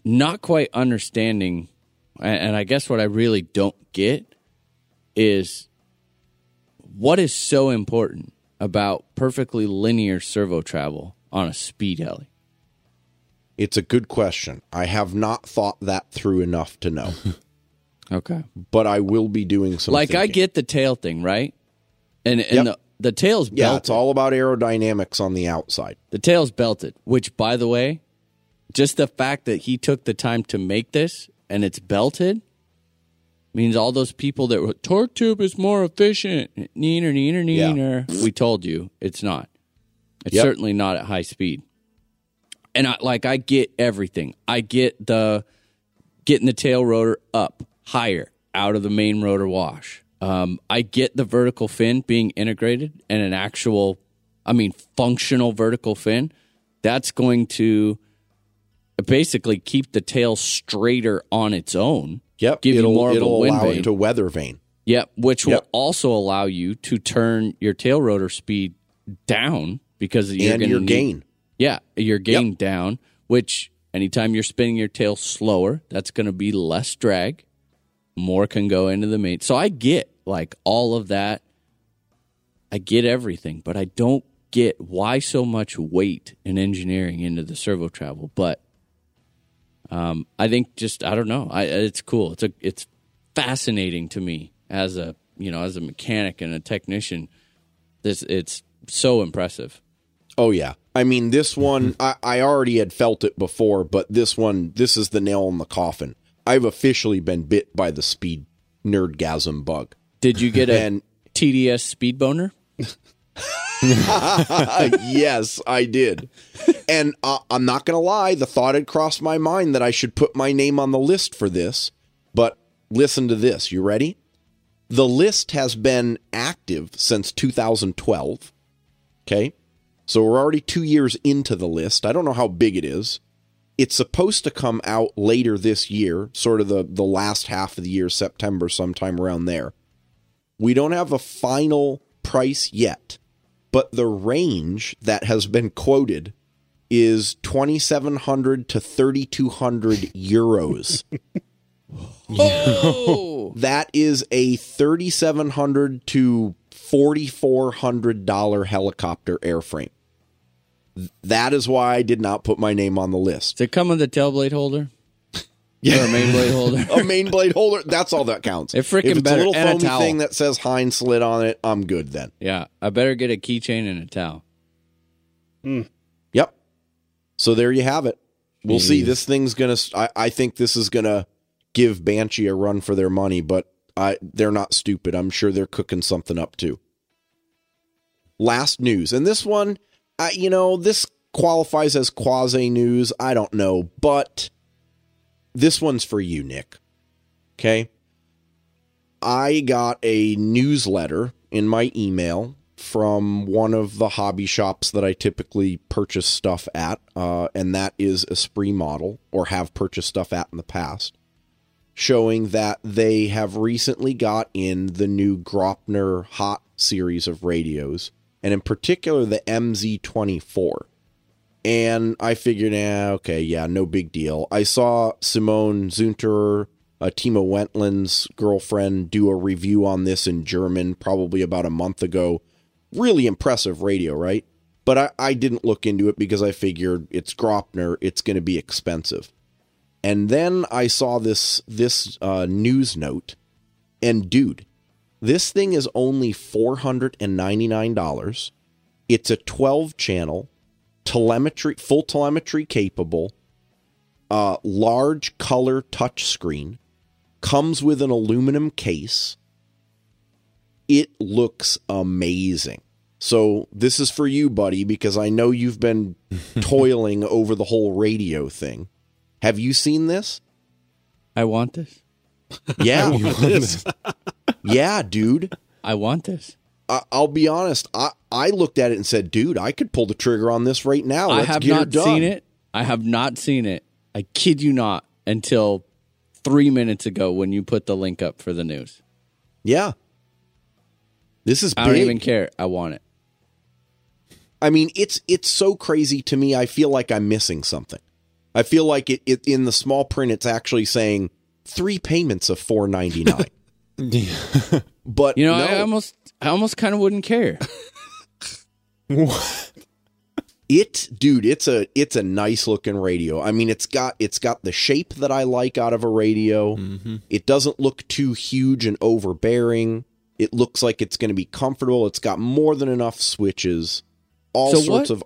[0.06, 1.68] not quite understanding,
[2.20, 4.24] and, I guess what I really don't get
[5.16, 5.68] is
[6.96, 12.28] what is so important about perfectly linear servo travel on a speed heli?
[13.58, 14.60] it's a good question.
[14.70, 17.12] I have not thought that through enough to know,
[18.12, 18.44] Okay.
[18.70, 19.92] but I will be doing some.
[19.94, 21.54] Like I get the tail thing, right?
[22.24, 22.64] And and Yep.
[22.66, 23.58] the the tail's belted.
[23.58, 25.96] yeah, it's all about aerodynamics on the outside.
[26.10, 28.00] The tail's belted, which by the way,
[28.76, 32.42] just the fact that he took the time to make this and it's belted
[33.54, 36.54] means all those people that were torque tube is more efficient.
[36.76, 37.70] Neener, neener, Yeah.
[37.70, 38.22] neener.
[38.22, 39.48] We told you it's not.
[40.26, 40.42] It's Yep.
[40.42, 41.62] certainly not at high speed.
[42.74, 44.34] And I like I get everything.
[44.46, 45.44] I get the
[46.26, 50.02] getting the tail rotor up higher out of the main rotor wash.
[50.20, 53.98] Um, I get the vertical fin being integrated and an actual,
[54.44, 56.30] I mean, functional vertical fin.
[56.82, 57.98] That's going to
[59.04, 62.20] basically keep the tail straighter on its own.
[62.38, 63.78] Yep, Give you it'll, of a it'll wind allow vane.
[63.80, 64.60] it to weather vane.
[64.84, 65.62] Yep, which Yep.
[65.62, 68.74] will also allow you to turn your tail rotor speed
[69.26, 71.24] down because you're and your to gain.
[71.58, 76.52] yeah, your gain down, which anytime you're spinning your tail slower, that's going to be
[76.52, 77.44] less drag.
[78.16, 79.40] More can go into the main.
[79.40, 81.42] So I get like all of that.
[82.72, 87.56] I get everything, but I don't get why so much weight and engineering into the
[87.56, 88.30] servo travel.
[88.34, 88.60] But
[89.90, 91.48] um, I think just I don't know.
[91.50, 92.32] I, it's cool.
[92.32, 92.86] It's a it's
[93.34, 97.28] fascinating to me as a you know as a mechanic and a technician.
[98.02, 99.80] This it's so impressive.
[100.38, 100.74] Oh yeah.
[100.94, 104.96] I mean, this one I, I already had felt it before, but this one, this
[104.96, 106.14] is the nail in the coffin.
[106.46, 108.46] I've officially been bit by the speed
[108.84, 109.94] nerdgasm bug.
[110.20, 111.02] Did you get a And
[111.34, 112.52] TDS speed boner?
[115.02, 116.28] yes, I did.
[116.88, 119.90] And uh, I'm not going to lie, the thought had crossed my mind that I
[119.90, 121.90] should put my name on the list for this.
[122.34, 122.58] But
[122.90, 123.72] listen to this.
[123.72, 124.18] You ready?
[124.88, 128.52] The list has been active since 2012.
[129.26, 129.52] Okay.
[130.06, 132.06] So we're already two years into the list.
[132.06, 133.20] I don't know how big it is.
[133.76, 137.84] It's supposed to come out later this year, sort of the, the last half of
[137.84, 139.74] the year, September, sometime around there.
[140.58, 143.18] We don't have a final price yet,
[143.72, 146.32] but the range that has been quoted
[146.90, 151.04] is 2700 to 3200 euros.
[152.28, 159.90] Oh, that is a 3700 to 4400 dollar helicopter airframe.
[161.22, 163.58] That is why I did not put my name on the list.
[163.58, 164.52] does it come with a tail blade
[165.90, 166.86] holder or a main blade holder?
[167.00, 167.82] a main blade holder.
[167.84, 168.74] That's all that counts.
[168.74, 169.42] It freaking if it's better.
[169.42, 170.00] a little And a foamy towel.
[170.00, 172.32] thing that says Henseleit on it, I'm good then.
[172.40, 174.44] yeah, I better get a keychain and a towel.
[175.62, 175.82] Hmm.
[176.32, 176.54] Yep.
[177.38, 178.18] So there you have it.
[178.64, 179.02] We'll see.
[179.02, 179.76] This thing's gonna.
[179.94, 181.26] I, I think this is gonna
[181.72, 185.14] give Banshee a run for their money, but I they're not stupid.
[185.14, 186.80] I'm sure they're cooking something up too.
[188.38, 189.78] Last news, and this one,
[190.18, 193.12] I, you know, this qualifies as quasi news.
[193.20, 194.50] I don't know, but
[195.56, 196.76] this one's for you, Nick.
[197.58, 197.88] Okay.
[199.22, 205.14] I got a newsletter in my email from one of the hobby shops that I
[205.14, 210.48] typically purchase stuff at, uh, and that is Esprit Model, or have purchased stuff at
[210.52, 211.16] in the past,
[211.94, 218.12] showing that they have recently got in the new Graupner HoTT series of radios,
[218.42, 220.82] and in particular the MZ24.
[221.66, 224.46] And I figured, eh, okay, yeah, no big deal.
[224.52, 226.68] I saw Simone Zunter,
[227.00, 232.04] uh, Timo Wentland's girlfriend, do a review on this in German probably about a month
[232.04, 232.40] ago.
[232.92, 234.44] Really impressive radio, right?
[234.84, 238.40] But I, I didn't look into it because I figured it's Graupner, it's going to
[238.40, 239.32] be expensive.
[240.04, 243.34] And then I saw this this uh, news note,
[244.00, 244.66] and dude,
[245.20, 248.50] This thing is only $499.
[249.08, 250.48] It's a 12 channel
[251.06, 253.32] telemetry full telemetry capable
[254.30, 256.78] uh large color touchscreen
[257.40, 259.36] comes with an aluminum case.
[260.88, 262.82] It looks amazing.
[263.18, 266.16] So this is for you, buddy, because I know you've been
[266.60, 268.88] toiling over the whole radio thing.
[269.42, 270.40] Have you seen this?
[271.34, 272.02] I want this.
[272.78, 273.10] Yeah.
[274.64, 275.56] yeah, dude.
[275.84, 276.56] I want this.
[276.88, 277.88] I, I'll be honest.
[277.94, 280.84] I, I looked at it and said, dude, I could pull the trigger on this
[280.84, 281.30] right now.
[281.30, 282.04] I Let's have get not it done.
[282.04, 282.44] seen it.
[282.72, 283.84] I have not seen it.
[284.14, 285.84] I kid you not until
[286.44, 289.02] three minutes ago when you put the link up for the news.
[289.64, 289.92] Yeah.
[291.44, 292.50] This is I don't even care.
[292.58, 293.02] I want it.
[294.60, 296.54] I mean, it's it's so crazy to me.
[296.54, 298.00] I feel like I'm missing something.
[298.54, 300.32] I feel like it, it in the small print.
[300.32, 301.30] It's actually saying
[301.64, 303.46] three payments of four ninety nine.
[305.06, 307.58] but You know, no, I almost, I almost kind of wouldn't care.
[309.08, 309.72] what?
[310.68, 313.40] it, dude, it's a it's a nice looking radio.
[313.40, 316.76] I mean, it's got it's got the shape that I like out of a radio.
[316.76, 317.16] Mm-hmm.
[317.30, 320.04] It doesn't look too huge and overbearing.
[320.38, 322.06] It looks like it's going to be comfortable.
[322.06, 324.02] It's got more than enough switches.
[324.52, 325.22] All So sorts what- of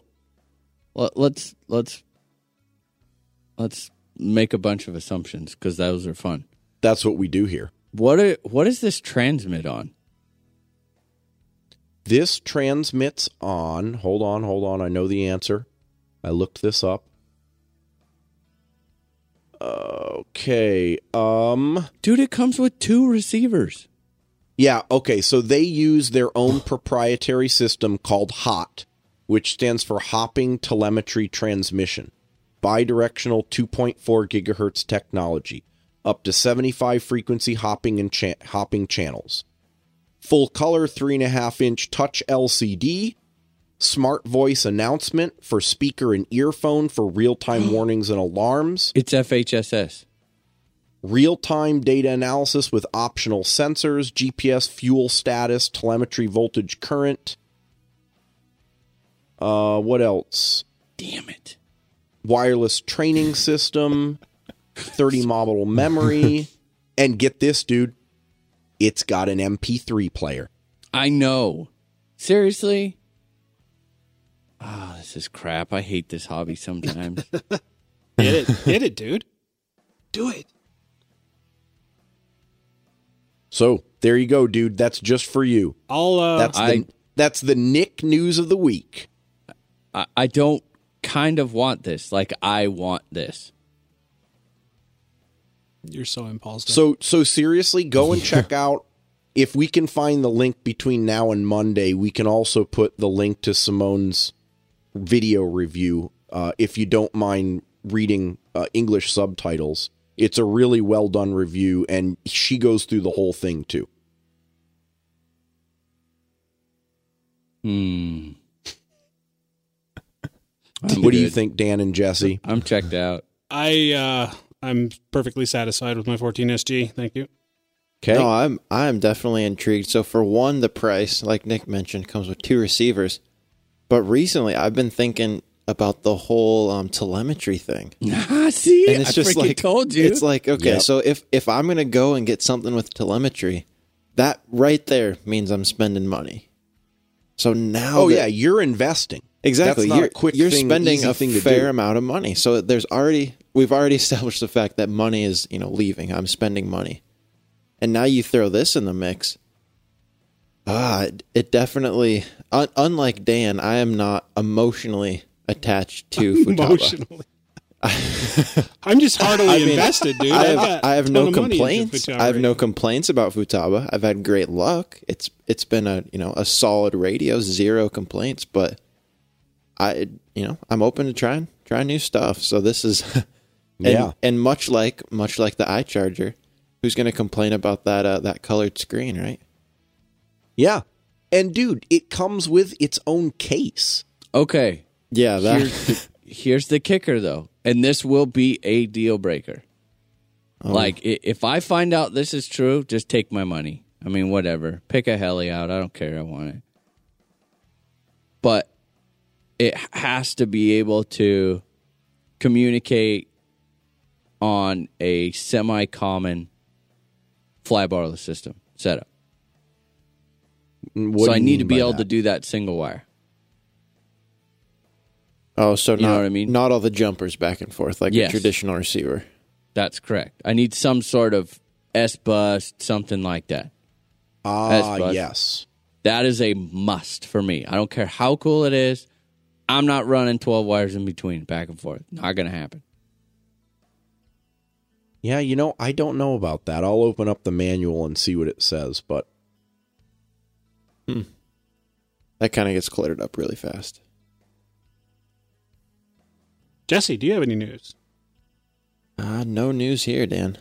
[0.95, 2.03] Let- let's let's
[3.59, 6.45] let's make a bunch of assumptions because those are fun.
[6.83, 7.71] that's what we do here.
[7.93, 9.93] What are, what is this transmit on?
[12.05, 13.95] This transmits on.
[13.95, 14.81] Hold on, hold on.
[14.81, 15.67] I know the answer.
[16.25, 17.05] I looked this up.
[19.61, 20.99] Okay.
[21.13, 23.89] Um Dude, it comes with two receivers.
[24.57, 25.21] yeah, okay.
[25.21, 28.87] So they use their own proprietary system called HoTT,
[29.27, 32.11] which stands for Hopping Telemetry Transmission.
[32.63, 33.97] Bidirectional 2.4
[34.29, 35.65] gigahertz technology,
[36.05, 39.45] up to 75 frequency hopping and cha- hopping channels.
[40.21, 43.17] Full color 3.5 inch touch LCD,
[43.79, 50.05] smart voice announcement for speaker and earphone for real time warnings and alarms, It's FHSS.
[51.03, 57.37] real time data analysis with optional sensors, GPS fuel status, telemetry voltage current.
[59.39, 60.65] Uh, what else?
[60.99, 61.57] Damn it.
[62.25, 64.19] Wireless training system,
[64.75, 66.49] 30 model memory,
[66.99, 67.95] and get this, dude,
[68.79, 70.49] it's got an MP3 player.
[70.93, 71.69] I know.
[72.17, 72.97] Seriously?
[74.61, 75.73] Ah, this is crap.
[75.73, 77.25] I hate this hobby sometimes.
[78.19, 79.25] Get it, get it, dude.
[80.13, 80.45] Do it.
[83.49, 84.77] So there you go, dude.
[84.77, 85.75] That's just for you.
[85.89, 86.19] I'll.
[86.19, 86.85] Uh, That's the I-
[87.17, 89.09] that's the Nick news of the week.
[89.93, 90.63] I, I don't
[91.03, 92.13] kind of want this.
[92.13, 93.53] Like, I want this.
[95.83, 96.71] You're so impulsive.
[96.75, 98.85] So so seriously, go and check out
[99.35, 101.95] if we can find the link between now and Monday.
[101.95, 104.33] We can also put the link to Simone's
[104.95, 109.91] video review uh, if you don't mind reading uh, English subtitles.
[110.17, 113.89] It's a really well done review, and she goes through the whole thing too.
[117.63, 118.33] Hmm.
[120.83, 122.41] I'm What do you think, Dan and Jesse?
[122.45, 123.25] I'm checked out.
[123.51, 126.93] I uh, I'm perfectly satisfied with my 14SG.
[126.93, 127.29] Thank you.
[128.03, 129.89] Okay, No, I'm I'm definitely intrigued.
[129.89, 133.21] So for one, the price, like Nick mentioned, comes with two receivers.
[133.89, 138.87] But recently, I've been thinking about the whole um, telemetry thing, Ah, see?
[138.93, 140.05] and it's I just freaking like told you.
[140.05, 140.83] It's like okay, Yep.
[140.83, 143.67] so if if I'm gonna go and get something with telemetry,
[144.17, 146.49] that right there means I'm spending money.
[147.37, 149.23] So now, oh that- yeah, you're investing.
[149.43, 149.85] Exactly.
[149.85, 151.67] That's not you're a quick you're thing, spending easy a thing fair do.
[151.69, 152.35] amount of money.
[152.35, 156.13] So there's already we've already established the fact that money is, you know, leaving.
[156.13, 157.03] I'm spending money.
[157.81, 159.39] And now you throw this in the mix.
[160.67, 166.59] Ah, it, it definitely un, unlike Dan, I am not emotionally attached to Futaba.
[166.59, 167.25] Emotionally.
[168.83, 170.33] I'm just heartily I mean, invested, dude.
[170.33, 172.09] I I've I have no ton of money into complaints.
[172.11, 173.89] I have no complaints about Futaba.
[173.91, 175.01] I've had great luck.
[175.09, 178.45] It's it's been a you know a solid radio, zero complaints.
[178.45, 178.79] But
[179.79, 182.37] I you know I'm open to trying trying new stuff.
[182.39, 183.03] So this is
[183.85, 184.13] and, Yeah.
[184.23, 186.35] and much like much like the iCharger,
[186.83, 189.41] who's going to complain about that uh, that colored screen, right?
[190.57, 190.83] Yeah,
[191.33, 194.05] and dude, it comes with its own case.
[194.35, 194.85] okay.
[195.13, 197.49] Yeah, that Here's the, here's the kicker, though.
[197.65, 199.65] And this will be a deal breaker.
[200.63, 200.71] Oh.
[200.73, 203.83] Like, if I find out this is true, just take my money.
[204.07, 204.83] I mean, whatever.
[204.87, 205.69] Pick a heli out.
[205.71, 206.17] I don't care.
[206.17, 206.63] I want it.
[208.41, 208.71] But
[209.59, 211.61] it has to be able to
[212.39, 213.29] communicate
[214.41, 216.49] on a semi common
[217.65, 219.07] fly barless system setup.
[220.95, 221.99] What so I need to be able that?
[221.99, 223.05] to do that single wire.
[225.57, 226.51] Oh, so know not, what I mean?
[226.53, 228.31] not all the jumpers back and forth like Yes.
[228.31, 229.25] a traditional receiver.
[229.75, 230.41] That's correct.
[230.45, 231.61] I need some sort of
[231.95, 233.71] S bus, something like that.
[234.45, 235.67] Ah, yes.
[236.03, 237.67] That is a must for me.
[237.67, 239.07] I don't care how cool it is.
[239.69, 242.03] I'm not running 12 wires in between, back and forth.
[242.11, 242.83] Not going to happen.
[245.23, 246.83] Yeah, you know, I don't know about that.
[246.83, 249.27] I'll open up the manual and see what it says, but
[252.39, 254.01] That kind of gets cluttered up really fast.
[256.89, 257.95] Jesse, do you have any news?
[259.19, 260.57] Uh, no news here, Dan.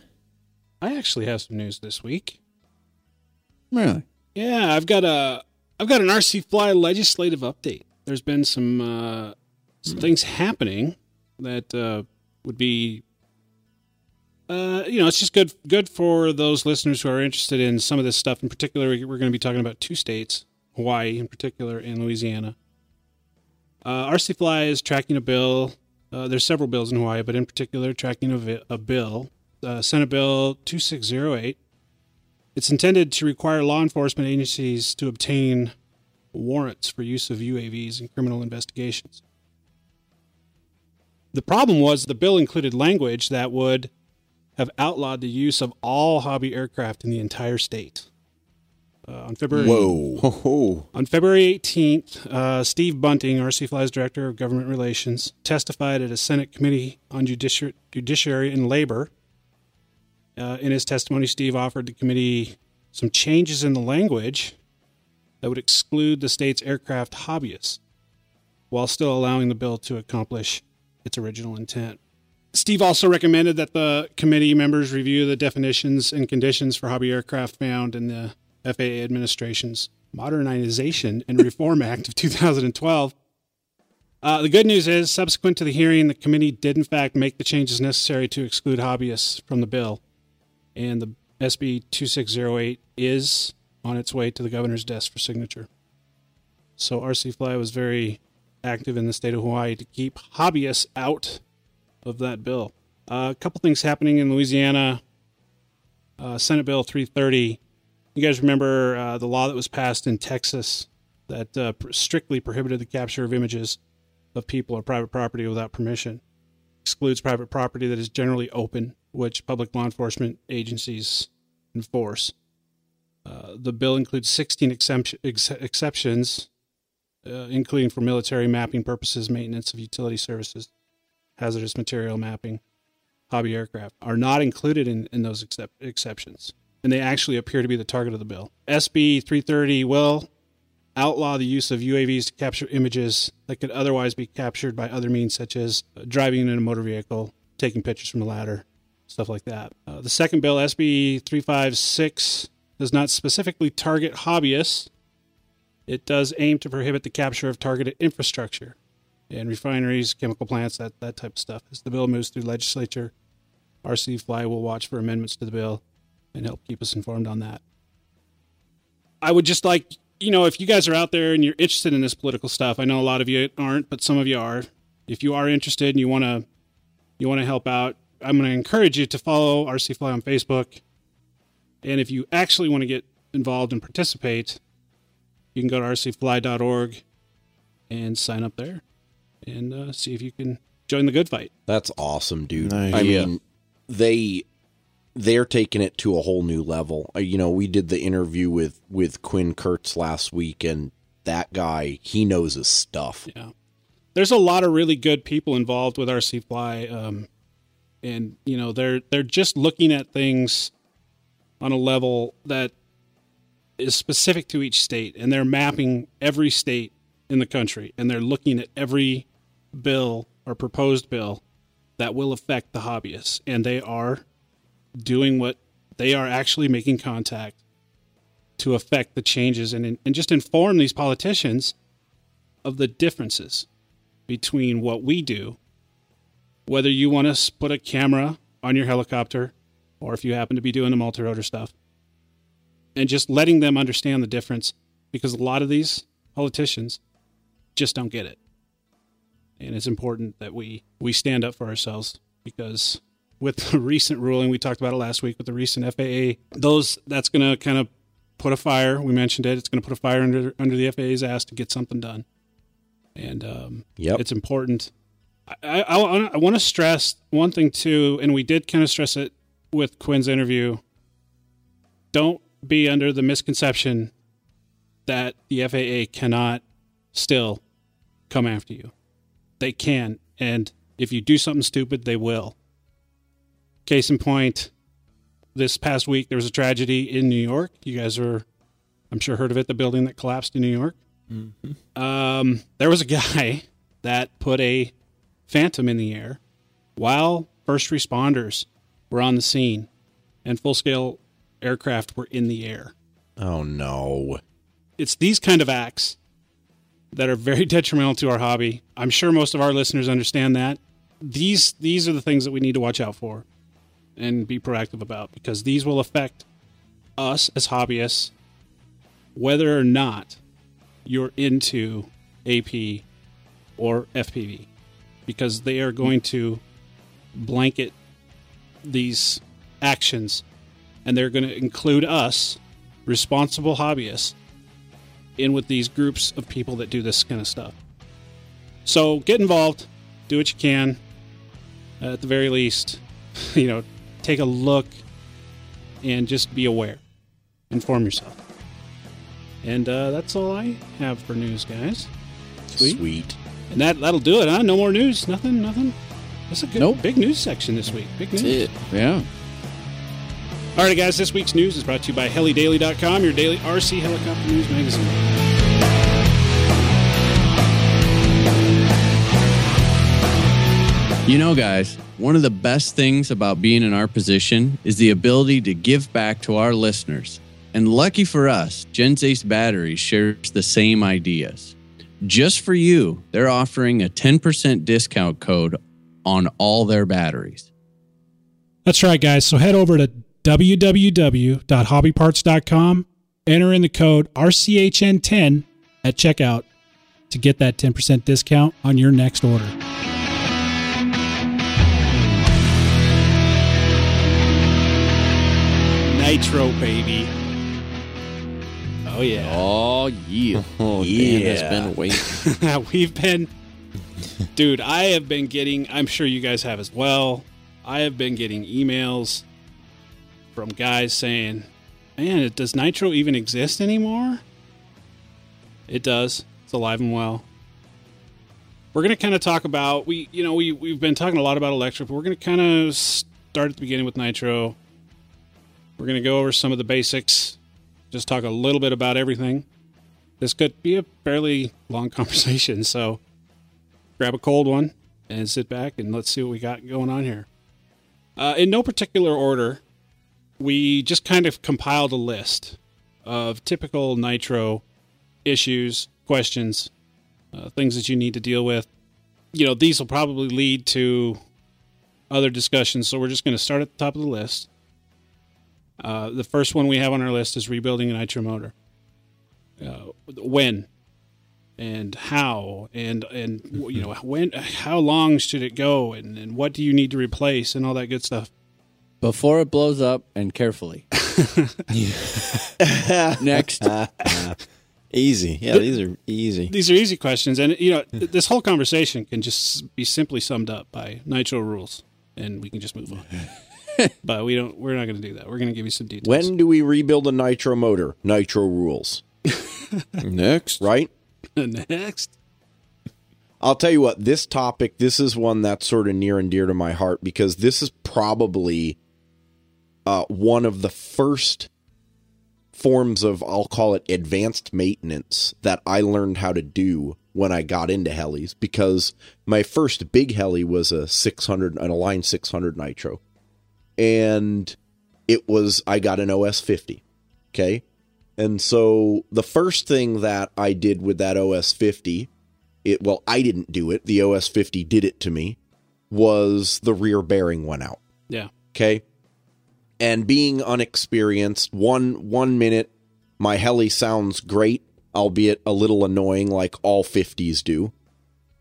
[0.81, 2.41] I actually have some news this week.
[3.72, 4.03] Really?
[4.36, 5.44] Yeah, I've got a
[5.80, 7.84] I've got an RC Fly legislative update.
[8.06, 9.34] There's been some uh,
[9.81, 10.95] some things happening
[11.40, 12.03] that uh,
[12.44, 13.03] would be
[14.49, 17.99] uh, you know, it's just good good for those listeners who are interested in some
[17.99, 18.41] of this stuff.
[18.41, 20.45] In particular, we're going to be talking about two states,
[20.76, 22.55] Hawaii in particular, and Louisiana.
[23.85, 25.73] Uh, RC Fly is tracking a bill.
[26.11, 29.30] Uh, there's several bills in Hawaii, but in particular, tracking a, vi- a bill,
[29.63, 31.57] uh, Senate Bill 2608.
[32.55, 35.71] It's intended to require law enforcement agencies to obtain
[36.34, 39.21] warrants for use of UAVs in criminal investigations.
[41.31, 43.91] The problem was the bill included language that would
[44.60, 48.07] have outlawed the use of all hobby aircraft in the entire state.
[49.07, 50.90] Uh, on February whoa.
[50.94, 56.18] On February 18th, uh, Steve Bunting, RC Fly's Director of Government Relations, testified at a
[56.18, 59.10] Senate Committee on Judici- Judiciary and Labor.
[60.38, 62.57] Uh, in his testimony, Steve offered the committee
[62.91, 64.56] some changes in the language
[65.40, 67.80] that would exclude the state's aircraft hobbyists
[68.68, 70.61] while still allowing the bill to accomplish
[71.06, 71.99] its original intent.
[72.53, 77.57] Steve also recommended that the committee members review the definitions and conditions for hobby aircraft
[77.57, 83.13] found in the FAA administration's Modernization and Reform Act of 2012.
[84.21, 87.38] Uh, the good news is, subsequent to the hearing, the committee did in fact make
[87.38, 90.01] the changes necessary to exclude hobbyists from the bill,
[90.76, 91.09] and the
[91.39, 93.53] SB 2608 is
[93.85, 95.69] on its way to the governor's desk for signature.
[96.76, 98.19] So RC Fly was very
[98.61, 101.39] active in the state of Hawaii to keep hobbyists out
[102.03, 102.73] of that bill.
[103.07, 105.01] Uh, a couple things happening in Louisiana.
[106.17, 107.59] Uh, Senate Bill 330.
[108.13, 110.88] You guys remember uh, the law that was passed in Texas
[111.27, 113.77] that uh, strictly prohibited the capture of images
[114.35, 116.21] of people or private property without permission.
[116.81, 121.30] Excludes private property that is generally open, which public law enforcement agencies
[121.73, 122.34] enforce.
[123.26, 126.49] Uh, the bill includes 16 exemption, ex- exceptions,
[127.27, 130.69] uh, including for military mapping purposes, maintenance of utility services,
[131.40, 132.60] hazardous material mapping,
[133.32, 136.53] hobby aircraft are not included in, in those excep- exceptions.
[136.84, 138.52] And they actually appear to be the target of the bill.
[138.68, 140.30] SB 330 will
[140.95, 145.10] outlaw the use of UAVs to capture images that could otherwise be captured by other
[145.10, 148.66] means, such as driving in a motor vehicle, taking pictures from a ladder,
[149.07, 149.74] stuff like that.
[149.86, 154.90] Uh, the second bill, SB 356, does not specifically target hobbyists.
[155.86, 158.76] It does aim to prohibit the capture of targeted infrastructure
[159.30, 161.64] and refineries, chemical plants, that, that type of stuff.
[161.72, 163.14] As the bill moves through legislature,
[163.85, 165.81] RC Fly will watch for amendments to the bill
[166.34, 167.61] and help keep us informed on that.
[169.22, 171.93] I would just like, you know, if you guys are out there and you're interested
[171.93, 174.39] in this political stuff, I know a lot of you aren't, but some of you
[174.39, 174.64] are.
[175.07, 176.45] If you are interested and you want to
[177.18, 180.22] you want to help out, I'm going to encourage you to follow RC Fly on
[180.22, 180.81] Facebook.
[181.84, 183.03] And if you actually want to get
[183.34, 184.60] involved and participate,
[185.53, 187.03] you can go to rcfly.org
[187.89, 188.84] and sign up there
[189.49, 191.51] and uh, see if you can join the good fight.
[191.65, 192.71] That's awesome, dude.
[192.71, 192.93] Nice.
[192.93, 193.26] I Yeah.
[193.26, 193.41] mean,
[193.88, 194.43] they
[195.15, 197.11] they're taking it to a whole new level.
[197.15, 200.91] Uh, You know, we did the interview with with Quinn Kurtz last week, and
[201.26, 203.27] that guy he knows his stuff.
[203.35, 203.51] Yeah.
[204.13, 206.85] There's a lot of really good people involved with RC Fly.
[206.88, 207.27] Um,
[208.01, 210.71] and, you know, they're they're just looking at things
[211.61, 212.71] on a level that
[213.77, 215.15] is specific to each state.
[215.17, 216.93] And they're mapping every state
[217.30, 217.93] in the country.
[217.97, 219.26] And they're looking at every
[219.79, 221.43] bill or proposed bill
[221.97, 223.41] that will affect the hobbyists.
[223.45, 224.19] And they are
[224.97, 225.57] doing what
[225.97, 227.61] they are actually making contact
[228.57, 231.73] to affect the changes and, and just inform these politicians
[232.63, 233.67] of the differences
[234.27, 235.57] between what we do,
[236.65, 239.53] whether you want to put a camera on your helicopter
[239.99, 241.73] or if you happen to be doing the multi rotor stuff,
[242.95, 244.73] and just letting them understand the difference
[245.11, 246.05] because a lot of these
[246.35, 246.99] politicians
[247.75, 248.37] just don't get it.
[249.60, 253.02] And it's important that we, we stand up for ourselves because
[253.40, 256.98] with the recent ruling, we talked about it last week with the recent FAA, those
[257.07, 257.88] that's going to kind of
[258.38, 259.02] put a fire.
[259.02, 259.57] We mentioned it.
[259.57, 262.26] It's going to put a fire under under the FAA's ass to get something done.
[263.15, 264.19] And um, Yep.
[264.22, 264.91] it's important.
[265.64, 265.98] I, I,
[266.34, 269.34] I want to stress one thing too, and we did kind of stress it
[269.73, 270.77] with Quinn's interview.
[272.11, 274.11] Don't be under the misconception
[275.06, 276.61] that the FAA cannot
[277.11, 277.61] still
[278.30, 278.91] come after you.
[279.60, 282.56] They can, and if you do something stupid, they will.
[283.86, 284.72] Case in point,
[285.56, 287.72] this past week there was a tragedy in New York.
[287.84, 288.45] You guys are,
[289.11, 289.68] I'm sure, heard of it.
[289.68, 290.95] The building that collapsed in New York.
[291.95, 293.64] Um, there was a guy
[294.02, 294.91] that put a
[295.48, 296.40] phantom in the air
[296.95, 298.65] while first responders
[299.11, 299.88] were on the scene
[300.45, 301.19] and full scale
[301.61, 302.94] aircraft were in the air.
[303.38, 304.40] Oh no.
[304.98, 306.18] It's these kind of acts
[307.14, 308.81] that are very detrimental to our hobby.
[308.98, 310.80] I'm sure most of our listeners understand that.
[311.22, 313.45] These these are the things that we need to watch out for
[314.15, 316.45] and be proactive about because these will affect
[317.18, 318.31] us as hobbyists
[319.34, 320.38] whether or not
[321.03, 322.06] you're into
[322.45, 323.03] AP
[323.77, 324.68] or FPV
[325.26, 326.60] because they are going to
[327.36, 327.94] blanket
[328.84, 329.40] these
[329.81, 330.44] actions
[331.06, 332.57] and they're going to include us
[333.06, 334.34] responsible hobbyists
[335.40, 337.74] in with these groups of people that do this kind of stuff.
[338.86, 339.86] So get involved,
[340.28, 340.98] do what you can.
[342.02, 342.99] Uh, at the very least,
[343.56, 343.84] you know,
[344.22, 344.86] take a look
[346.03, 346.98] and just be aware.
[347.72, 348.36] Inform yourself.
[349.64, 352.07] And uh, that's all I have for news, guys.
[352.68, 352.98] Sweet.
[352.98, 353.36] Sweet.
[353.72, 354.61] And that that'll do it, huh?
[354.61, 355.28] No more news.
[355.28, 355.61] Nothing.
[355.61, 355.94] Nothing.
[356.48, 357.02] That's a good Nope.
[357.02, 358.07] big news section this week.
[358.18, 358.41] Big news.
[358.41, 358.72] That's it.
[358.94, 359.22] Yeah.
[360.80, 361.18] All right, guys.
[361.18, 365.03] This week's news is brought to you by HeliDaily.com, your daily RC helicopter news magazine.
[371.30, 375.10] You know, guys, one of the best things about being in our position is the
[375.10, 377.41] ability to give back to our listeners.
[377.73, 381.76] And lucky for us, Gens Ace Batteries shares the same ideas.
[382.26, 385.76] Just for you, they're offering a 10% discount code
[386.26, 387.69] on all their batteries.
[388.85, 389.45] That's right, guys.
[389.45, 390.10] So head over to
[390.44, 393.06] www.hobbyparts.com,
[393.48, 395.64] enter in the code RCHN10
[396.03, 396.64] at checkout
[397.30, 399.70] to get that 10% discount on your next order.
[406.18, 407.28] Nitro, baby.
[409.07, 409.49] Oh yeah.
[409.53, 410.64] Oh, yeah.
[410.80, 411.40] Oh, yeah!
[411.40, 412.86] Dan has been waiting.
[412.94, 413.48] We've been,
[414.56, 414.80] dude.
[414.80, 415.88] I have been getting.
[415.90, 417.44] I'm sure you guys have as well.
[417.84, 419.44] I have been getting emails
[420.60, 421.64] from guys saying,
[422.18, 424.41] "Man, does Nitro even exist anymore?"
[425.88, 426.45] It does.
[426.64, 427.44] It's alive and well.
[428.94, 431.57] We're gonna kind of talk about we, you know, we we've been talking a lot
[431.57, 434.76] about electric, but we're gonna kind of start at the beginning with Nitro.
[435.98, 437.57] We're gonna go over some of the basics,
[438.10, 439.65] just talk a little bit about everything
[440.40, 442.84] this could be a fairly long conversation.
[442.84, 443.19] So
[444.18, 444.94] grab a cold one
[445.30, 447.45] and sit back and let's see what we got going on here.
[448.36, 449.81] Uh, in no particular order,
[450.60, 452.77] we just kind of compiled a list
[453.23, 454.84] of typical Nitro
[455.45, 456.90] issues, questions,
[457.53, 458.88] uh, things that you need to deal with.
[459.52, 461.40] You know, these will probably lead to
[462.30, 463.07] other discussions.
[463.07, 464.69] So we're just going to start at the top of the list.
[466.03, 468.73] Uh, the first one we have on our list is rebuilding a Nitro motor
[469.86, 470.88] uh, when
[471.77, 476.73] and how and and you know when how long should it go and, and what
[476.73, 478.49] do you need to replace and all that good stuff
[479.21, 481.05] Before it blows up and carefully.
[483.41, 483.83] Next.
[485.13, 485.57] easy.
[485.61, 486.67] Yeah, these are easy.
[486.69, 490.69] these are easy questions and you know this whole conversation can just be simply summed
[490.69, 492.03] up by nitro rules
[492.37, 493.25] and we can just move on
[494.23, 496.07] but we don't we're not going to do that we're going to give you some
[496.07, 498.15] details When do we rebuild a nitro motor?
[498.23, 499.23] Nitro rules,
[500.13, 500.79] Next.
[500.81, 501.09] right?
[501.55, 502.37] next
[503.61, 506.65] I'll tell you what, this topic, this is one that's sort of near and dear
[506.65, 508.97] to my heart because this is probably
[510.10, 511.69] uh, one of the first
[512.73, 517.61] forms of, I'll call it advanced maintenance that I learned how to do when I
[517.61, 519.14] got into helis because
[519.45, 523.22] my first big heli was a 600, an Align 600 Nitro.
[523.99, 524.76] And
[525.27, 527.03] it was, I got an OS 50.
[527.53, 527.84] Okay.
[528.36, 532.30] And so the first thing that I did with that OS 50
[532.86, 535.57] it well i didn't do it the os 50 did it to me
[536.10, 537.99] was the rear bearing went out
[538.30, 539.03] yeah okay
[539.99, 542.91] and being unexperienced one one minute
[543.38, 544.84] my heli sounds great
[545.15, 547.91] albeit a little annoying like all 50s do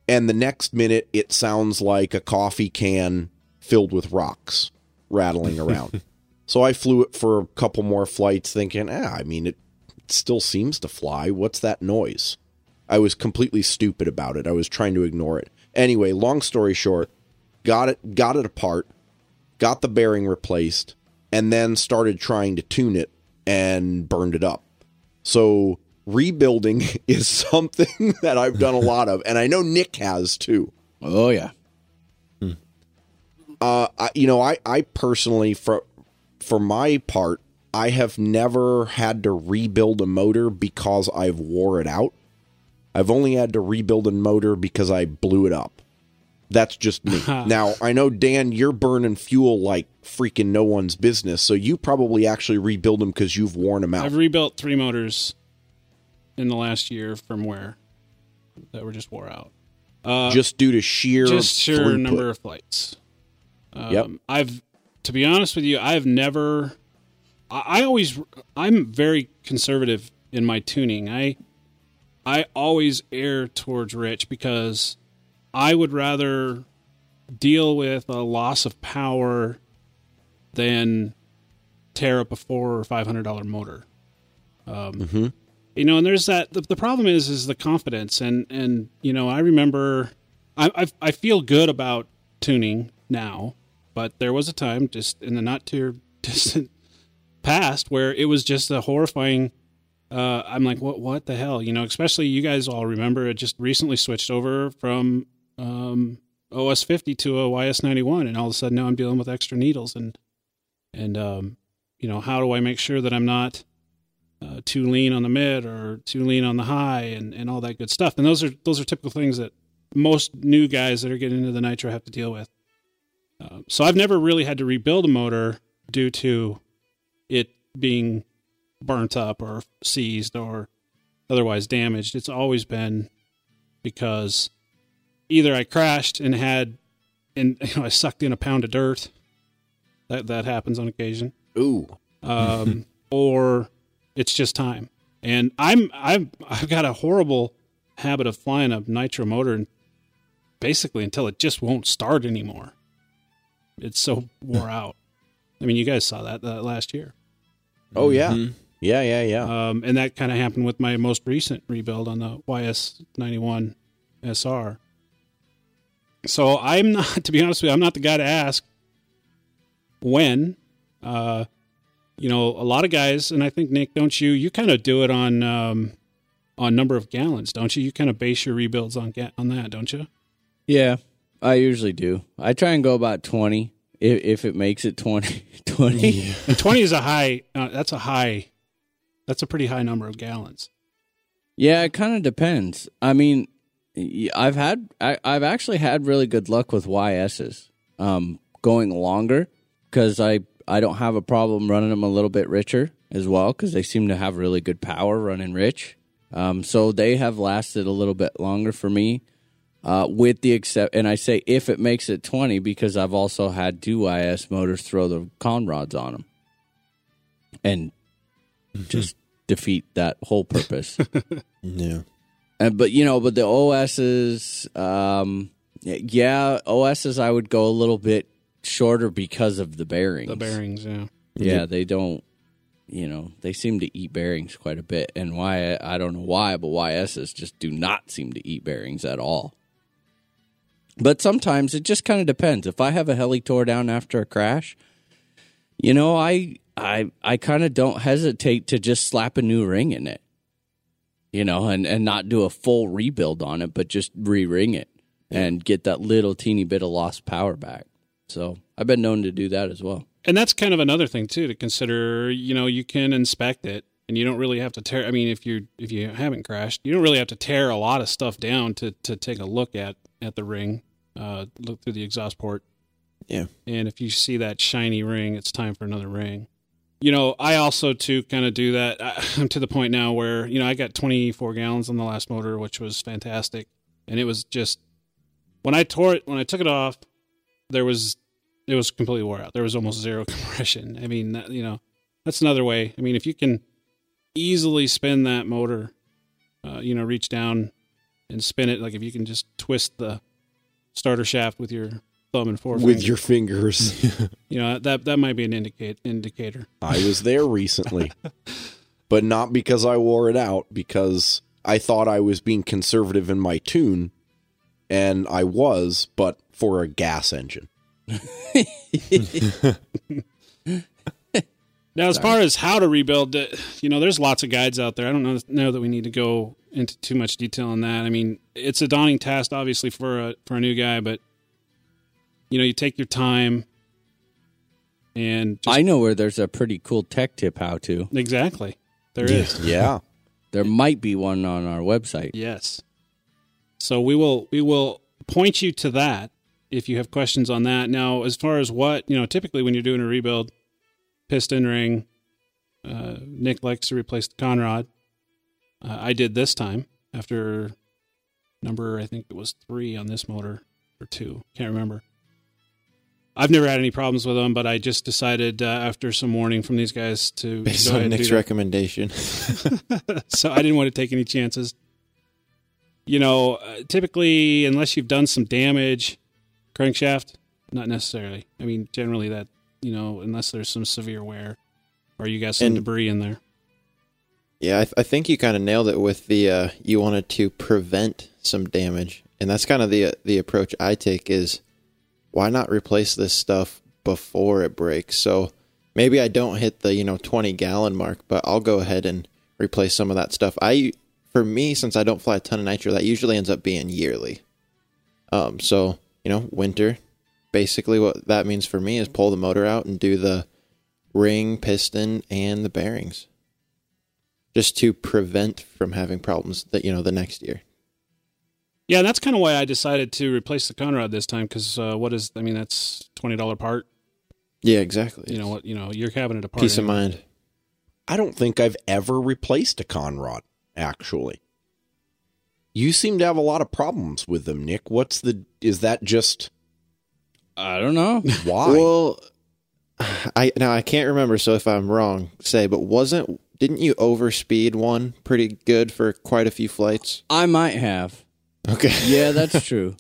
[0.09, 4.71] and the next minute it sounds like a coffee can filled with rocks
[5.11, 6.01] rattling around
[6.47, 9.57] so i flew it for a couple more flights thinking ah, i mean it
[10.11, 11.31] still seems to fly.
[11.31, 12.37] What's that noise?
[12.89, 14.47] I was completely stupid about it.
[14.47, 15.51] I was trying to ignore it.
[15.75, 17.11] Anyway, long story short,
[17.65, 18.89] got it got it apart,
[19.59, 20.95] got the bearing replaced,
[21.33, 23.11] and then started trying to tune it
[23.47, 24.65] and burned it up.
[25.23, 30.37] So rebuilding is something that I've done a lot of, and I know Nick has
[30.37, 30.73] too.
[31.03, 31.51] Oh yeah.
[33.61, 35.83] Uh, I, you know, I, I personally, for
[36.39, 37.41] for my part,
[37.75, 42.15] I have never had to rebuild a motor because I've wore it out.
[42.95, 45.78] I've only had to rebuild a motor because I blew it up.
[46.51, 47.23] That's just me.
[47.29, 52.27] now, I know Dan, you're burning fuel like freaking no one's business, so you probably
[52.27, 54.07] actually rebuild them because you've worn them out.
[54.07, 55.35] I've rebuilt three motors
[56.37, 57.77] in the last year from where
[58.73, 59.51] that were just wore out.
[60.05, 62.01] Uh, just due to sheer just sheer throughput.
[62.01, 62.97] number of flights.
[63.73, 64.07] Um, Yep.
[64.29, 64.63] I've,
[65.03, 66.73] to be honest with you, I've never.
[67.51, 68.19] I, I always,
[68.57, 71.09] I'm very conservative in my tuning.
[71.09, 71.37] I,
[72.25, 74.97] I always err towards rich because
[75.55, 76.65] I would rather
[77.39, 79.59] deal with a loss of power
[80.55, 81.15] than
[81.95, 83.85] tear up a four or five hundred dollar motor.
[84.67, 85.01] Um,
[85.75, 86.53] You know, and there's that.
[86.53, 90.11] The, the problem is, is the confidence, and and you know, I remember,
[90.57, 92.07] I I, I feel good about
[92.41, 93.55] tuning now,
[93.95, 96.71] but there was a time just in the not too distant
[97.43, 99.53] past where it was just a horrifying.
[100.11, 101.63] Uh, I'm like, what what the hell?
[101.63, 105.27] You know, especially you guys all remember it just recently switched over from
[105.59, 106.19] um,
[106.53, 109.29] OS 50 to a YS 91, and all of a sudden now I'm dealing with
[109.29, 110.17] extra needles and
[110.95, 111.57] and um,
[111.99, 113.65] you know, how do I make sure that I'm not
[114.41, 117.61] uh, too lean on the mid or too lean on the high and, and all
[117.61, 118.15] that good stuff.
[118.17, 119.53] And those are those are typical things that
[119.95, 122.49] most new guys that are getting into the nitro have to deal with.
[123.41, 125.59] Uh, so I've never really had to rebuild a motor
[125.91, 126.61] due to
[127.29, 128.25] it being
[128.83, 130.69] burnt up or seized or
[131.31, 132.15] otherwise damaged.
[132.15, 133.09] It's always been
[133.83, 134.51] because
[135.29, 136.79] either I crashed and had
[137.37, 139.11] and you know I sucked in a pound of dirt.
[140.09, 141.87] That that happens on occasion Ooh,
[142.23, 143.69] um, or
[144.17, 144.89] it's just time.
[145.23, 147.53] And I'm I've I've got a horrible
[147.99, 149.67] habit of flying a nitro motor and
[150.61, 152.73] basically until it just won't start anymore.
[153.77, 154.97] It's so wore out.
[155.61, 157.13] I mean, you guys saw that uh, last year,
[157.95, 158.55] oh yeah, Mhm.
[158.81, 159.69] yeah, yeah, yeah.
[159.69, 163.39] um, and that kind of happened with my most recent rebuild on the YS ninety
[163.39, 163.75] one
[164.23, 164.79] SR.
[166.27, 168.65] So I'm not, to be honest with you, I'm not the guy to ask
[170.01, 170.57] when.
[171.03, 171.45] Uh,
[172.19, 174.31] you know, a lot of guys, and I think Nick, don't you?
[174.31, 175.93] You kind of do it on um,
[176.57, 177.83] on number of gallons, don't you?
[177.85, 180.09] You kind of base your rebuilds on ga- on that, don't you?
[180.67, 180.97] Yeah,
[181.41, 182.23] I usually do.
[182.37, 185.45] I try and go about 20 if, if it makes it 20.
[185.67, 186.35] 20.
[186.49, 187.43] And twenty is a high.
[187.55, 188.49] Uh, that's a high.
[189.27, 190.71] That's a pretty high number of gallons.
[191.57, 192.89] Yeah, it kind of depends.
[193.01, 193.47] I mean, y-
[194.35, 197.69] I've had I, I've actually had really good luck with YSs
[197.99, 199.49] um, going longer
[199.91, 203.53] because I I don't have a problem running them a little bit richer as well
[203.53, 205.97] because they seem to have really good power running rich.
[206.33, 209.23] Um, so they have lasted a little bit longer for me.
[209.85, 213.49] Uh, with the except, and I say if it makes it twenty because I've also
[213.51, 216.25] had two YS motors throw the con rods on them,
[217.63, 217.93] and
[218.89, 219.17] just
[219.47, 220.99] defeat that whole purpose.
[221.63, 222.03] Yeah.
[222.61, 225.51] Uh, but you know, but the OSs, um,
[225.83, 228.29] yeah, OSs, I would go a little bit
[228.63, 230.29] shorter because of the bearings.
[230.29, 231.07] The bearings, yeah.
[231.35, 232.25] yeah, they don't.
[232.91, 236.21] You know, they seem to eat bearings quite a bit, and why I don't know
[236.21, 239.55] why, but YSs just do not seem to eat bearings at all.
[240.97, 242.67] But sometimes it just kind of depends.
[242.67, 244.77] If I have a heli tore down after a crash,
[245.77, 249.93] you know, I I I kind of don't hesitate to just slap a new ring
[249.93, 250.23] in it
[251.33, 254.75] you know, and, and not do a full rebuild on it, but just re ring
[254.75, 254.89] it
[255.31, 257.87] and get that little teeny bit of lost power back.
[258.29, 260.05] So I've been known to do that as well.
[260.25, 262.31] And that's kind of another thing too to consider.
[262.31, 265.07] You know, you can inspect it, and you don't really have to tear.
[265.07, 267.77] I mean, if you if you haven't crashed, you don't really have to tear a
[267.77, 270.83] lot of stuff down to to take a look at at the ring.
[271.19, 272.63] Uh, look through the exhaust port.
[273.27, 273.47] Yeah.
[273.67, 276.47] And if you see that shiny ring, it's time for another ring.
[277.01, 278.97] You know, I also too kind of do that.
[279.39, 282.31] I'm to the point now where you know I got 24 gallons on the last
[282.31, 283.69] motor, which was fantastic,
[284.07, 284.81] and it was just
[285.63, 286.99] when I tore it when I took it off,
[287.71, 288.17] there was
[288.67, 289.55] it was completely wore out.
[289.55, 290.99] There was almost zero compression.
[291.03, 291.81] I mean, that, you know,
[292.25, 292.95] that's another way.
[292.99, 293.63] I mean, if you can
[294.35, 295.93] easily spin that motor,
[296.65, 297.73] uh, you know, reach down
[298.29, 300.21] and spin it, like if you can just twist the
[300.93, 302.03] starter shaft with your
[302.33, 304.05] thumb and forefinger, With your fingers.
[304.49, 306.67] you know, that that might be an indicate indicator.
[306.83, 308.13] I was there recently.
[309.09, 313.41] but not because I wore it out, because I thought I was being conservative in
[313.41, 314.11] my tune,
[314.91, 317.69] and I was, but for a gas engine.
[321.99, 323.47] Now, as far as how to rebuild, uh,
[323.81, 325.09] you know, there's lots of guides out there.
[325.09, 328.05] I don't know, know that we need to go into too much detail on that.
[328.05, 331.19] I mean, it's a daunting task, obviously, for a for a new guy, but
[332.51, 333.65] you know, you take your time
[335.15, 338.09] and just, I know where there's a pretty cool tech tip how to.
[338.13, 338.77] exactly
[339.15, 339.59] there is.
[339.65, 339.99] Yeah.
[340.53, 342.31] There might be one on our website.
[342.35, 342.83] Yes.
[343.81, 346.31] So we will we will point you to that
[346.71, 347.91] if you have questions on that.
[347.91, 350.51] Now, as far as what you know, typically when you're doing a rebuild,
[351.29, 352.07] piston ring,
[352.85, 354.87] uh, Nick likes to replace the conrod.
[355.83, 357.73] Uh, I did this time after
[358.63, 360.63] number I think it was three on this motor
[361.01, 362.03] or two, can't remember.
[363.41, 366.61] I've never had any problems with them, but I just decided uh, after some warning
[366.61, 369.11] from these guys to Based go on Nick's recommendation.
[370.29, 371.75] so I didn't want to take any chances.
[373.07, 376.19] You know, uh, typically, unless you've done some damage,
[376.75, 377.35] crankshaft,
[377.71, 378.47] not necessarily.
[378.59, 379.47] I mean, generally that
[379.81, 381.57] you know, unless there's some severe wear
[382.19, 383.39] or you got some And- debris in there.
[384.61, 387.29] Yeah, I, th- I think you kind of nailed it with the uh, you wanted
[387.29, 391.61] to prevent some damage, and that's kind of the uh, the approach I take is
[392.31, 395.19] why not replace this stuff before it breaks?
[395.19, 395.53] So
[395.95, 399.27] maybe I don't hit the you know twenty gallon mark, but I'll go ahead and
[399.59, 400.57] replace some of that stuff.
[400.63, 400.93] I
[401.33, 403.89] for me since I don't fly a ton of nitro, that usually ends up being
[403.89, 404.41] yearly.
[405.33, 406.99] Um, so you know winter,
[407.53, 410.47] basically what that means for me is pull the motor out and do the
[411.13, 413.27] ring, piston, and the bearings
[414.55, 417.63] just to prevent from having problems that you know the next year.
[418.89, 421.97] Yeah, that's kind of why I decided to replace the conrod this time because uh,
[421.97, 422.33] what is?
[422.35, 423.87] I mean, that's twenty dollar part.
[424.63, 425.33] Yeah, exactly.
[425.33, 425.65] You know what?
[425.65, 426.63] You know, you're having it apart.
[426.63, 427.23] peace of mind.
[428.09, 430.41] I don't think I've ever replaced a Conrod,
[430.75, 431.43] actually.
[432.73, 434.91] You seem to have a lot of problems with them, Nick.
[434.91, 436.51] What's the is that just
[437.59, 438.21] I don't know.
[438.45, 438.71] why?
[438.71, 439.21] Well,
[440.35, 444.75] I now I can't remember, so if I'm wrong, say, but wasn't didn't you overspeed
[444.75, 447.25] one pretty good for quite a few flights?
[447.29, 448.25] I might have.
[448.69, 449.97] Okay, Yeah, that's true.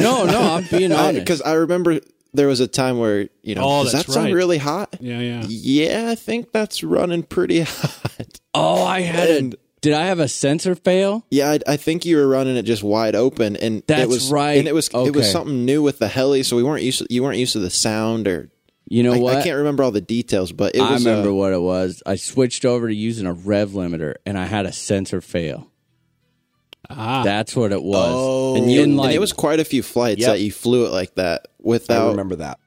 [0.00, 1.20] no, no, I'm being honest.
[1.20, 2.00] because I, remember
[2.34, 4.34] there was a time where you know Oh, does that that's sound right.
[4.34, 4.96] really hot?
[5.00, 5.44] Yeah, yeah.
[5.48, 8.40] Yeah, I think that's running pretty hot.
[8.54, 9.56] oh, I had And- a.
[9.80, 11.24] Did I have a sensor fail?
[11.30, 14.28] Yeah, I, I think you were running it just wide open, and That's it was
[14.28, 14.58] right.
[14.58, 16.98] And it was it was something new with the heli, so we weren't used.
[16.98, 18.50] To, you weren't used to the sound, or
[18.88, 19.36] You know I, what?
[19.36, 21.06] I can't remember all the details, but it I was.
[21.06, 22.02] remember uh, what it was.
[22.04, 25.67] I switched over to using a rev limiter, and I had a sensor fail.
[26.90, 28.12] Ah, That's what it was.
[28.14, 28.56] Oh.
[28.56, 30.28] and, you, and like- it was quite a few flights Yep.
[30.30, 32.58] that you flew it like that without I remember that.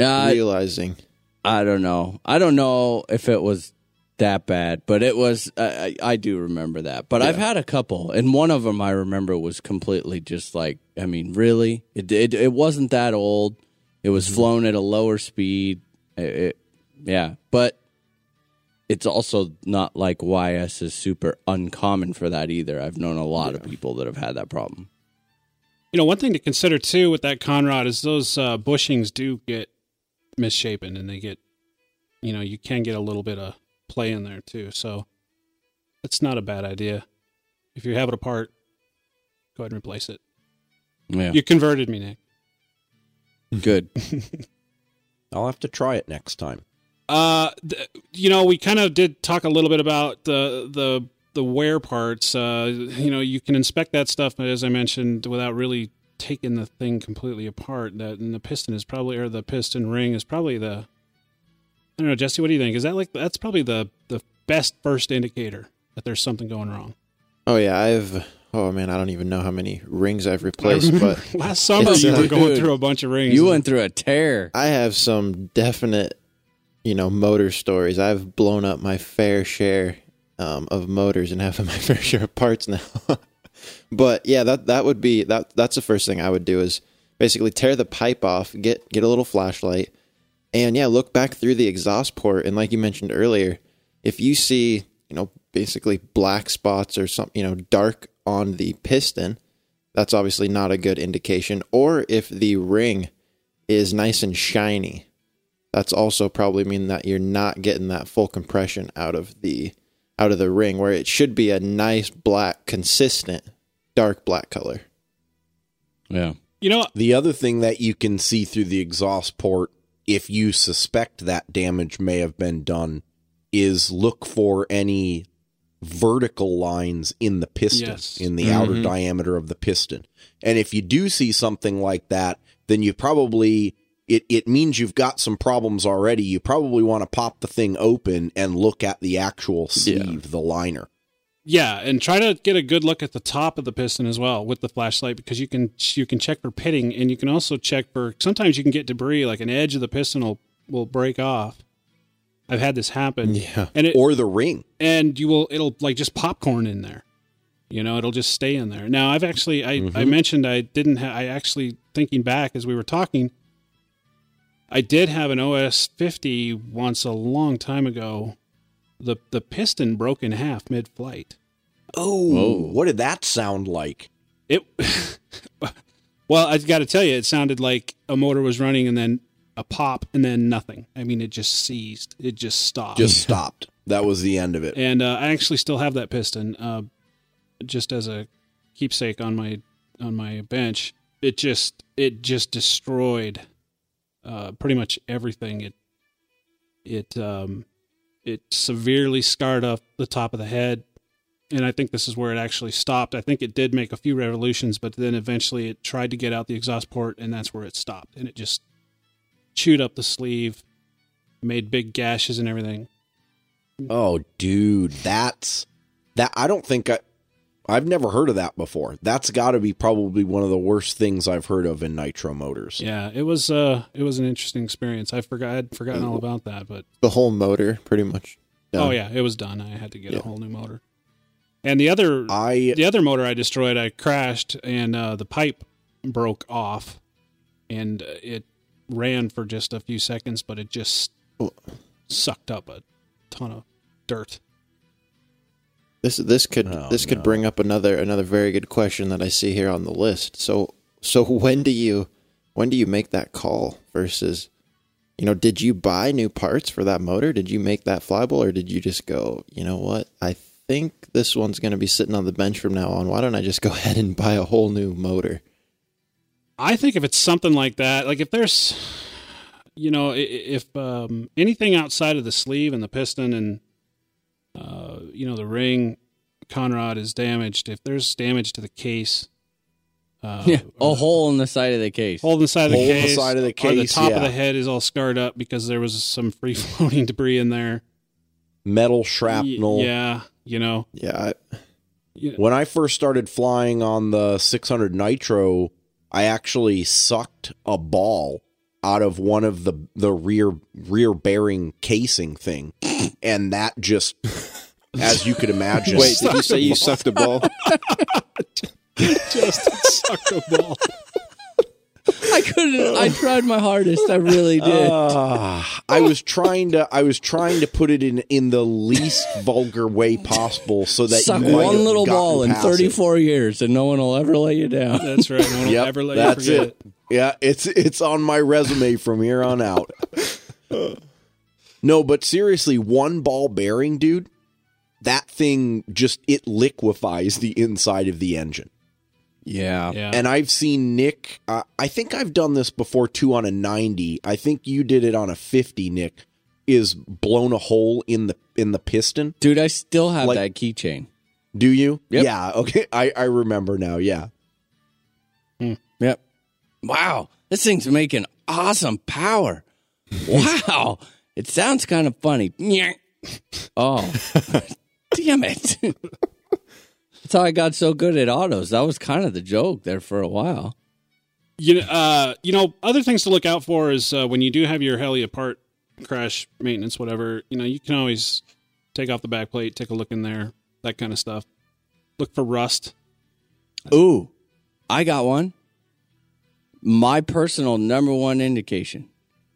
[0.00, 0.96] Uh, realizing.
[1.44, 2.20] I don't know.
[2.24, 3.72] I don't know if it was
[4.18, 5.50] that bad, but it was.
[5.56, 7.08] I, I I do remember that.
[7.08, 10.78] But I've had a couple, and one of them I remember was completely just like.
[11.00, 13.56] I mean, really, it it, it wasn't that old.
[14.02, 15.80] It was flown at a lower speed.
[16.16, 16.58] It, it-
[17.04, 17.80] yeah, but
[18.88, 22.80] it's also not like YS is super uncommon for that either.
[22.80, 24.88] I've known a lot of people that have had that problem.
[25.92, 29.40] You know, one thing to consider too with that Conrod is those uh, bushings do
[29.46, 29.68] get
[30.36, 31.38] misshapen and they get,
[32.22, 33.54] you know, you can get a little bit of
[33.88, 34.70] play in there too.
[34.70, 35.06] So
[36.04, 37.06] it's not a bad idea.
[37.74, 38.50] If you have it apart,
[39.56, 40.20] go ahead and replace it.
[41.08, 42.18] Yeah, You converted me, Nick.
[43.62, 43.88] good.
[45.32, 46.62] I'll have to try it next time.
[47.08, 51.06] Uh, th- you know, we kind of did talk a little bit about the the
[51.34, 52.34] the wear parts.
[52.34, 56.56] Uh, you know, you can inspect that stuff, but as I mentioned, without really taking
[56.56, 57.96] the thing completely apart.
[57.98, 60.86] That and the piston is probably, or the piston ring is probably the.
[61.98, 62.42] I don't know, Jesse.
[62.42, 62.76] What do you think?
[62.76, 66.94] Is that like that's probably the the best first indicator that there's something going wrong?
[67.46, 68.26] Oh yeah, I've.
[68.54, 72.02] Oh man, I don't even know how many rings I've replaced, but Last summer It's,
[72.02, 73.34] you uh, were going dude, through a bunch of rings.
[73.34, 74.50] You went through a tear.
[74.54, 76.18] I have some definite,
[76.84, 77.98] you know, motor stories.
[77.98, 79.96] I've blown up my fair share
[80.38, 82.80] um, of motors and have my fair share of parts now.
[83.92, 85.54] but yeah, that that would be that.
[85.56, 86.80] That's the first thing I would do is
[87.18, 89.92] basically tear the pipe off, get get a little flashlight,
[90.52, 92.46] and yeah, look back through the exhaust port.
[92.46, 93.58] And like you mentioned earlier,
[94.02, 98.74] if you see, you know, basically black spots or some, you know, dark on the
[98.82, 99.38] piston,
[99.94, 101.62] that's obviously not a good indication.
[101.72, 103.08] Or if the ring
[103.66, 105.07] is nice and shiny,
[105.72, 109.72] that's also probably mean that you're not getting that full compression out of the
[110.18, 113.44] out of the ring where it should be a nice black consistent
[113.94, 114.82] dark black color.
[116.08, 116.34] Yeah.
[116.60, 119.70] You know, The other thing that you can see through the exhaust port,
[120.06, 123.02] if you suspect that damage may have been done,
[123.52, 125.26] is look for any
[125.82, 128.16] vertical lines in the piston, Yes.
[128.16, 128.52] in the mm-hmm.
[128.52, 130.04] outer diameter of the piston.
[130.42, 133.76] And if you do see something like that, then you probably
[134.08, 136.22] it, it means you've got some problems already.
[136.22, 140.40] You probably want to pop the thing open and look at the actual sleeve, the
[140.40, 140.88] liner.
[141.44, 144.18] Yeah, and try to get a good look at the top of the piston as
[144.18, 147.28] well with the flashlight because you can you can check for pitting and you can
[147.28, 150.38] also check for sometimes you can get debris like an edge of the piston will
[150.68, 151.58] will break off.
[152.50, 153.34] I've had this happen.
[153.34, 153.68] Yeah.
[153.74, 154.64] And it Or the ring.
[154.80, 157.04] and you will it'll like just popcorn in there.
[157.70, 158.88] You know, it'll just stay in there.
[158.88, 160.10] Now, I've actually I I mm-hmm.
[160.10, 163.30] mentioned I didn't ha- I actually thinking back as we were talking
[164.70, 168.36] I did have an OS 50 once a long time ago.
[169.00, 171.36] The the piston broke in half mid-flight.
[171.96, 174.10] Oh, what did that sound like?
[174.48, 174.62] It
[176.28, 179.20] well, I got to tell you, it sounded like a motor was running and then
[179.56, 180.86] a pop and then nothing.
[180.94, 182.14] I mean, it just seized.
[182.18, 182.98] It just stopped.
[182.98, 183.68] Just stopped.
[183.86, 184.76] That was the end of it.
[184.76, 186.82] and uh, I actually still have that piston, uh,
[187.64, 188.26] just as a
[188.74, 189.60] keepsake on my
[190.00, 190.94] on my bench.
[191.22, 193.40] It just it just destroyed
[194.24, 195.60] uh, pretty much everything.
[195.60, 195.74] It
[196.84, 197.64] it um,
[198.24, 200.84] it severely scarred up the top of the head,
[201.50, 203.14] and I think this is where it actually stopped.
[203.14, 206.32] I think it did make a few revolutions, but then eventually it tried to get
[206.32, 208.62] out the exhaust port, and that's where it stopped, and it just
[209.54, 210.62] chewed up the sleeve,
[211.42, 212.88] made big gashes and everything.
[213.88, 215.66] Oh, dude, that's
[216.16, 216.32] that.
[216.36, 216.98] I don't think I.
[217.68, 218.96] I've never heard of that before.
[219.02, 222.32] That's got to be probably one of the worst things I've heard of in nitro
[222.34, 222.80] motors.
[222.80, 225.12] Yeah, it was uh it was an interesting experience.
[225.12, 228.38] I forgot I'd forgotten all about that, but The whole motor, pretty much.
[228.72, 228.88] done.
[228.88, 229.60] oh yeah, it was done.
[229.60, 230.20] I had to get Yeah.
[230.20, 230.80] a whole new motor.
[231.64, 235.64] And the other I the other motor I destroyed, I crashed and uh, the pipe
[236.04, 237.00] broke off,
[237.68, 238.44] and uh, it
[238.88, 241.10] ran for just a few seconds, but it just
[242.08, 242.82] sucked up a
[243.30, 243.64] ton of
[244.06, 244.40] dirt.
[246.02, 247.24] This this could Oh, this could no.
[247.24, 250.36] bring up another another very good question that I see here on the list.
[250.36, 252.08] So so when do you
[252.54, 254.48] when do you make that call versus
[255.16, 257.32] you know did you buy new parts for that motor?
[257.32, 260.08] Did you make that flyball or did you just go, you know what?
[260.22, 260.34] I
[260.68, 263.08] think this one's going to be sitting on the bench from now on.
[263.08, 265.40] Why don't I just go ahead and buy a whole new motor?
[266.58, 268.74] I think if it's something like that, like if there's,
[269.76, 273.60] you know, i- i- if um, anything outside of the sleeve and the piston and,
[274.56, 275.96] uh, you know, the ring
[276.48, 279.28] conrod is damaged, if there's damage to the case,
[280.22, 282.22] uh, Yeah, a the hole in the side of the case.
[282.22, 284.10] hole in the side of the Hole in the side of the or the top
[284.10, 284.16] yeah.
[284.16, 287.50] of the head is all scarred up because there was some free floating debris in
[287.50, 287.82] there.
[288.64, 289.80] metal Y- shrapnel.
[289.82, 291.56] Yeah, you know, Yeah, I,
[292.14, 295.70] you- When I first started flying on the 600 Nitro,
[296.10, 298.42] I actually sucked a ball
[298.82, 302.72] out of one of the the rear rear bearing casing thing,
[303.22, 304.14] and that just,
[304.98, 307.40] as you could imagine, wait, did you say you sucked a ball?
[308.96, 310.76] just sucked a ball.
[312.32, 312.96] I couldn't.
[312.96, 314.08] I tried my hardest.
[314.08, 314.88] I really did.
[314.90, 319.26] Ah, I was trying to I was trying to put it in in the least
[319.42, 323.74] vulgar way possible so that Suck you might one little ball in 34 years, and
[323.74, 325.04] no one will ever let you down.
[325.04, 325.40] That's right.
[325.50, 326.92] No one will ever let that's you forget it.
[327.10, 329.90] Yeah, it's it's on my resume from here on out.
[331.82, 334.28] no, but seriously, one ball bearing, dude,
[335.02, 338.70] that thing just it liquefies the inside of the engine.
[339.44, 339.92] Yeah.
[339.92, 340.10] Yeah.
[340.12, 341.40] And I've seen Nick.
[341.48, 344.20] Uh, I think I've done this before too on a ninety.
[344.24, 345.88] I think you did it on a fifty.
[345.88, 346.26] Nick
[346.66, 349.34] is blown a hole in the in the piston.
[349.40, 351.06] Dude, I still have Like- that keychain.
[351.56, 352.00] Do you?
[352.10, 352.24] Yep.
[352.24, 352.50] Yeah.
[352.56, 352.86] Okay.
[352.92, 353.96] I I remember now.
[353.96, 354.28] Yeah.
[356.00, 356.20] Yep.
[356.82, 357.28] Wow.
[357.48, 359.64] This thing's making awesome power.
[360.28, 360.98] Wow.
[361.36, 362.52] it sounds kind of funny.
[363.76, 364.12] Oh.
[365.14, 365.76] Damn it.
[365.82, 368.70] That's how I got so good at autos.
[368.70, 370.76] That was kind of the joke there for a while.
[371.58, 374.50] You know, uh, you know, other things to look out for is uh, when you
[374.50, 375.58] do have your heli apart,
[376.04, 377.42] crash maintenance, whatever.
[377.50, 378.42] You know, you can always
[378.94, 380.52] take off the back plate, take a look in there,
[380.82, 381.44] that kind of stuff.
[382.18, 382.94] Look for rust.
[383.92, 384.30] Ooh,
[384.88, 385.52] I got one.
[386.80, 389.08] My personal number one indication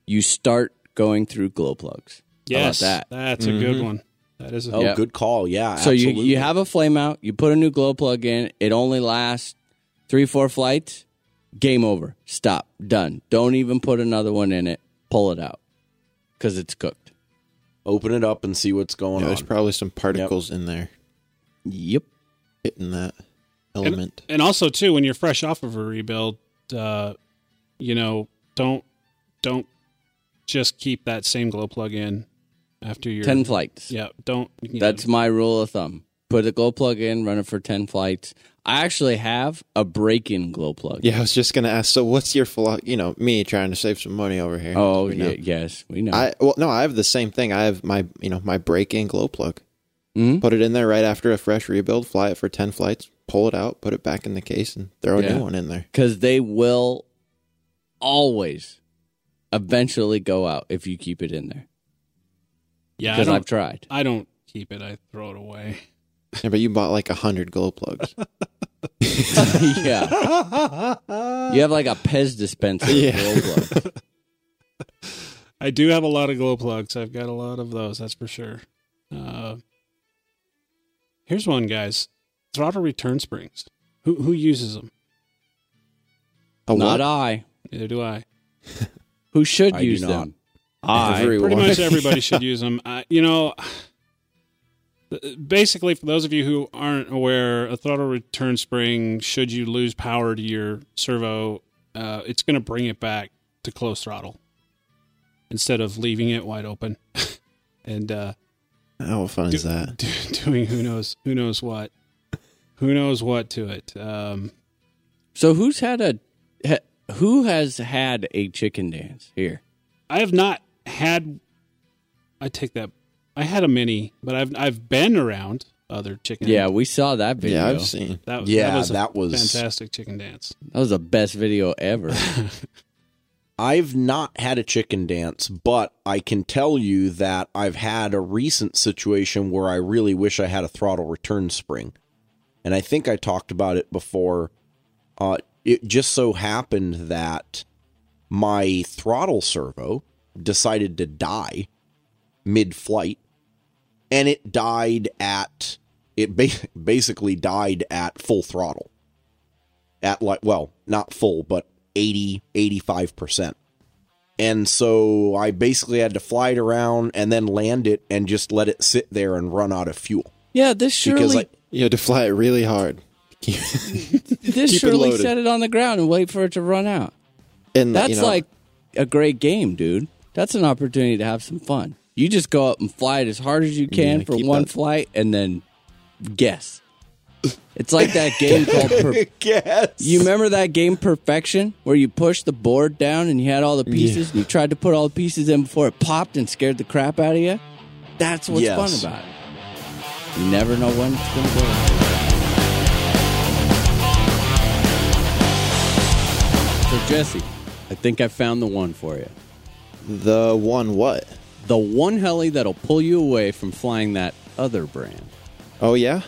[0.06, 2.22] you start going through glow plugs.
[2.50, 3.06] How about Yes, that?
[3.08, 4.02] that's a good one.
[4.42, 4.96] That is a Oh, Yep.
[4.96, 5.46] good call.
[5.48, 5.76] Yeah.
[5.76, 6.30] So you, absolutely.
[6.30, 9.54] you have a flame out, you put a new glow plug in, it only lasts
[10.08, 11.04] three, four flights,
[11.58, 12.14] game over.
[12.26, 12.66] Stop.
[12.84, 13.22] Done.
[13.30, 14.80] Don't even put another one in it.
[15.10, 15.60] Pull it out.
[16.38, 17.12] Because it's cooked.
[17.84, 19.28] open it up and see what's going Yeah, on.
[19.30, 20.88] there's probably some particles in there
[21.64, 22.04] Yep.
[22.62, 23.12] hitting that
[23.74, 24.22] and, element.
[24.28, 26.36] and also too, when you're fresh off of a rebuild,
[26.72, 27.14] uh,
[27.78, 28.84] you know, don't
[29.42, 29.66] don't
[30.46, 32.24] just keep that same glow plug in
[32.82, 33.90] after your Ten flights.
[33.90, 34.50] Yeah, don't.
[34.60, 36.04] you know, That's my rule of thumb.
[36.30, 38.34] put a glow plug in, run it for 10 flights.
[38.64, 41.00] I actually have a break in glow plug.
[41.02, 41.92] Yeah, I was just gonna ask.
[41.92, 44.74] So, what's your philo- You know, me trying to save some money over here.
[44.76, 46.12] Oh, We yeah, yes, we know.
[46.12, 47.52] I well, no, I have the same thing.
[47.52, 49.60] I have my you know my break-in glow plug.
[50.16, 50.40] Mhm.
[50.40, 52.06] Put it in there right after a fresh rebuild.
[52.06, 53.10] Fly it for ten flights.
[53.26, 53.80] Pull it out.
[53.80, 55.36] Put it back in the case and throw a Yeah.
[55.38, 55.86] new one in there.
[55.90, 57.04] Because they will
[58.00, 58.80] always
[59.52, 61.66] eventually go out if you keep it in there.
[63.02, 63.86] Yeah, Because I've tried.
[63.90, 64.80] I don't keep it.
[64.82, 65.78] I throw it away.
[66.42, 68.14] Yeah, but you bought like a hundred glow plugs.
[69.00, 70.94] yeah.
[71.52, 72.86] You have like a Pez dispenser.
[72.90, 73.12] of Yeah.
[73.20, 73.92] glow plug.
[75.60, 76.96] I do have a lot of glow plugs.
[76.96, 77.98] I've got a lot of those.
[77.98, 78.60] That's for sure.
[79.14, 79.56] Uh,
[81.24, 82.08] here's one, guys.
[82.54, 83.66] Throttle return springs.
[84.04, 84.90] Who who uses them?
[86.68, 87.00] A Not what?
[87.00, 87.44] I.
[87.70, 88.24] Neither do I.
[89.32, 90.08] Who should I do use not.
[90.08, 90.34] them?
[90.82, 91.22] I.
[91.22, 91.50] Everyone.
[91.52, 92.80] Pretty much everybody should use them.
[92.84, 93.54] I, you know,
[95.46, 99.94] basically, for those of you who aren't aware, a throttle return spring, should you lose
[99.94, 101.62] power to your servo,
[101.94, 103.30] uh, it's going to bring it back
[103.62, 104.40] to close throttle
[105.50, 106.96] instead of leaving it wide open
[107.84, 108.32] and uh,
[108.98, 109.96] How fun is that?
[109.98, 110.08] do,
[110.44, 111.92] doing who knows who knows what,
[112.76, 113.92] who knows what to it.
[113.96, 114.50] Um,
[115.34, 116.18] So who's had a
[116.66, 116.78] ha,
[117.14, 119.62] who has had a chicken dance here?
[120.08, 121.40] I have not had.
[122.40, 122.90] I take that.
[123.36, 126.48] I had a mini, but I've I've been around other chicken.
[126.48, 127.62] Yeah, we saw that video.
[127.64, 128.18] Yeah, I've seen.
[128.26, 130.54] That, Yeah, that was a that was- fantastic chicken dance.
[130.72, 132.12] That was the best video ever.
[133.58, 138.20] I've not had a chicken dance, but I can tell you that I've had a
[138.20, 141.92] recent situation where I really wish I had a throttle return spring.
[142.64, 144.50] And I think I talked about it before.
[145.18, 147.64] Uh, it just so happened that
[148.28, 150.02] my throttle servo
[150.40, 151.68] decided to die
[152.44, 153.18] mid flight,
[154.10, 155.78] and it died at,
[156.16, 156.48] it ba-
[156.84, 158.90] basically died at full throttle.
[160.02, 163.54] At like, well, not full, but 80, 85%.
[164.38, 168.50] And so I basically had to fly it around and then land it and just
[168.50, 170.32] let it sit there and run out of fuel.
[170.52, 173.02] yeah, this Because surely I, You had to fly it really hard.
[173.42, 175.20] this keep surely loaded.
[175.20, 177.12] set it on the ground and wait for it to run out.
[177.74, 178.46] And That's you know, like
[178.96, 180.08] a great game, dude.
[180.34, 181.96] That's an opportunity to have some fun.
[182.14, 184.62] You just go up and fly it as hard as you can Yeah, for one
[184.62, 185.62] that- flight and then
[186.36, 186.80] guess.
[187.74, 189.88] It's like that game called per- guess.
[189.98, 193.76] You remember that game Perfection where you pushed the board down and you had all
[193.76, 196.48] the pieces and you tried to put all the pieces in before it popped and
[196.48, 197.58] scared the crap out of you?
[198.18, 199.02] That's what's Yes.
[199.02, 200.40] fun about it.
[200.40, 201.98] You never know when it's going to go.
[206.90, 207.40] So Jesse,
[207.90, 209.28] I think I found the one for you.
[210.06, 211.26] The one what?
[211.66, 215.28] The one heli that'll pull you away from flying that other brand.
[215.80, 216.22] Oh yeah.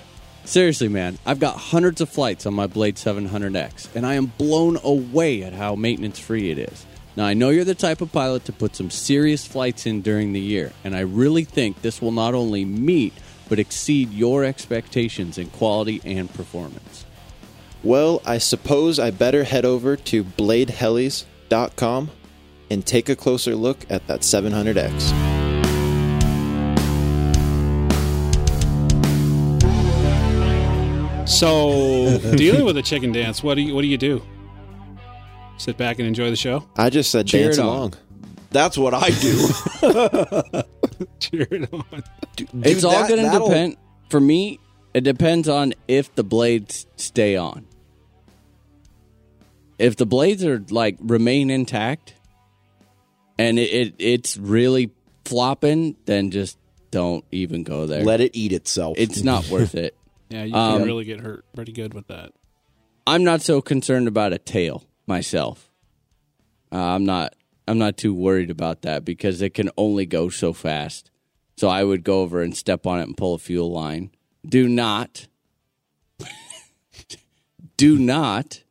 [0.45, 4.79] Seriously, man, I've got hundreds of flights on my Blade 700X, and I am blown
[4.85, 6.85] away at how maintenance free it is.
[7.17, 10.33] Now, I know you're the type of pilot to put some serious flights in during
[10.33, 13.15] the year, and I really think this will not only meet
[13.49, 17.05] but exceed your expectations in quality and performance.
[17.83, 22.11] Well, I suppose I better head over to bladehelis.com
[22.75, 24.91] and take a closer look at that 700X.
[31.27, 34.23] So dealing with a chicken dance, what do you what do you do?
[35.57, 36.69] Sit back and enjoy the show.
[36.77, 37.95] I just said Cheer dance along.
[38.51, 39.49] That's what I do.
[41.21, 42.03] Cheer it on.
[42.37, 43.77] Dude, it's all that- going to depend.
[44.11, 44.59] For me,
[44.93, 47.67] it depends on if the blades stay on.
[49.79, 52.15] If the blades are like remain intact,
[53.39, 54.91] and it, it it's really
[55.25, 56.59] flopping, then just
[56.91, 58.05] don't even go there.
[58.05, 58.97] Let it eat itself.
[58.99, 59.97] it's not worth it.
[60.29, 62.33] Yeah, you Um, can really get hurt pretty good with that.
[63.07, 65.71] I'm not so concerned about a tail myself.
[66.73, 67.35] Uh, I'm not.
[67.67, 71.11] I'm not too worried about that because it can only go so fast.
[71.57, 74.11] So I would go over and step on it and pull a fuel line.
[74.47, 75.29] Do not,
[77.77, 78.63] do not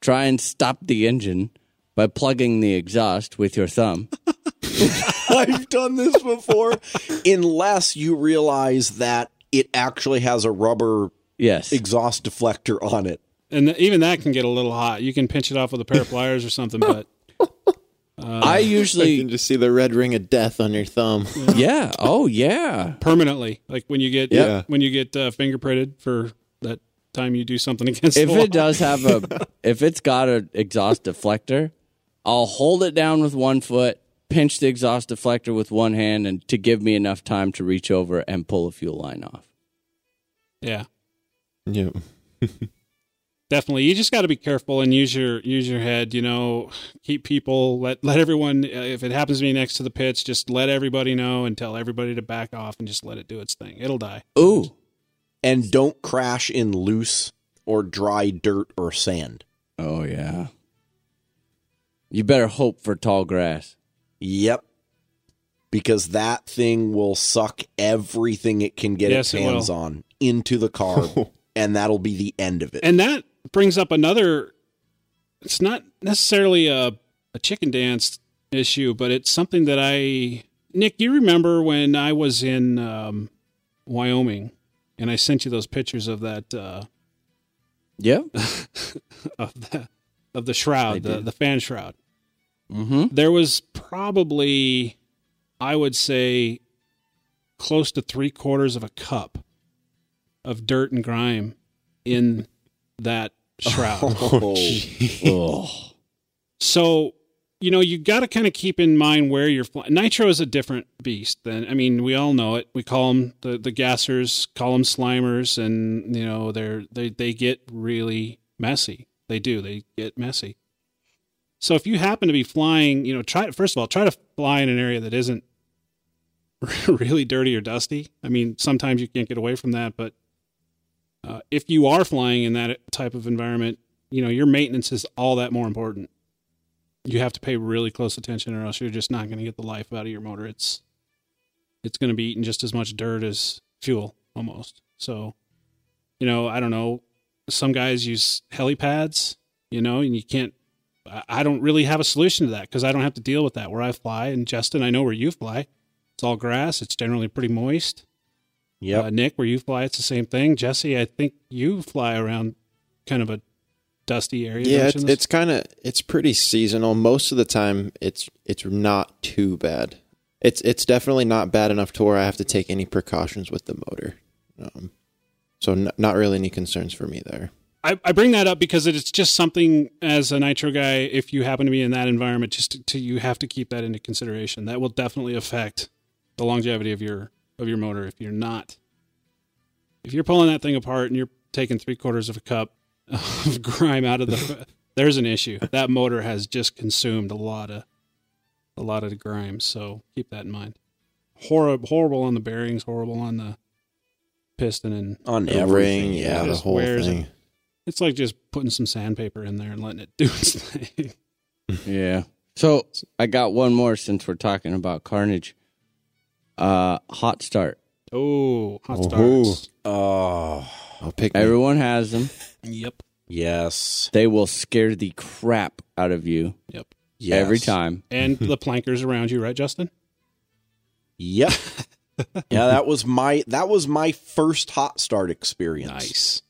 [0.00, 1.50] try and stop the engine
[1.94, 4.08] by plugging the exhaust with your thumb.
[5.28, 6.74] I've done this before.
[7.26, 13.20] Unless you realize that it actually has a rubber Yes, exhaust deflector on it.
[13.50, 15.02] And th- even that can get a little hot.
[15.02, 17.06] You can pinch it off with a pair of pliers or something, but
[17.38, 17.42] I
[18.18, 19.18] I usually.
[19.18, 21.26] can just see the red ring of death on your thumb.
[21.56, 21.90] Yeah.
[21.98, 22.94] Oh yeah.
[23.00, 24.62] permanently, like when you get Yeah.
[24.68, 26.80] when you get uh, fingerprinted for that
[27.12, 28.42] time you do something against if the law.
[28.44, 31.72] it does have a if it's got an exhaust deflector
[32.24, 36.46] i'll hold it down with one foot pinch the exhaust deflector with one hand and
[36.48, 39.46] to give me enough time to reach over and pull a fuel line off
[40.60, 40.84] Yeah,
[41.66, 41.90] Yeah.
[43.50, 43.82] definitely.
[43.84, 46.14] You just got to be careful and use your use your head.
[46.14, 46.70] You know,
[47.02, 48.64] keep people let let everyone.
[48.64, 51.56] Uh, if it happens to be next to the pits, just let everybody know and
[51.56, 53.76] tell everybody to back off and just let it do its thing.
[53.78, 54.22] It'll die.
[54.38, 54.74] Ooh.
[55.44, 57.32] And don't crash in loose
[57.66, 59.44] or dry dirt or sand.
[59.78, 60.46] Oh yeah.
[62.12, 63.74] You better hope for tall grass.
[64.20, 64.64] Yep.
[65.70, 70.58] Because that thing will suck everything it can get Yes, its it hands on into
[70.58, 72.80] the carb, and that'll be the end of it.
[72.82, 74.52] And that brings up another.
[75.40, 76.92] It's not necessarily a
[77.34, 78.18] a chicken dance
[78.50, 80.44] issue, but it's something that I
[80.74, 80.96] Nick.
[80.98, 83.30] You remember when I was in um,
[83.86, 84.52] Wyoming,
[84.98, 86.52] and I sent you those pictures of that.
[86.52, 86.82] Uh,
[87.96, 88.20] Yeah.
[89.38, 89.88] of the
[90.34, 91.94] of the shroud, the, the fan shroud.
[92.72, 93.14] Mm-hmm.
[93.14, 94.98] There was probably,
[95.60, 96.60] I would say,
[97.58, 99.38] close to three quarters of a cup
[100.44, 101.54] of dirt and grime
[102.04, 102.46] in
[102.98, 104.00] that shroud.
[104.20, 104.56] Oh,
[105.26, 105.70] Oh.
[106.60, 107.12] So,
[107.60, 109.94] you know, you got to kind of keep in mind where you're flying.
[109.94, 112.68] Nitro is a different beast than, I mean, we all know it.
[112.74, 117.32] We call them the, the gassers, call them slimers, and, you know, they're, they, they
[117.32, 119.06] get really messy.
[119.28, 119.60] They do.
[119.60, 120.56] They get messy.
[121.62, 124.16] So if you happen to be flying, you know, try, first of all, try to
[124.36, 125.44] fly in an area that isn't
[126.88, 128.08] really dirty or dusty.
[128.22, 130.12] I mean, sometimes you can't get away from that, but
[131.26, 133.78] uh, if you are flying in that type of environment,
[134.10, 136.10] you know, your maintenance is all that more important.
[137.04, 139.56] You have to pay really close attention or else you're just not going to get
[139.56, 140.46] the life out of your motor.
[140.46, 140.82] It's
[141.84, 144.82] it's going to be eating just as much dirt as fuel almost.
[144.98, 145.34] So
[146.22, 147.02] you know i don't know
[147.50, 149.36] some guys use helipads
[149.72, 150.54] you know and you can't
[151.28, 153.54] I- don't really have a solution to that because i don't have to deal with
[153.54, 155.66] that where i fly and justin i know where you fly
[156.14, 158.04] it's all grass it's generally pretty moist
[158.80, 159.00] Yeah.
[159.02, 162.54] uh, nick where you fly it's the same thing jesse i think you fly around
[163.06, 163.40] kind of a
[164.06, 166.94] dusty area Yeah, it's, you, in this- it's kind of it's pretty seasonal.
[166.94, 169.96] Most of the time, it's it's not too bad.
[170.40, 173.66] It's it's definitely not bad enough to where I have to take any precautions with
[173.66, 174.16] the motor.
[174.60, 174.90] Um,
[175.60, 177.52] so n- not really any concerns for me there.
[177.84, 181.42] I, I bring that up because it's just something as a nitro guy, if you
[181.42, 183.98] happen to be in that environment, just to, to you have to keep that into
[183.98, 184.66] consideration.
[184.66, 185.88] That will definitely affect
[186.36, 188.06] the longevity of your of your motor.
[188.06, 188.76] If you're not,
[190.04, 192.74] if you're pulling that thing apart and you're taking three quarters of a cup
[193.08, 195.58] of grime out of the, there's an issue.
[195.72, 197.84] That motor has just consumed a lot of
[198.76, 199.58] a lot of the grime.
[199.58, 200.78] So keep that in mind.
[201.34, 203.56] Horrible, horrible on the bearings, horrible on the
[204.56, 206.10] piston, and On The everything.
[206.10, 207.26] ring, yeah, the whole thing.
[207.86, 211.12] It's like just putting some sandpaper in there and letting it do its thing.
[211.86, 212.24] Yeah.
[212.56, 212.86] So
[213.18, 215.56] I got one more since we're talking about carnage.
[216.58, 217.78] Uh, hot start.
[218.12, 219.70] Oh, hot starts.
[219.86, 220.68] Oh,
[221.00, 221.40] I'll pick me.
[221.40, 222.28] Everyone has them.
[222.62, 223.02] Yep.
[223.26, 224.10] yes.
[224.12, 226.94] They will scare the crap out of you Yep.
[227.18, 227.40] Yes.
[227.40, 228.02] every time.
[228.10, 229.88] And the plankers around you, right, Justin?
[231.16, 231.52] Yep.
[232.50, 235.90] yeah, that was my that was my first hot start experience.
[235.90, 236.42] Nice.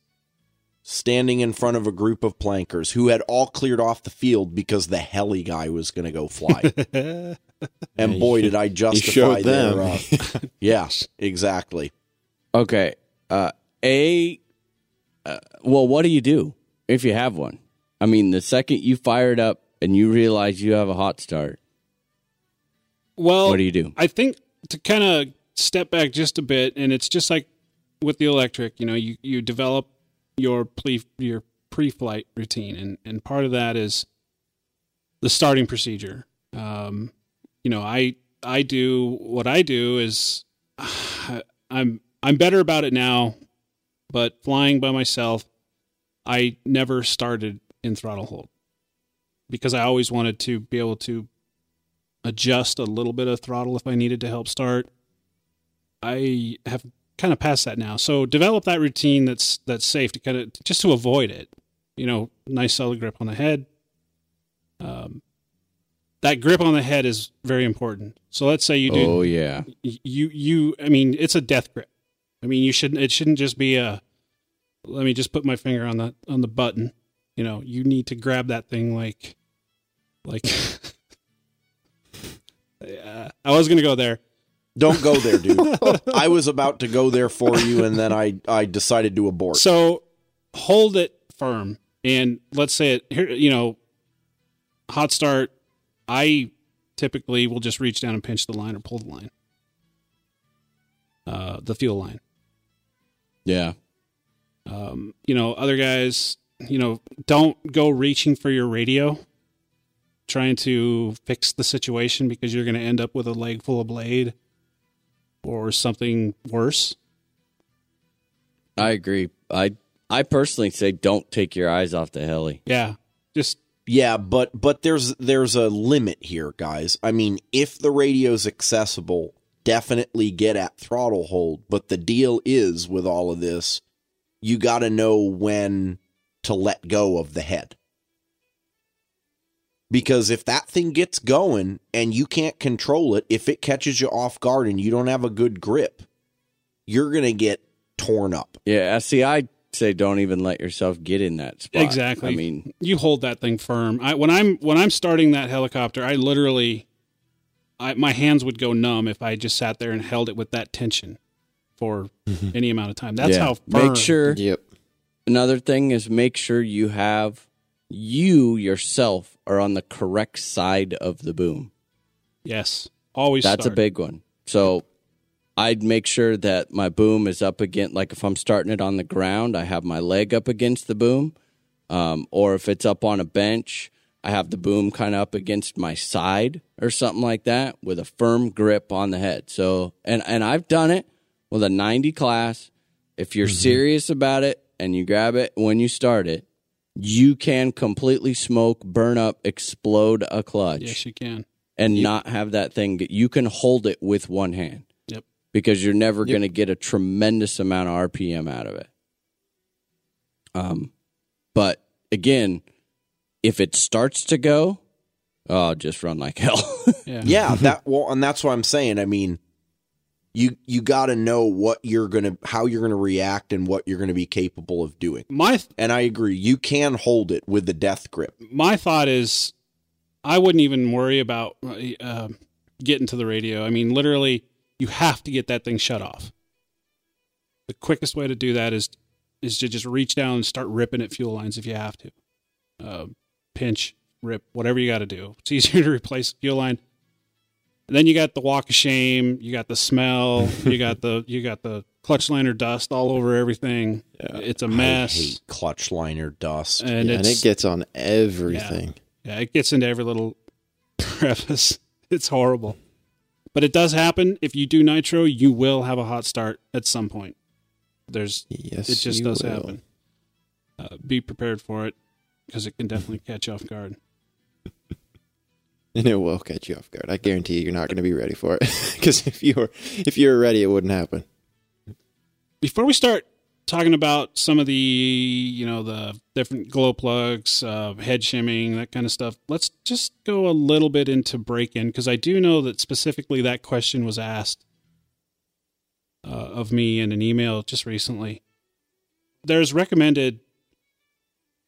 [0.85, 4.55] Standing in front of a group of plankers who had all cleared off the field
[4.55, 6.73] because the heli guy was going to go fly.
[7.97, 9.79] and boy, did I justify showed their, them.
[9.79, 10.89] uh, yeah,
[11.19, 11.93] exactly.
[12.55, 12.95] Okay.
[13.31, 13.53] Uh,
[13.85, 14.41] a.
[15.25, 16.55] Uh, well, what do you do
[16.89, 17.61] if you have one?
[18.01, 21.21] I mean, the second you fire it up and you realize you have a hot
[21.21, 21.61] start,
[23.17, 23.93] Well, what do you do?
[23.97, 24.37] I think
[24.71, 27.47] to kind of step back just a bit, and it's just like
[28.01, 29.87] with the electric, you know, you, you develop
[30.37, 34.07] your pre your pre-flight routine, and and part of that is
[35.21, 36.27] the starting procedure.
[36.55, 37.13] Um,
[37.65, 40.45] you know, I I do what I do is
[41.71, 43.37] I'm I'm better about it now,
[44.11, 45.45] but flying by myself,
[46.27, 48.49] I never started in throttle hold
[49.51, 51.29] because I always wanted to be able to
[52.25, 54.89] adjust a little bit of throttle if I needed to help start.
[56.03, 56.85] I have
[57.23, 57.97] kind of past that now.
[57.97, 61.49] So develop that routine that's that's safe to kind of just to avoid it.
[61.97, 63.67] You know, nice solid grip on the head.
[64.81, 65.23] Um,
[66.23, 68.19] that grip on the head is very important.
[68.31, 69.63] So let's say you do Oh yeah.
[69.83, 71.89] you you I mean it's a death grip.
[72.43, 74.03] I mean you shouldn't it shouldn't just be a
[74.85, 76.93] let me just put my finger on the on the button.
[77.37, 79.37] You know, you need to grab that thing like
[80.25, 80.45] like
[82.85, 84.19] Yeah, I was to go there.
[84.77, 85.59] Don't go there, dude.
[86.15, 89.57] I was about to go there for you, and then I I decided to abort.
[89.57, 90.03] So
[90.55, 93.77] hold it firm and let's say it here you know
[94.91, 95.51] hot start
[96.09, 96.51] I
[96.97, 99.31] typically will just reach down and pinch the line or pull the line.
[101.27, 102.21] Uh the fuel line.
[103.45, 103.73] Yeah.
[104.67, 106.37] Um, you know, other guys,
[106.69, 109.19] you know, don't go reaching for your radio,
[110.29, 113.81] trying to fix the situation because you're going to end up with a leg full
[113.81, 114.35] of blade
[115.45, 116.97] or something worse.
[118.77, 119.31] I agree.
[119.51, 119.77] I
[120.09, 122.63] I personally say don't take your eyes off the heli.
[122.67, 122.95] Yeah,
[123.35, 126.97] just Yeah, but but there's there's a limit here, guys.
[127.03, 131.63] I mean, if the radio's accessible, definitely get at throttle hold.
[131.69, 133.81] But the deal is with all of this,
[134.41, 135.99] you got to know when
[136.45, 137.77] to let go of the head.
[139.93, 144.09] Because if that thing gets going and you can't control it, if it catches you
[144.09, 146.03] off guard and you don't have a good grip,
[146.87, 147.61] you're going to get
[147.99, 148.57] torn up.
[148.65, 151.83] Yeah, see, I say don't even let yourself get in that spot.
[151.83, 152.31] Exactly.
[152.31, 154.01] I mean, you hold that thing firm.
[154.01, 156.87] I when I'm when I'm starting that helicopter, I literally,
[157.79, 160.53] I my hands would go numb if I just sat there and held it with
[160.53, 161.19] that tension
[161.77, 162.51] for mm-hmm.
[162.55, 163.15] any amount of time.
[163.15, 163.45] That's yeah.
[163.45, 163.89] how firm.
[163.89, 164.33] Make sure.
[164.33, 164.61] Yep.
[165.27, 167.47] Another thing is make sure you have
[167.89, 171.73] you yourself are on the correct side of the boom.
[172.45, 173.45] Yes, always.
[173.45, 173.73] That's start.
[173.73, 174.23] a big one.
[174.47, 174.85] So
[175.57, 178.97] I'd make sure that my boom is up against, like if I'm starting it on
[178.97, 181.35] the ground, I have my leg up against the boom.
[181.91, 183.93] Um, or if it's up on a bench,
[184.25, 187.99] I have the boom kind of up against my side or something like that with
[187.99, 189.51] a firm grip on the head.
[189.51, 191.07] So, and, and I've done it
[191.51, 192.71] with a 90 class.
[193.17, 196.47] If you're serious about it and you grab it when you start it,
[196.95, 201.47] you can completely smoke, burn up, explode a clutch Yes, you can.
[201.77, 203.01] and not have that thing.
[203.11, 204.85] You can hold it with one hand.
[205.09, 205.25] Yep.
[205.53, 208.89] Because you're never going to get a tremendous amount of RPM out of it.
[210.55, 210.93] Um,
[211.55, 212.63] but again,
[213.43, 214.81] if it starts to go,
[215.49, 216.63] oh, just run like hell.
[217.07, 217.23] Yeah.
[217.25, 218.99] Yeah, that well, and that's what I'm saying.
[218.99, 219.39] I mean,
[220.35, 223.99] you you got to know what you're gonna, how you're gonna react, and what you're
[223.99, 225.25] gonna be capable of doing.
[225.29, 228.35] My And I agree, you can hold it with the death grip.
[228.51, 229.53] my thought is,
[230.25, 231.57] I wouldn't even worry about
[232.01, 232.29] uh,
[232.83, 233.65] getting to the radio.
[233.65, 234.45] I mean, literally,
[234.79, 236.33] you have to get that thing shut off.
[237.69, 238.89] The quickest way to do that is
[239.43, 242.11] is to just reach down and start ripping at fuel lines if you have to.
[242.83, 243.07] Uh,
[243.55, 245.35] pinch, rip, whatever you got to do.
[245.41, 246.81] It's easier to replace fuel line.
[247.89, 249.39] And then you got the walk of shame.
[249.41, 250.49] You got the smell.
[250.65, 254.03] you got the you got the clutch liner dust all over everything.
[254.19, 256.81] It's a mess, hate clutch liner dust.
[256.83, 258.95] and Yeah, and it gets on everything.
[259.25, 260.37] yeah, it gets into every little
[261.01, 261.79] crevice.
[262.11, 262.77] It's horrible.
[263.55, 264.39] But it does happen.
[264.41, 267.37] If you do nitro, you will have a hot start at some point.
[268.09, 269.51] There's Yes, it just does will.
[269.51, 269.83] happen.
[270.79, 271.95] Uh, be prepared for it
[272.47, 273.97] because it can definitely catch you off guard.
[275.95, 277.07] and it will catch you off guard.
[277.09, 278.61] I guarantee you, you're not going to be ready for it
[278.95, 281.25] because if you were if you were ready, it wouldn't happen.
[282.61, 283.27] Before we start
[283.67, 288.93] talking about some of the you know the different glow plugs, uh, head shimming, that
[288.93, 292.41] kind of stuff, let's just go a little bit into break in because I do
[292.41, 294.65] know that specifically that question was asked
[296.27, 298.43] uh, of me in an email just recently.
[299.45, 300.41] There's recommended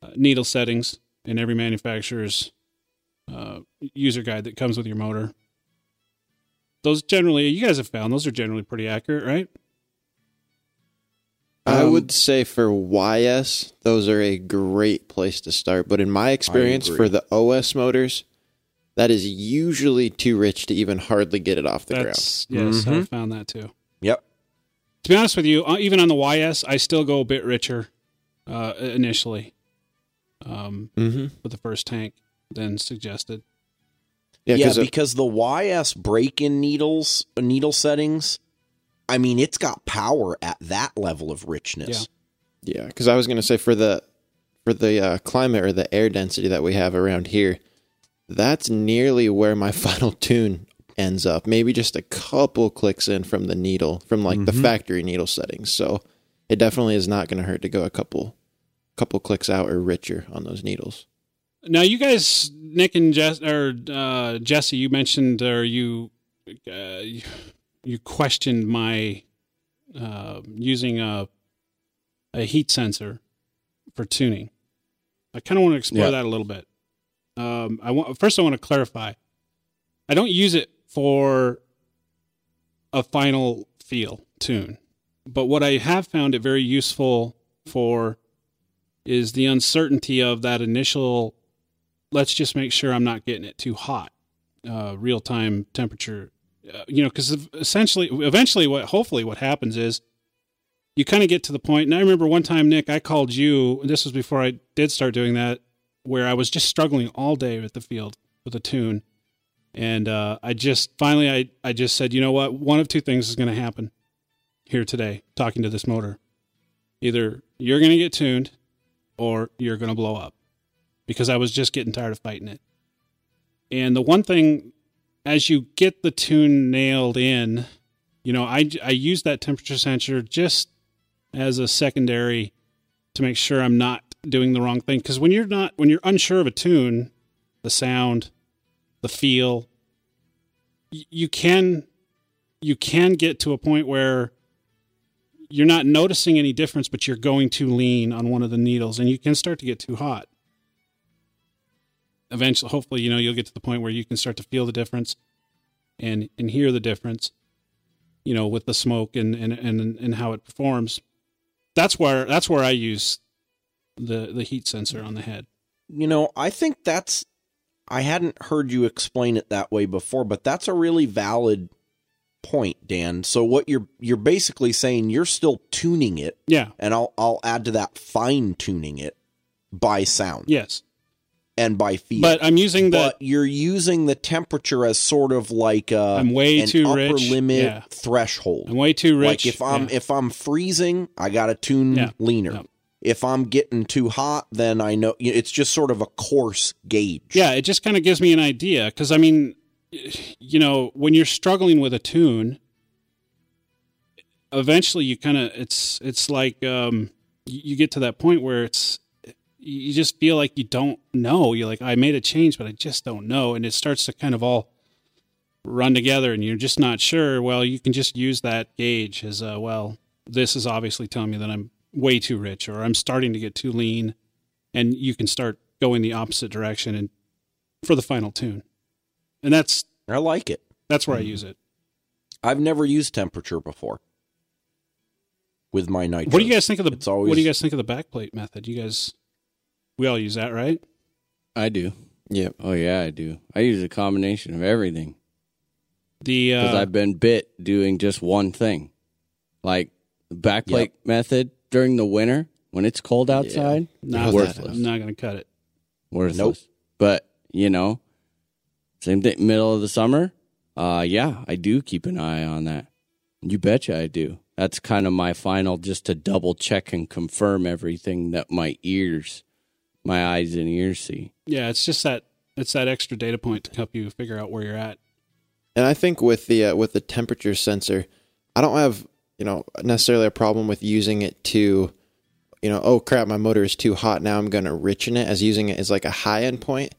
[0.01, 2.52] uh, needle settings in every manufacturer's
[3.32, 3.60] uh,
[3.94, 5.32] user guide that comes with your motor.
[6.82, 9.48] Those generally, you guys have found those are generally pretty accurate, right?
[11.66, 15.89] I Um, would say for YS, those are a great place to start.
[15.89, 18.24] But in my experience, for the OS motors,
[18.97, 22.09] that is usually too rich to even hardly get it off the ground.
[22.09, 23.70] That's yes, I found that too.
[24.02, 24.23] Yep.
[25.05, 27.44] To be honest with you, uh, even on the YS, I still go a bit
[27.44, 27.89] richer
[28.47, 29.55] uh, initially
[30.44, 31.27] um, Mm-hmm.
[31.43, 32.12] with the first tank
[32.51, 33.43] than suggested.
[34.46, 38.38] Yeah, Yeah, because because the YS break-in needles, uh, needle settings,
[39.08, 42.08] I mean, it's got power at that level of richness.
[42.62, 44.02] yeah, because I was going to say for the
[44.64, 47.58] for the uh, climate or the air density that we have around here,
[48.28, 50.66] that's nearly where my final tune
[50.96, 51.46] ends up.
[51.46, 55.72] Maybe just a couple clicks in from the needle, from like the factory needle settings.
[55.72, 56.02] So
[56.48, 58.36] it definitely is not going to hurt to go a couple
[58.96, 61.06] couple clicks out or richer on those needles.
[61.66, 66.10] Now, you guys, Nick and Jess, or uh, Jesse, you mentioned or you
[66.70, 67.00] uh,
[67.82, 69.22] you- questioned my
[69.98, 71.28] uh, using a
[72.34, 73.20] a heat sensor
[73.94, 74.50] for tuning.
[75.32, 76.10] I kind of want to explore Yeah.
[76.12, 76.66] that a little bit.
[77.36, 78.38] Um, I want first.
[78.38, 79.12] I want to clarify.
[80.08, 81.60] I don't use it for
[82.92, 84.78] a final feel tune,
[85.26, 87.36] but what I have found it very useful
[87.66, 88.18] for
[89.04, 91.34] is the uncertainty of that initial.
[92.14, 94.12] Let's just make sure I'm not getting it too hot.
[94.66, 96.30] Uh, real time temperature,
[96.72, 100.00] uh, you know, because essentially, eventually, what hopefully what happens is
[100.96, 101.86] you kind of get to the point.
[101.86, 103.80] And I remember one time, Nick, I called you.
[103.84, 105.60] This was before I did start doing that,
[106.04, 109.02] where I was just struggling all day with the field with a tune.
[109.74, 112.54] And uh, I just finally, I, I just said, you know what?
[112.54, 113.90] One of two things is going to happen
[114.64, 116.18] here today, talking to this motor.
[117.00, 118.52] Either you're going to get tuned
[119.18, 120.34] or you're going to blow up
[121.06, 122.60] because I was just getting tired of fighting it.
[123.70, 124.72] And the one thing,
[125.26, 127.66] as you get the tune nailed in,
[128.22, 130.68] you know, I, I use that temperature sensor just
[131.32, 132.52] as a secondary
[133.14, 134.98] to make sure I'm not doing the wrong thing.
[134.98, 137.10] Because when you're not, when you're unsure of a tune,
[137.62, 138.31] the sound,
[139.02, 139.68] the feel,
[140.90, 141.86] you can,
[142.60, 144.32] you can get to a point where
[145.51, 148.98] you're not noticing any difference, but you're going too lean on one of the needles,
[148.98, 150.26] and you can start to get too hot.
[152.35, 154.66] Eventually, hopefully, you know you'll get to the point where you can start to feel
[154.66, 155.16] the difference,
[155.98, 157.31] and and hear the difference,
[158.24, 161.01] you know, with the smoke and and and and how it performs.
[161.74, 163.19] That's where that's where I use
[163.97, 165.47] the the heat sensor on the head.
[165.89, 167.24] You know, I think that's
[167.89, 171.69] I hadn't heard you explain it that way before, but that's a really valid
[172.43, 173.23] point, Dan.
[173.24, 176.69] So what you're you're basically saying you're still tuning it, Yeah.
[176.78, 179.16] and I'll I'll add to that fine tuning it
[179.73, 180.82] by sound Yes.
[181.56, 182.20] And by feel.
[182.20, 186.32] But I'm using the but you're using the temperature as sort of like a I'm
[186.32, 187.31] way an too upper rich.
[187.31, 187.82] limit Yeah.
[187.90, 188.66] threshold.
[188.70, 189.28] I'm way too rich.
[189.28, 189.97] Like if I'm yeah.
[189.97, 192.10] if I'm freezing, I got to tune Yeah.
[192.18, 192.62] leaner.
[193.01, 197.22] If I'm getting too hot, then I know it's just sort of a coarse gauge.
[197.35, 199.55] Yeah, it just kind of gives me an idea because I mean,
[200.40, 202.59] you know, when you're struggling with a tune,
[204.52, 207.10] eventually you kind of it's it's like um,
[207.47, 208.98] you get to that point where it's
[209.64, 211.52] you just feel like you don't know.
[211.52, 214.12] You're like, I made a change, but I just don't know, and it starts to
[214.12, 214.70] kind of all
[215.64, 217.40] run together, and you're just not sure.
[217.40, 219.98] Well, you can just use that gauge as a well.
[220.26, 223.54] This is obviously telling me that I'm way too rich, or I'm starting to get
[223.54, 224.14] too lean,
[224.72, 227.10] and you can start going the opposite direction and
[227.84, 228.62] for the final tune.
[229.42, 230.62] And that's I like it.
[230.88, 231.28] that's where I mm-hmm.
[231.28, 231.56] use it.
[232.42, 234.00] I've never used temperature before
[235.72, 236.32] with my nitro.
[236.32, 237.84] What do you guys think of the always- what do you guys think of the
[237.84, 238.68] backplate method?
[238.68, 239.14] You guys
[239.98, 240.82] we all use that, right?
[241.56, 241.92] I do.
[242.30, 242.56] Yep.
[242.60, 243.38] Oh yeah, I do.
[243.54, 245.14] I use a combination of everything
[246.24, 248.90] The because uh, I've been bit doing just one thing,
[249.62, 249.90] like
[250.30, 253.88] the backplate method during the winter when it's cold outside.
[254.02, 254.76] not worthless.
[254.76, 255.46] I'm not going to cut it.
[256.10, 256.38] Worthless.
[256.38, 256.56] Nope.
[256.98, 258.00] But you know,
[259.00, 259.46] same thing.
[259.46, 260.32] Middle of the summer.
[260.76, 262.86] Uh, yeah, I do keep an eye on that.
[263.42, 264.38] You betcha I do.
[264.56, 269.44] That's kind of my final, just to double check and confirm everything that my ears,
[270.05, 271.32] my eyes and ears see.
[271.47, 272.24] Yeah, it's just that
[272.56, 274.98] it's that extra data point to help you figure out where you're at.
[275.76, 278.06] And I think with the uh, with the temperature sensor,
[278.55, 279.06] I don't have
[279.39, 281.93] you know necessarily a problem with using it to,
[282.62, 284.22] you know, oh crap, my motor is too hot.
[284.22, 286.94] Now I'm going to richen it as using it as like a high end point.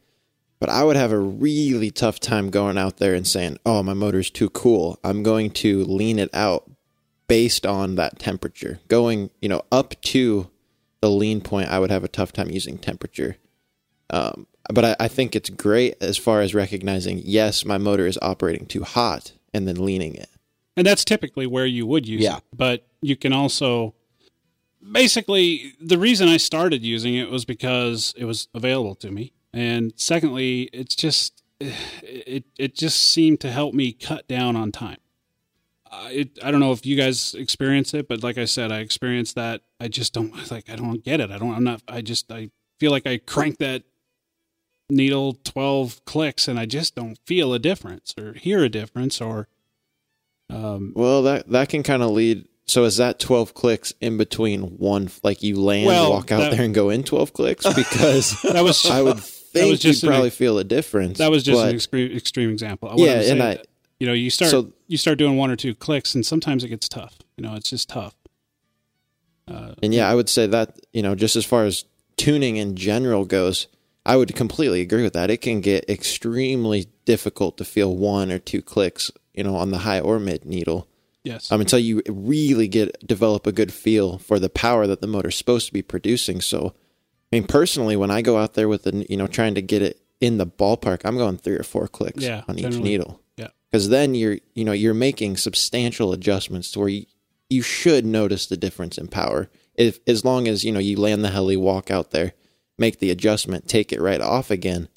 [0.59, 3.93] But I would have a really tough time going out there and saying, oh, my
[3.93, 4.97] motor's too cool.
[5.03, 6.71] I'm going to lean it out
[7.27, 8.79] based on that temperature.
[8.87, 10.49] Going, you know, up to
[11.05, 13.37] the lean point, I would have a tough time using temperature.
[14.09, 18.17] Um, but I, I think it's great as far as recognizing, yes, my motor is
[18.21, 20.29] operating too hot and then leaning it.
[20.77, 22.37] And that's typically where you would use Yeah.
[22.37, 22.43] it.
[22.53, 23.93] But you can also
[24.91, 29.33] basically the reason I started using it was because it was available to me.
[29.53, 34.97] And secondly, it's just it it just seemed to help me cut down on time.
[36.11, 39.35] It, I don't know if you guys experience it, but like I said, I experienced
[39.35, 39.61] that.
[39.79, 40.69] I just don't like.
[40.69, 41.31] I don't get it.
[41.31, 41.53] I don't.
[41.53, 41.81] I'm not.
[41.87, 42.31] I just.
[42.31, 42.49] I
[42.79, 43.83] feel like I crank that
[44.89, 49.47] needle twelve clicks, and I just don't feel a difference or hear a difference or.
[50.49, 52.47] Um, Well, that that can kind of lead.
[52.67, 56.51] So is that 12 clicks in between one, like you land, Well, walk out that-
[56.53, 57.63] there and go in 12 clicks?
[57.73, 61.19] Because that was I would think was just you'd an- probably feel a difference.
[61.19, 62.89] That was just but an extreme, extreme example.
[62.89, 63.59] What Yeah, and I-
[63.99, 66.69] you know, you start so- you start doing one or two clicks, and sometimes it
[66.69, 67.17] gets tough.
[67.37, 68.15] You know, it's just tough.
[69.47, 71.85] Uh, And yeah, I would say that, you know, just as far as
[72.17, 73.67] tuning in general goes,
[74.05, 75.29] I would completely agree with that.
[75.29, 79.79] It can get extremely difficult to feel one or two clicks, you know, on the
[79.79, 80.87] high or mid needle.
[81.23, 85.07] yes, Um, until you really get develop a good feel for the power that the
[85.07, 86.39] motor's supposed to be producing.
[86.41, 86.73] So,
[87.31, 89.81] I mean, personally, when I go out there with the, you know, trying to get
[89.81, 93.19] it in the ballpark, I'm going three or four clicks Yeah, on each needle.
[93.75, 93.79] Yeah.
[93.79, 97.05] because then you're, you know, you're making substantial adjustments to where you,
[97.49, 99.49] you should notice the difference in power.
[99.75, 102.33] If as long as you know you land the heli, walk out there,
[102.77, 104.87] make the adjustment, take it right off again.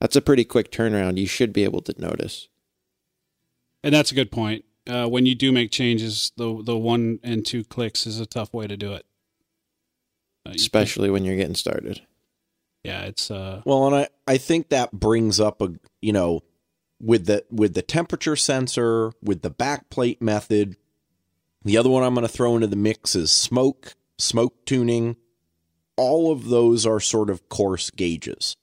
[0.00, 1.16] That's a pretty quick turnaround.
[1.18, 2.48] You should be able to notice.
[3.82, 4.64] and that's a good point.
[4.86, 8.52] uh, when you do make changes, the the one and two clicks is a tough
[8.52, 9.06] way to do it.
[10.46, 12.02] Uh, you- especially when you're getting started.
[12.82, 16.42] yeah, it's uh, Well, and I, I think that brings up a you know
[17.00, 20.76] with the with the temperature sensor, with the backplate method.
[21.64, 25.16] The other one I'm going to throw into the mix is smoke, smoke tuning.
[25.96, 28.56] All of those are sort of coarse gauges.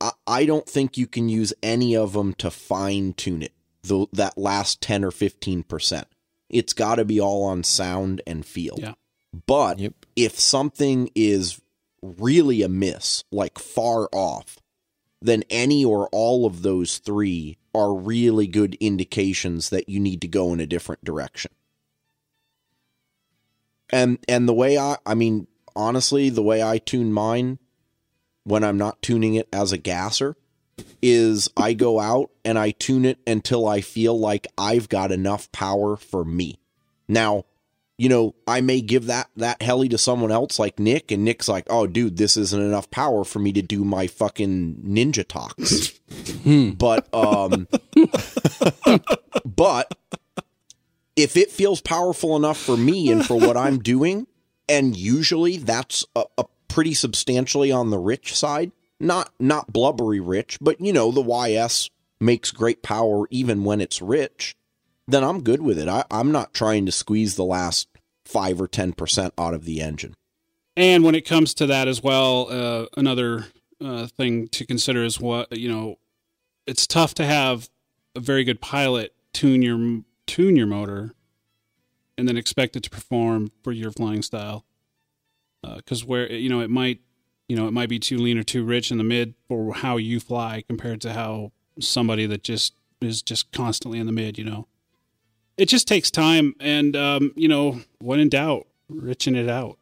[0.00, 3.52] I, I don't think you can use any of them to fine tune it.
[3.82, 6.04] The, that last 10 or 15%.
[6.50, 8.74] It's got to be all on sound and feel.
[8.78, 8.94] Yeah.
[9.46, 9.94] But Yep.
[10.16, 11.60] if something is
[12.02, 14.58] really amiss, like far off,
[15.26, 20.28] then any or all of those three are really good indications that you need to
[20.28, 21.50] go in a different direction.
[23.90, 27.58] And and the way I I mean honestly the way I tune mine
[28.44, 30.36] when I'm not tuning it as a gasser
[31.02, 35.50] is I go out and I tune it until I feel like I've got enough
[35.52, 36.60] power for me.
[37.08, 37.44] Now,
[37.98, 41.48] you know, I may give that that heli to someone else like Nick, and Nick's
[41.48, 45.98] like, "Oh, dude, this isn't enough power for me to do my fucking ninja talks."
[46.76, 47.68] but um,
[49.44, 49.96] but
[51.16, 54.26] if it feels powerful enough for me and for what I'm doing,
[54.68, 60.58] and usually that's a, a pretty substantially on the rich side, not not blubbery rich,
[60.60, 61.88] but you know the YS
[62.20, 64.54] makes great power even when it's rich
[65.08, 65.88] then I'm good with it.
[65.88, 67.88] I, I'm not trying to squeeze the last
[68.24, 70.14] five or ten percent out of the engine.
[70.76, 73.46] And when it comes to that as well, uh, another
[73.82, 75.96] uh, thing to consider is what you know.
[76.66, 77.70] It's tough to have
[78.16, 81.14] a very good pilot tune your tune your motor,
[82.18, 84.64] and then expect it to perform for your flying style.
[85.76, 87.00] Because where you know it might
[87.48, 89.96] you know it might be too lean or too rich in the mid for how
[89.96, 94.38] you fly compared to how somebody that just is just constantly in the mid.
[94.38, 94.68] You know,
[95.56, 99.78] it just takes time, and um, you know when in doubt, richen it out.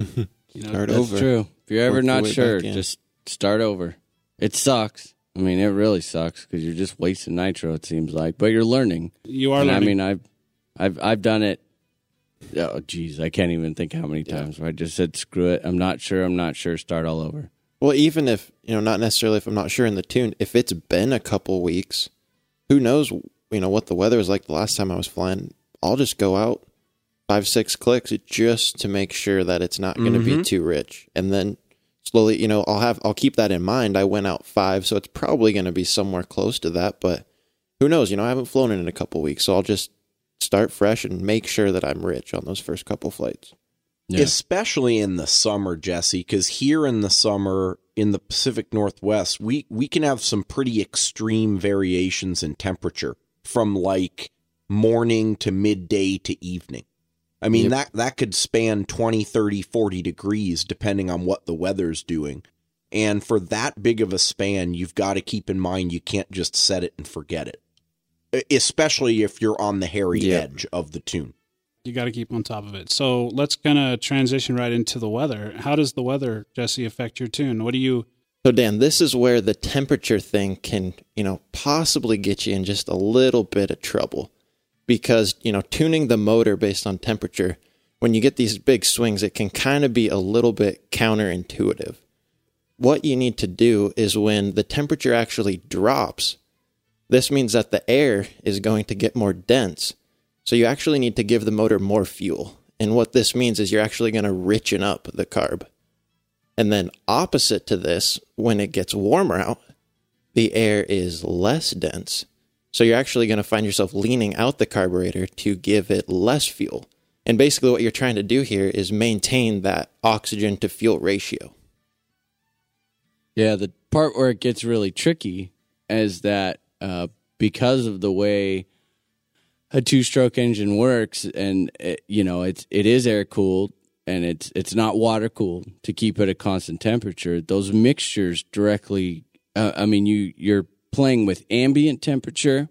[0.54, 1.18] You know, Start That's over.
[1.18, 1.46] true.
[1.64, 3.96] If you're ever Work not sure, just start over.
[4.38, 5.14] It sucks.
[5.34, 7.72] I mean, it really sucks because you're just wasting nitro.
[7.72, 9.12] It seems like, but you're learning.
[9.24, 10.20] You are And I mean, I've,
[10.78, 11.62] I've, I've done it.
[12.54, 15.62] Oh, geez, I can't even think how many times where I just said, "Screw it."
[15.64, 16.22] I'm not sure.
[16.22, 16.76] I'm not sure.
[16.76, 17.50] Start all over.
[17.80, 20.54] Well, even if you know, not necessarily if I'm not sure in the tune, if
[20.54, 22.10] it's been a couple weeks,
[22.68, 23.10] who knows?
[23.52, 25.54] You know what the weather was like the last time I was flying.
[25.82, 26.66] I'll just go out
[27.28, 30.42] five, six clicks just to make sure that it's not going to be mm-hmm.
[30.42, 31.56] too rich, and then
[32.02, 33.96] slowly, you know, I'll have I'll keep that in mind.
[33.96, 37.26] I went out five, so it's probably going to be somewhere close to that, but
[37.80, 38.10] who knows?
[38.10, 39.90] You know, I haven't flown in in a couple weeks, so I'll just
[40.40, 43.54] start fresh and make sure that I'm rich on those first couple flights.
[44.08, 44.24] Yeah.
[44.24, 49.64] especially in the summer, Jesse, because here in the summer in the Pacific Northwest, we
[49.70, 54.30] we can have some pretty extreme variations in temperature from like
[54.68, 56.84] morning to midday to evening.
[57.40, 62.02] I mean that that could span 20, 30, 40 degrees depending on what the weather's
[62.02, 62.44] doing.
[62.92, 66.30] And for that big of a span, you've got to keep in mind you can't
[66.30, 67.60] just set it and forget it.
[68.50, 70.38] Especially if you're on the hairy Yeah.
[70.40, 71.34] edge of the tune.
[71.84, 72.92] you got to keep on top of it.
[72.92, 75.52] So let's kind of transition right into the weather.
[75.56, 77.64] How does the weather, Jesse, affect your tune?
[77.64, 78.06] What do you?
[78.44, 82.64] So Dan, this is where the temperature thing can, you know, possibly get you in
[82.64, 84.32] just a little bit of trouble.
[84.86, 87.56] Because, you know, tuning the motor based on temperature,
[88.00, 91.96] when you get these big swings, it can kind of be a little bit counterintuitive.
[92.78, 96.38] What you need to do is when the temperature actually drops,
[97.08, 99.94] this means that the air is going to get more dense.
[100.42, 102.58] So you actually need to give the motor more fuel.
[102.80, 105.64] And what this means is you're actually going to richen up the carb.
[106.56, 109.60] And then, opposite to this, when it gets warmer out,
[110.34, 112.26] the air is less dense.
[112.72, 116.46] So, you're actually going to find yourself leaning out the carburetor to give it less
[116.46, 116.86] fuel.
[117.24, 121.54] And basically, what you're trying to do here is maintain that oxygen to fuel ratio.
[123.34, 125.52] Yeah, the part where it gets really tricky
[125.88, 127.08] is that uh,
[127.38, 128.66] because of the way
[129.70, 133.72] a two-stroke engine works, and it, you know it's it is air cooled
[134.06, 137.40] and it's it's not water cooled to keep it a constant temperature.
[137.40, 139.24] Those mixtures directly,
[139.54, 142.68] uh, I mean, you you're playing with ambient temperature,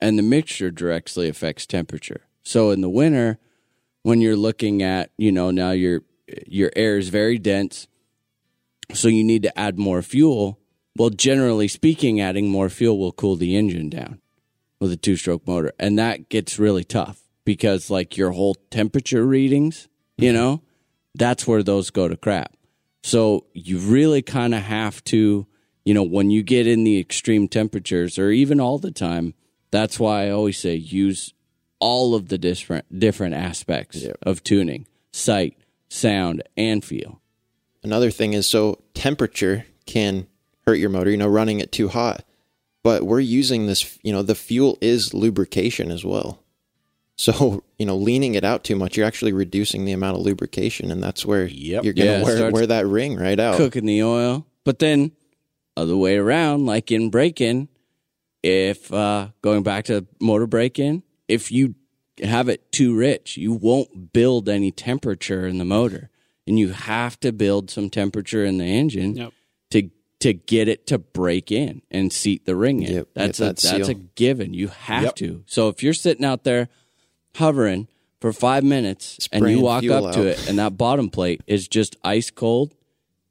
[0.00, 2.26] and the mixture directly affects temperature.
[2.42, 3.38] So in the winter,
[4.02, 6.02] when you're looking at you know now your
[6.46, 7.88] your air is very dense
[8.92, 10.58] so you need to add more fuel.
[10.96, 14.20] Well, generally speaking, adding more fuel will cool the engine down
[14.80, 15.72] with a two stroke motor.
[15.78, 20.62] And that gets really tough because, like, your whole temperature readings, you know,
[21.16, 22.56] that's where those go to crap.
[23.02, 25.46] So you really kind of have to,
[25.84, 29.34] you know, when you get in the extreme temperatures or even all the time,
[29.70, 31.32] that's why I always say use
[31.78, 34.12] all of the different different aspects Yeah.
[34.22, 35.56] of tuning, sight,
[35.88, 37.20] sound, and feel.
[37.82, 40.26] Another thing is so temperature can
[40.66, 42.24] hurt your motor, you know, running it too hot.
[42.82, 46.42] But we're using this, you know, the fuel is lubrication as well.
[47.16, 50.90] So, you know, leaning it out too much, you're actually reducing the amount of lubrication.
[50.90, 51.84] And that's where Yep.
[51.84, 53.56] you're going to Yeah, wear, wear that ring right out.
[53.56, 54.46] cooking the oil.
[54.64, 55.12] But then
[55.76, 57.68] other way around, like in break-in,
[58.42, 61.74] if uh, going back to motor break-in, if you
[62.22, 66.08] have it too rich, you won't build any temperature in the motor,
[66.46, 69.32] and you have to build some temperature in the engine Yep.
[69.72, 72.94] to to get it to break in and seat the ring in.
[72.94, 74.54] Yep, that's a that that's a given.
[74.54, 75.16] You have Yep.
[75.16, 75.44] to.
[75.46, 76.68] So if you're sitting out there
[77.36, 77.88] hovering
[78.20, 80.26] for five minutes and you walk fuel up to out.
[80.26, 82.74] it and that bottom plate is just ice cold,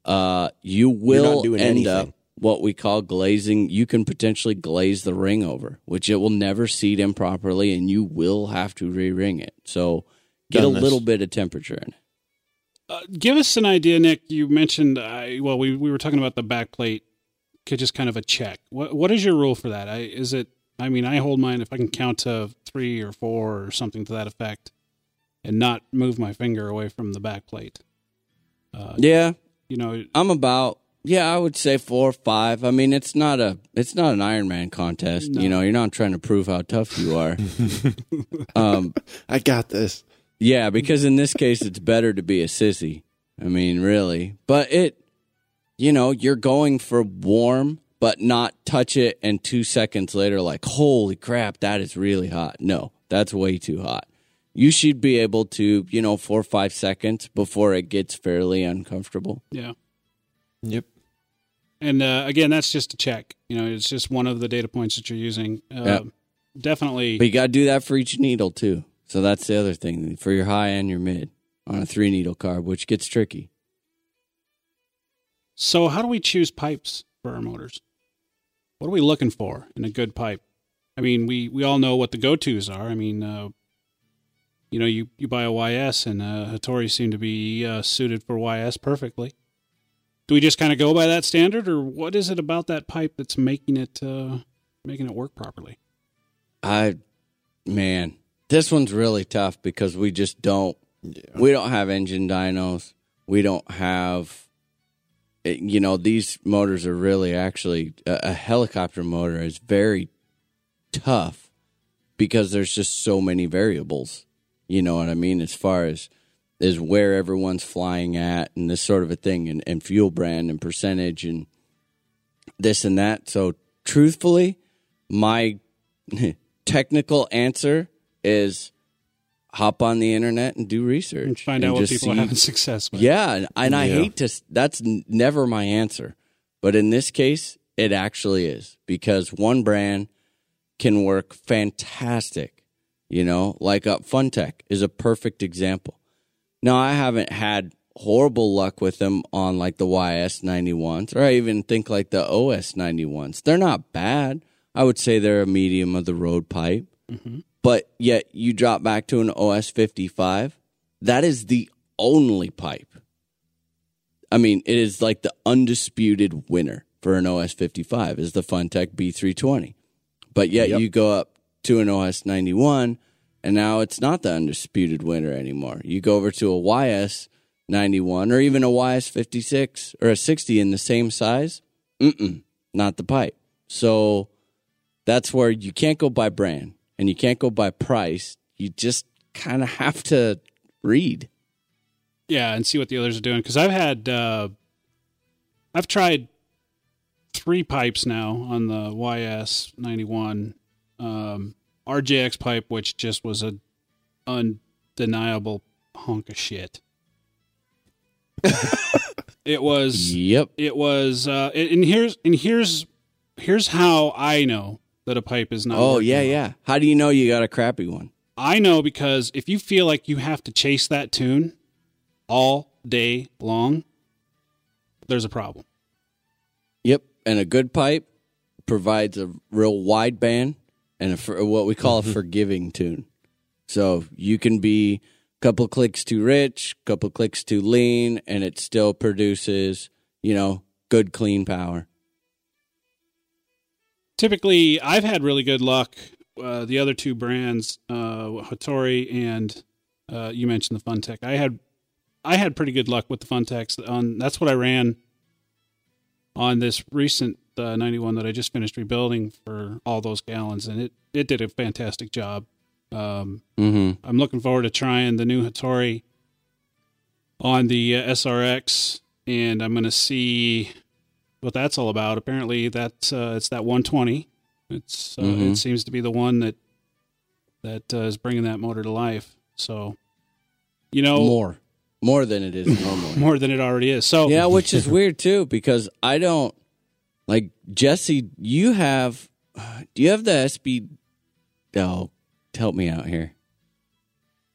[0.05, 1.87] uh, you will doing end anything.
[2.09, 3.69] up what we call glazing.
[3.69, 7.89] You can potentially glaze the ring over, which it will never seat in properly, and
[7.89, 9.53] you will have to re-ring it.
[9.63, 10.05] So
[10.51, 10.83] get Done a this.
[10.83, 11.87] little bit of temperature in.
[11.89, 11.93] it.
[12.87, 14.21] Uh, give us an idea, Nick.
[14.27, 17.03] You mentioned, I well, we, we were talking about the back plate,
[17.65, 18.59] could just kind of a check.
[18.69, 19.89] What what is your rule for that?
[19.89, 20.49] I, is it?
[20.79, 24.05] I mean, I hold mine if I can count to three or four or something
[24.05, 24.71] to that effect,
[25.43, 27.79] and not move my finger away from the back plate.
[28.73, 29.33] Uh, Yeah,
[29.69, 32.63] You know, I'm about yeah, I would say four or five.
[32.63, 35.31] I mean, it's not a it's not an Ironman contest.
[35.31, 35.41] No.
[35.41, 37.37] You know, you're not trying to prove how tough you are.
[38.55, 38.93] um,
[39.29, 40.03] I got this.
[40.39, 43.03] yeah, because in this case, it's better to be a sissy.
[43.39, 44.99] I mean, really, but it,
[45.77, 50.63] you know, you're going for warm, but not touch it, and two seconds later, like,
[50.63, 52.55] holy crap, that is really hot.
[52.59, 54.05] No, that's way too hot.
[54.53, 58.61] You should be able to, you know, four or five seconds before it gets fairly
[58.61, 59.41] uncomfortable.
[59.49, 59.71] yeah.
[60.61, 60.85] Yep.
[61.81, 63.33] And uh, again, that's just a check.
[63.49, 65.63] You know, it's just one of the data points that you're using.
[65.75, 65.99] Uh, Yeah.
[66.55, 67.17] Definitely.
[67.17, 68.85] But you got to do that for each needle too.
[69.07, 71.31] So that's the other thing for your high and your mid
[71.65, 73.49] on a three needle carb, which gets tricky.
[75.55, 77.81] So, how do we choose pipes for our motors?
[78.79, 80.41] What are we looking for in a good pipe?
[80.97, 82.87] I mean, we, we all know what the go tos are.
[82.87, 83.49] I mean, uh,
[84.69, 88.23] you know, you, you buy a YS, and uh, Hattori seem to be uh, suited
[88.23, 89.33] for YS perfectly.
[90.27, 92.87] Do we just kind of go by that standard, or what is it about that
[92.87, 94.39] pipe that's making it uh,
[94.83, 95.77] making it work properly?
[96.63, 96.97] I,
[97.65, 98.15] man,
[98.49, 100.75] this one's really tough because we just don't.
[101.35, 102.93] We don't have engine dynos.
[103.27, 104.44] We don't have.
[105.45, 110.09] You know, these motors are really actually a, a helicopter motor is very
[110.91, 111.51] tough
[112.17, 114.25] because there's just so many variables.
[114.67, 115.41] You know what I mean?
[115.41, 116.09] As far as
[116.59, 120.49] is where everyone's flying at and this sort of a thing and, and fuel brand
[120.49, 121.47] and percentage and
[122.57, 123.29] this and that.
[123.29, 124.57] So truthfully,
[125.09, 125.59] my
[126.65, 127.89] technical answer
[128.23, 128.71] is
[129.55, 132.35] hop on the internet and do research And find out what just people are having
[132.35, 133.01] success with.
[133.01, 133.95] yeah, and, and I Yeah.
[133.95, 134.29] hate to.
[134.49, 136.15] That's never my answer,
[136.61, 140.07] but in this case, it actually is because one brand
[140.79, 142.63] can work fantastic.
[143.09, 145.99] You know, like uh, Funtech is a perfect example.
[146.63, 151.33] Now, I haven't had horrible luck with them on like the YS 91s, or I
[151.35, 153.43] even think like the OS 91s.
[153.43, 154.43] They're not bad.
[154.73, 156.87] I would say they're a medium of the road pipe.
[157.65, 160.55] But yet you drop back to an OS 55,
[161.01, 162.93] that is the only pipe.
[164.31, 168.93] I mean, it is like the undisputed winner for an OS 55 is the Funtech
[168.93, 169.73] B320.
[170.31, 170.79] But yet Yep.
[170.79, 172.99] you go up to an OS 91
[173.43, 175.81] and now it's not the undisputed winner anymore.
[175.83, 177.29] You go over to a YS
[177.67, 181.63] 91 or even a YS 56 or a 60 in the same size.
[181.99, 182.43] Mm-mm,
[182.75, 183.35] not the pipe.
[183.67, 184.29] So
[185.07, 188.37] that's where you can't go by brand and you can't go by price.
[188.57, 190.39] You just kind of have to
[190.81, 191.29] read.
[192.27, 193.37] yeah, and see what the others are doing.
[193.39, 194.49] Because I've had, uh,
[195.73, 196.27] I've tried
[197.33, 200.55] three pipes now on the YS ninety one
[200.99, 201.55] um,
[201.87, 203.55] RJX pipe, which just was a
[204.25, 205.61] undeniable
[205.95, 206.81] hunk of shit.
[209.45, 210.13] it was.
[210.13, 210.49] Yep.
[210.57, 211.27] It was.
[211.27, 212.85] Uh, and here's and here's
[213.37, 215.77] here's how I know that a pipe is not.
[215.77, 216.53] Oh, yeah, yeah.
[216.63, 218.11] How do you know you got a crappy one?
[218.37, 221.53] I know because if you feel like you have to chase that tune
[222.27, 223.83] all day long,
[225.07, 225.65] there's a problem.
[226.83, 227.03] Yep.
[227.25, 228.07] And a good pipe
[228.65, 230.55] provides a real wide band
[230.99, 232.13] and a, what we call a mm-hmm.
[232.13, 233.05] forgiving tune.
[233.67, 234.99] So you can be a
[235.41, 239.89] couple clicks too rich, couple clicks too lean, and it still produces,
[240.21, 241.87] you know, good clean power.
[244.17, 245.95] Typically, I've had really good luck
[246.41, 249.63] uh, the other two brands, uh, Hattori and
[250.11, 251.19] uh, you mentioned the Funtech.
[251.23, 251.59] I had
[252.23, 253.77] I had pretty good luck with the Funtex.
[253.89, 254.97] On that's what I ran
[256.35, 260.81] on this recent uh, 91 that I just finished rebuilding for all those gallons, and
[260.81, 262.45] it it did a fantastic job.
[262.91, 264.05] Um, Mm-hmm.
[264.07, 266.03] I'm looking forward to trying the new Hattori
[267.39, 270.71] on the uh, SRX, and I'm going to see
[271.45, 272.17] what that's all about.
[272.17, 274.27] Apparently, that's uh, it's that 120.
[274.69, 275.51] It's uh, Mhm.
[275.51, 276.55] it seems to be the one that
[277.63, 279.35] that uh, is bringing that motor to life.
[279.55, 279.95] So,
[280.91, 281.57] you know, More,
[282.01, 283.15] more than it is normally.
[283.17, 284.05] more than it already is.
[284.05, 286.53] So, Yeah, which is weird too because I don't
[287.27, 288.29] like Jesse.
[288.37, 289.29] You have,
[289.95, 290.89] do you have the SB?
[291.77, 292.11] Oh,
[292.55, 293.33] help me out here.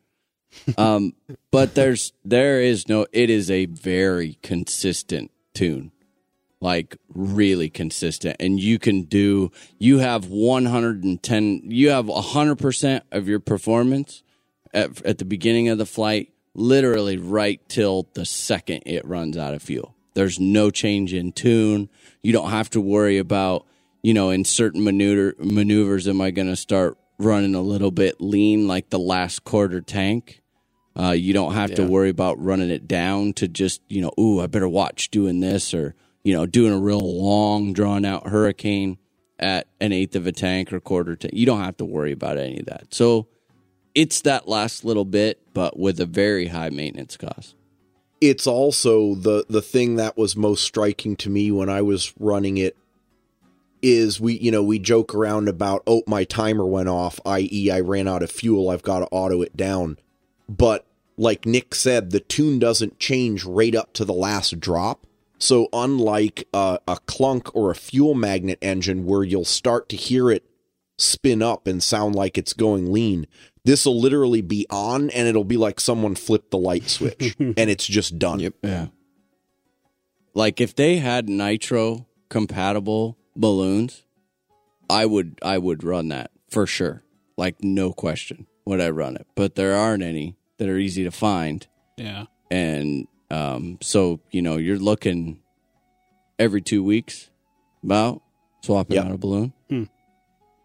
[0.78, 1.14] Um,
[1.52, 3.06] but there's there is no.
[3.14, 5.92] It is a very consistent tune,
[6.60, 9.52] like really consistent, and you can do.
[9.78, 11.62] You have 110.
[11.66, 14.24] You have 100 percent of your performance
[14.74, 19.54] at at the beginning of the flight, literally right till the second it runs out
[19.54, 19.96] of fuel.
[20.14, 21.90] There's no change in tune.
[22.24, 23.68] You don't have to worry about
[24.08, 28.22] you know, in certain maneuver maneuvers, am I going to start running a little bit
[28.22, 30.42] lean, like the last quarter tank?
[30.98, 34.40] Uh, you don't have to worry about running it down to just, you know, ooh,
[34.40, 35.94] I better watch doing this or,
[36.28, 38.98] you know, doing a real long, drawn out hurricane
[39.40, 41.34] at an eighth of a tank or quarter tank.
[41.34, 42.94] You don't have to worry about any of that.
[42.94, 43.28] So
[43.96, 47.56] it's that last little bit, but with a very high maintenance cost.
[48.20, 52.58] it's also the the thing that was most striking to me when I was running
[52.58, 52.76] it
[53.82, 57.72] is we you know we joke around about oh my timer went off i.e.
[57.72, 59.98] I ran out of fuel I've got to auto it down
[60.50, 65.06] but like Nick said the tune doesn't change right up to the last drop
[65.40, 70.30] so unlike a, a clunk or a fuel magnet engine where you'll start to hear
[70.32, 70.44] it
[70.98, 73.28] spin up and sound like it's going lean
[73.64, 77.58] this will literally be on and it'll be like someone flipped the light switch and
[77.58, 78.54] it's just done Yep.
[78.64, 78.88] Yeah.
[80.34, 84.04] Like if they had nitro compatible balloons,
[84.90, 87.04] I would I would run that for sure.
[87.38, 89.26] Like no question would I run it.
[89.36, 91.66] But there aren't any that are easy to find.
[91.98, 92.26] Yeah.
[92.52, 95.40] And um so, you know, you're looking
[96.40, 97.30] every 2 weeks
[97.84, 98.22] about
[98.64, 99.06] swapping Yep.
[99.06, 99.54] out a balloon.
[99.70, 99.84] Hmm.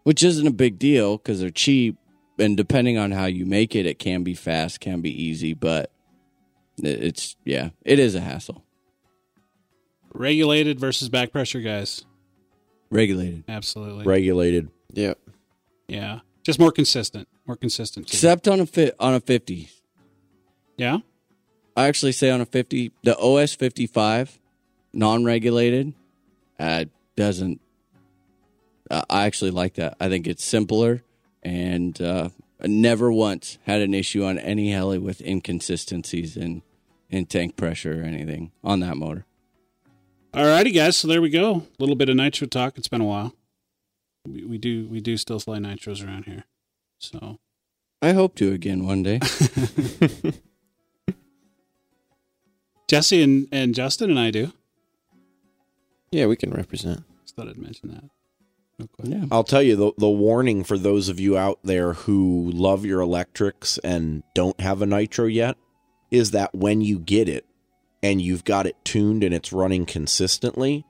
[0.03, 1.97] Which isn't a big deal cuz they're cheap
[2.39, 5.91] and depending on how you make it it can be fast, can be easy, but
[6.77, 8.63] it's yeah, it is a hassle.
[10.13, 12.05] Regulated versus back pressure, guys.
[12.89, 13.43] Regulated.
[13.47, 14.05] Absolutely.
[14.05, 15.19] regulated Yep.
[15.87, 16.19] Yeah.
[16.43, 17.27] Just more consistent.
[17.47, 18.07] More consistent.
[18.07, 18.15] too.
[18.15, 19.69] Except on a fit on a 50.
[20.77, 20.99] yeah.
[21.75, 24.39] I actually say on a 50, the OS 55
[24.95, 25.93] non-regulated
[26.59, 26.85] uh
[27.15, 27.59] doesn't
[28.91, 29.97] uh, I actually like that.
[29.99, 31.01] I think it's simpler
[31.41, 32.29] and uh
[32.61, 36.61] never once had an issue on any heli with inconsistencies in
[37.09, 39.25] in tank pressure or anything on that motor.
[40.33, 40.97] Alrighty, guys.
[40.97, 41.57] So there we go.
[41.57, 42.77] A little bit of nitro talk.
[42.77, 43.33] It's been a while.
[44.27, 46.45] We, we do we do still fly nitros around here.
[46.99, 47.39] So
[48.01, 49.19] I hope to again one day.
[52.87, 54.51] Jesse and, and Justin and I do.
[56.11, 57.03] Yeah, we can represent.
[57.23, 58.03] Just thought I'd mention that.
[58.77, 59.25] Real yeah.
[59.31, 63.01] I'll tell you the the warning for those of you out there who love your
[63.01, 65.57] electrics and don't have a nitro yet
[66.11, 67.45] is that when you get it
[68.01, 70.85] and you've got it tuned and it's running consistently,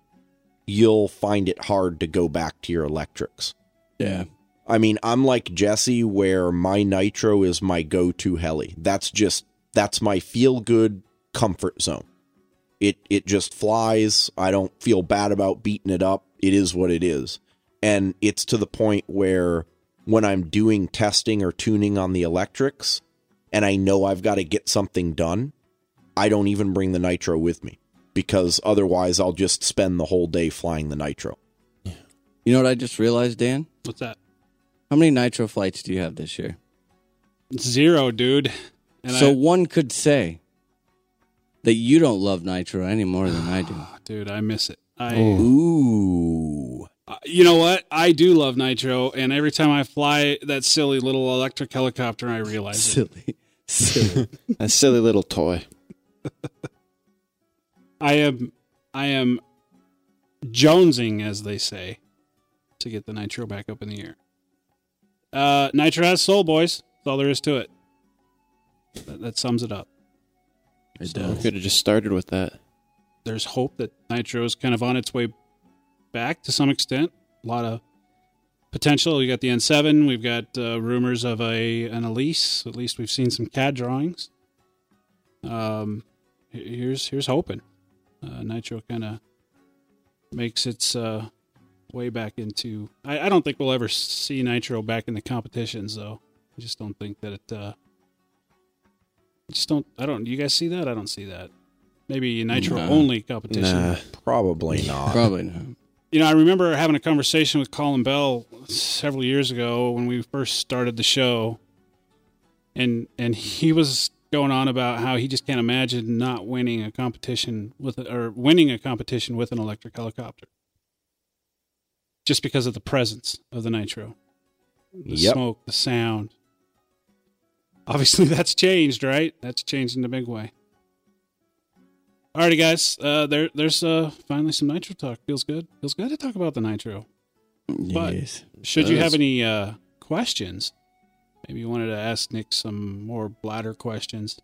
[0.66, 3.54] you'll find it hard to go back to your electrics.
[4.00, 4.26] Yeah.
[4.68, 8.76] I mean, I'm like Jesse where my nitro is my go-to heli.
[8.78, 11.04] That's just that's my feel good
[11.34, 12.06] comfort zone.
[12.80, 14.30] It it just flies.
[14.38, 16.26] I don't feel bad about beating it up.
[16.40, 17.40] It is what it is.
[17.82, 19.66] And it's to the point where
[20.06, 23.02] when I'm doing testing or tuning on the electrics
[23.52, 25.54] and I know I've got to get something done,
[26.16, 27.80] I don't even bring the nitro with me
[28.14, 31.38] because otherwise I'll just spend the whole day flying the nitro.
[32.46, 33.68] You know what I just realized, Dan?
[33.84, 34.18] What's that?
[34.92, 36.58] How many nitro flights do you have this year?
[37.58, 38.52] Zero, dude.
[39.04, 40.42] And so I, one could say
[41.64, 43.76] that you don't love nitro any more than I do.
[44.06, 44.80] dude, I miss it.
[44.98, 46.88] I Ooh.
[47.08, 47.84] Uh, you know what?
[47.92, 52.38] I do love nitro, and every time I fly that silly little electric helicopter, I
[52.38, 53.12] realize it.
[53.12, 54.30] Silly, silly.
[54.60, 55.66] A silly little toy.
[58.00, 58.52] I am,
[58.94, 59.40] I am
[60.46, 62.00] jonesing, as they say,
[62.80, 64.18] to get the nitro back up in the air.
[65.32, 66.84] Uh, nitro has soul, boys.
[66.98, 67.70] That's all there is to it.
[69.06, 69.88] That, that sums it up.
[71.00, 71.42] It We does.
[71.42, 72.54] could have just started with that.
[73.26, 75.34] There's hope that nitro is kind of on its way
[76.12, 77.12] back to some extent.
[77.44, 77.82] A lot of
[78.72, 79.18] potential.
[79.18, 80.08] We got the N7.
[80.08, 82.66] We've got uh, rumors of a an Elise.
[82.68, 84.30] At least we've seen some CAD drawings.
[85.44, 86.04] Um,
[86.50, 87.62] here's here's hoping.
[88.22, 89.20] Uh, Nitro kind of
[90.32, 91.28] makes its uh,
[91.92, 92.90] way back into.
[93.04, 96.22] I, I don't think we'll ever see Nitro back in the competitions, though.
[96.58, 97.52] I just don't think that it.
[99.54, 99.86] I just don't.
[100.00, 100.26] I don't.
[100.26, 100.88] You guys see that?
[100.88, 101.52] I don't see that.
[102.10, 102.88] Maybe Nitro Nah.
[102.90, 103.80] only competition.
[103.92, 103.98] Nah.
[104.24, 105.12] Probably not.
[105.12, 105.62] Probably not.
[106.12, 110.24] You know, I remember having a conversation with Colin Bell several years ago when we
[110.24, 111.60] first started the show,
[112.76, 116.92] and and he was going on about how he just can't imagine not winning a
[116.92, 120.48] competition with or winning a competition with an electric helicopter,
[122.26, 124.16] just because of the presence of the nitro,
[124.94, 125.34] the Yep.
[125.34, 126.34] smoke, the sound.
[127.88, 129.34] Obviously, that's changed, right?
[129.42, 130.52] That's changed in a big way.
[132.36, 132.98] Alrighty, guys.
[133.00, 135.20] Uh, there, there's uh, finally some nitro talk.
[135.28, 135.68] Feels good.
[135.82, 137.06] Feels good to talk about the nitro.
[137.68, 138.44] But- Yes.
[138.64, 140.72] Should you have any uh, questions,
[141.48, 144.40] maybe you wanted to ask Nick some more bladder questions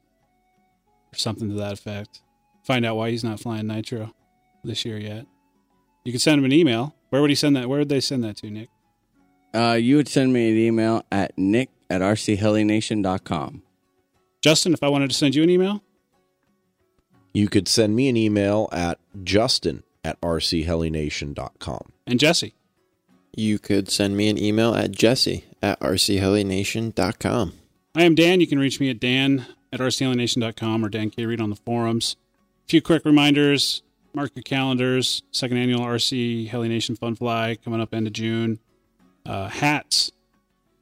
[1.13, 2.21] or something to that effect.
[2.65, 4.13] Find out why he's not flying nitro
[4.63, 5.25] this year yet.
[6.03, 6.95] You can send him an email.
[7.09, 7.69] Where would he send that?
[7.69, 8.69] Where would they send that to, Nick?
[9.53, 13.63] Uh, you would send me an email at nick at rchelination.com.
[14.41, 15.81] Justin, if I wanted to send you an email,
[17.33, 21.91] You could send me an email at justin at rchelination.com.
[22.07, 22.53] and Jesse.
[23.35, 27.53] You could send me an email at jesse at rchelination.com.
[27.95, 28.39] I am Dan.
[28.41, 31.25] You can reach me at dan at rchelination.com or Dan K.
[31.25, 32.15] Reed on the forums.
[32.65, 33.81] A few quick reminders.
[34.13, 35.21] Mark your calendars.
[35.31, 38.59] Second annual RC Heli Nation Fun Fly coming up end of June.
[39.25, 40.11] Uh, hats.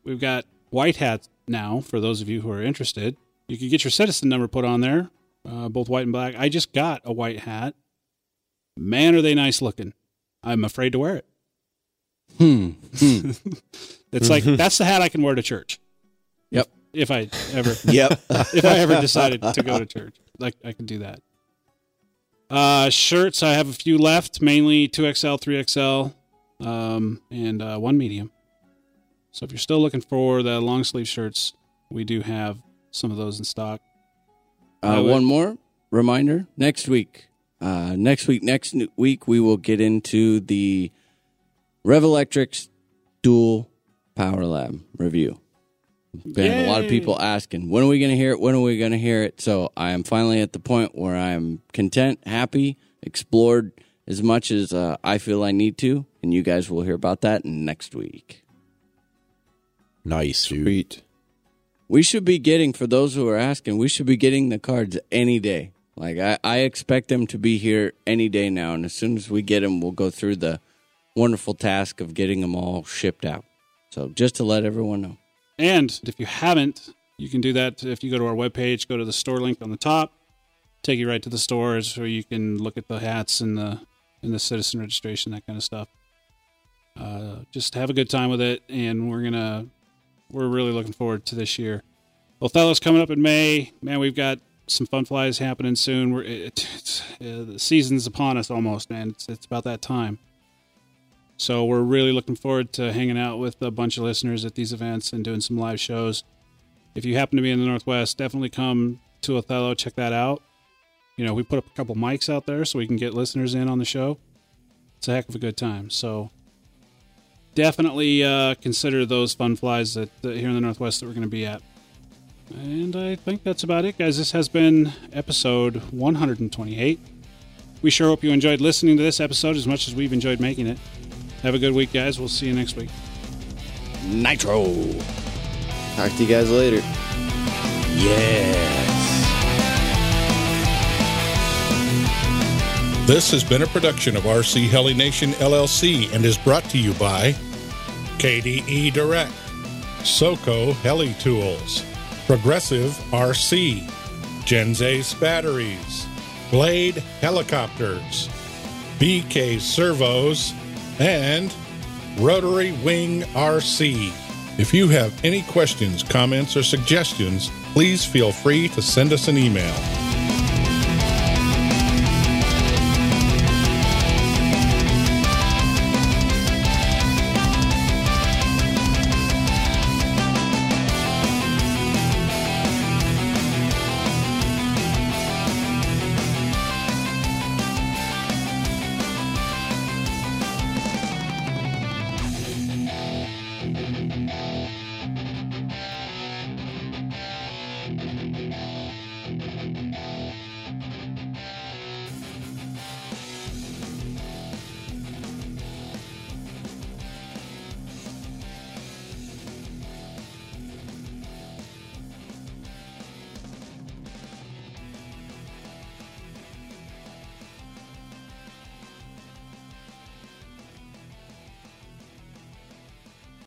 [0.04, 3.18] We've got white hats now for those of you who are interested.
[3.48, 5.10] You can get your citizen number put on there,
[5.48, 6.36] uh, both white and black.
[6.38, 7.76] I just got a white hat.
[8.78, 9.94] Man, are they nice looking.
[10.44, 11.26] I'm afraid to wear it.
[12.38, 12.70] Hmm.
[13.00, 13.32] hmm.
[14.10, 15.80] It's like that's the hat I can wear to church.
[16.50, 16.68] Yep.
[16.94, 18.22] If I ever Yep.
[18.30, 20.16] if I ever decided to go to church.
[20.40, 21.20] Like I can do that.
[22.50, 26.14] Uh, shirts, I have a few left, mainly 2XL, 3XL,
[26.60, 28.32] um, and uh, one medium.
[29.32, 31.54] So if you're still looking for the long sleeve shirts,
[31.92, 32.58] we do have
[32.92, 33.82] some of those in stock.
[34.82, 35.58] Uh, Uh, one more
[35.92, 37.28] reminder next week.
[37.60, 40.92] Uh, next week, next week, we will get into the
[41.86, 42.70] Revolectrix
[43.22, 43.70] Dual
[44.16, 45.40] Power Lab review.
[46.26, 48.40] Been a lot of people asking, when are we going to hear it?
[48.40, 49.40] When are we going to hear it?
[49.40, 53.72] So I am finally at the point where I'm content, happy, explored
[54.08, 57.22] as much as uh, I feel I need to, and you guys will hear about
[57.22, 58.44] that next week.
[60.06, 60.40] nice.
[60.40, 61.04] Sweet.
[61.90, 64.98] We should be getting, for those who are asking, we should be getting the cards
[65.12, 65.72] any day.
[65.96, 68.74] Like, I, I expect them to be here any day now.
[68.74, 70.60] And as soon as we get them, we'll go through the
[71.16, 73.46] wonderful task of getting them all shipped out.
[73.92, 75.18] So, just to let everyone know.
[75.58, 78.98] And if you haven't, you can do that if you go to our webpage, go
[78.98, 80.14] to the store link on the top,
[80.84, 83.80] take you right to the stores where you can look at the hats and the
[84.22, 85.90] and the citizen registration, that kind of stuff.
[87.00, 89.68] Uh, just have a good time with it, and we're gonna
[90.32, 91.84] we're really looking forward to this year.
[92.42, 93.72] Othello's coming up in May.
[93.82, 96.14] Man, we've got some fun flies happening soon.
[96.14, 99.10] We're it, it's, uh, the season's upon us almost, man.
[99.10, 100.20] It's it's about that time.
[101.38, 104.74] So we're really looking forward to hanging out with a bunch of listeners at these
[104.74, 106.24] events and doing some live shows.
[106.96, 109.76] If you happen to be in the Northwest, definitely come to Othello.
[109.76, 110.42] Check that out.
[111.18, 113.56] You know, we put up a couple mics out there so we can get listeners
[113.56, 114.20] in on the show.
[115.00, 115.90] It's a heck of a good time.
[115.90, 116.30] So
[117.56, 121.24] definitely uh, consider those fun flies that, that here in the Northwest that we're going
[121.24, 121.62] to be at.
[122.52, 124.18] And I think that's about it, guys.
[124.18, 127.00] This has been episode 128.
[127.82, 130.68] We sure hope you enjoyed listening to this episode as much as we've enjoyed making
[130.68, 130.78] it.
[131.42, 132.20] Have a good week, guys.
[132.20, 132.90] We'll see you next week.
[134.06, 134.66] Nitro!
[135.96, 136.78] Talk to you guys later.
[137.98, 139.07] Yes!
[143.08, 146.94] This has been a production of RC Heli Nation LLC and is brought to you
[146.96, 147.32] by
[148.18, 149.32] KDE Direct,
[150.04, 151.86] SOCO Heli Tools,
[152.26, 153.90] Progressive RC,
[154.44, 156.06] Gens ace Batteries,
[156.52, 158.28] Blade Helicopters,
[159.00, 160.54] BK Servos,
[161.00, 161.56] and
[162.18, 164.12] Rotary Wing RC.
[164.60, 169.38] If you have any questions, comments, or suggestions, please feel free to send us an
[169.38, 170.07] email.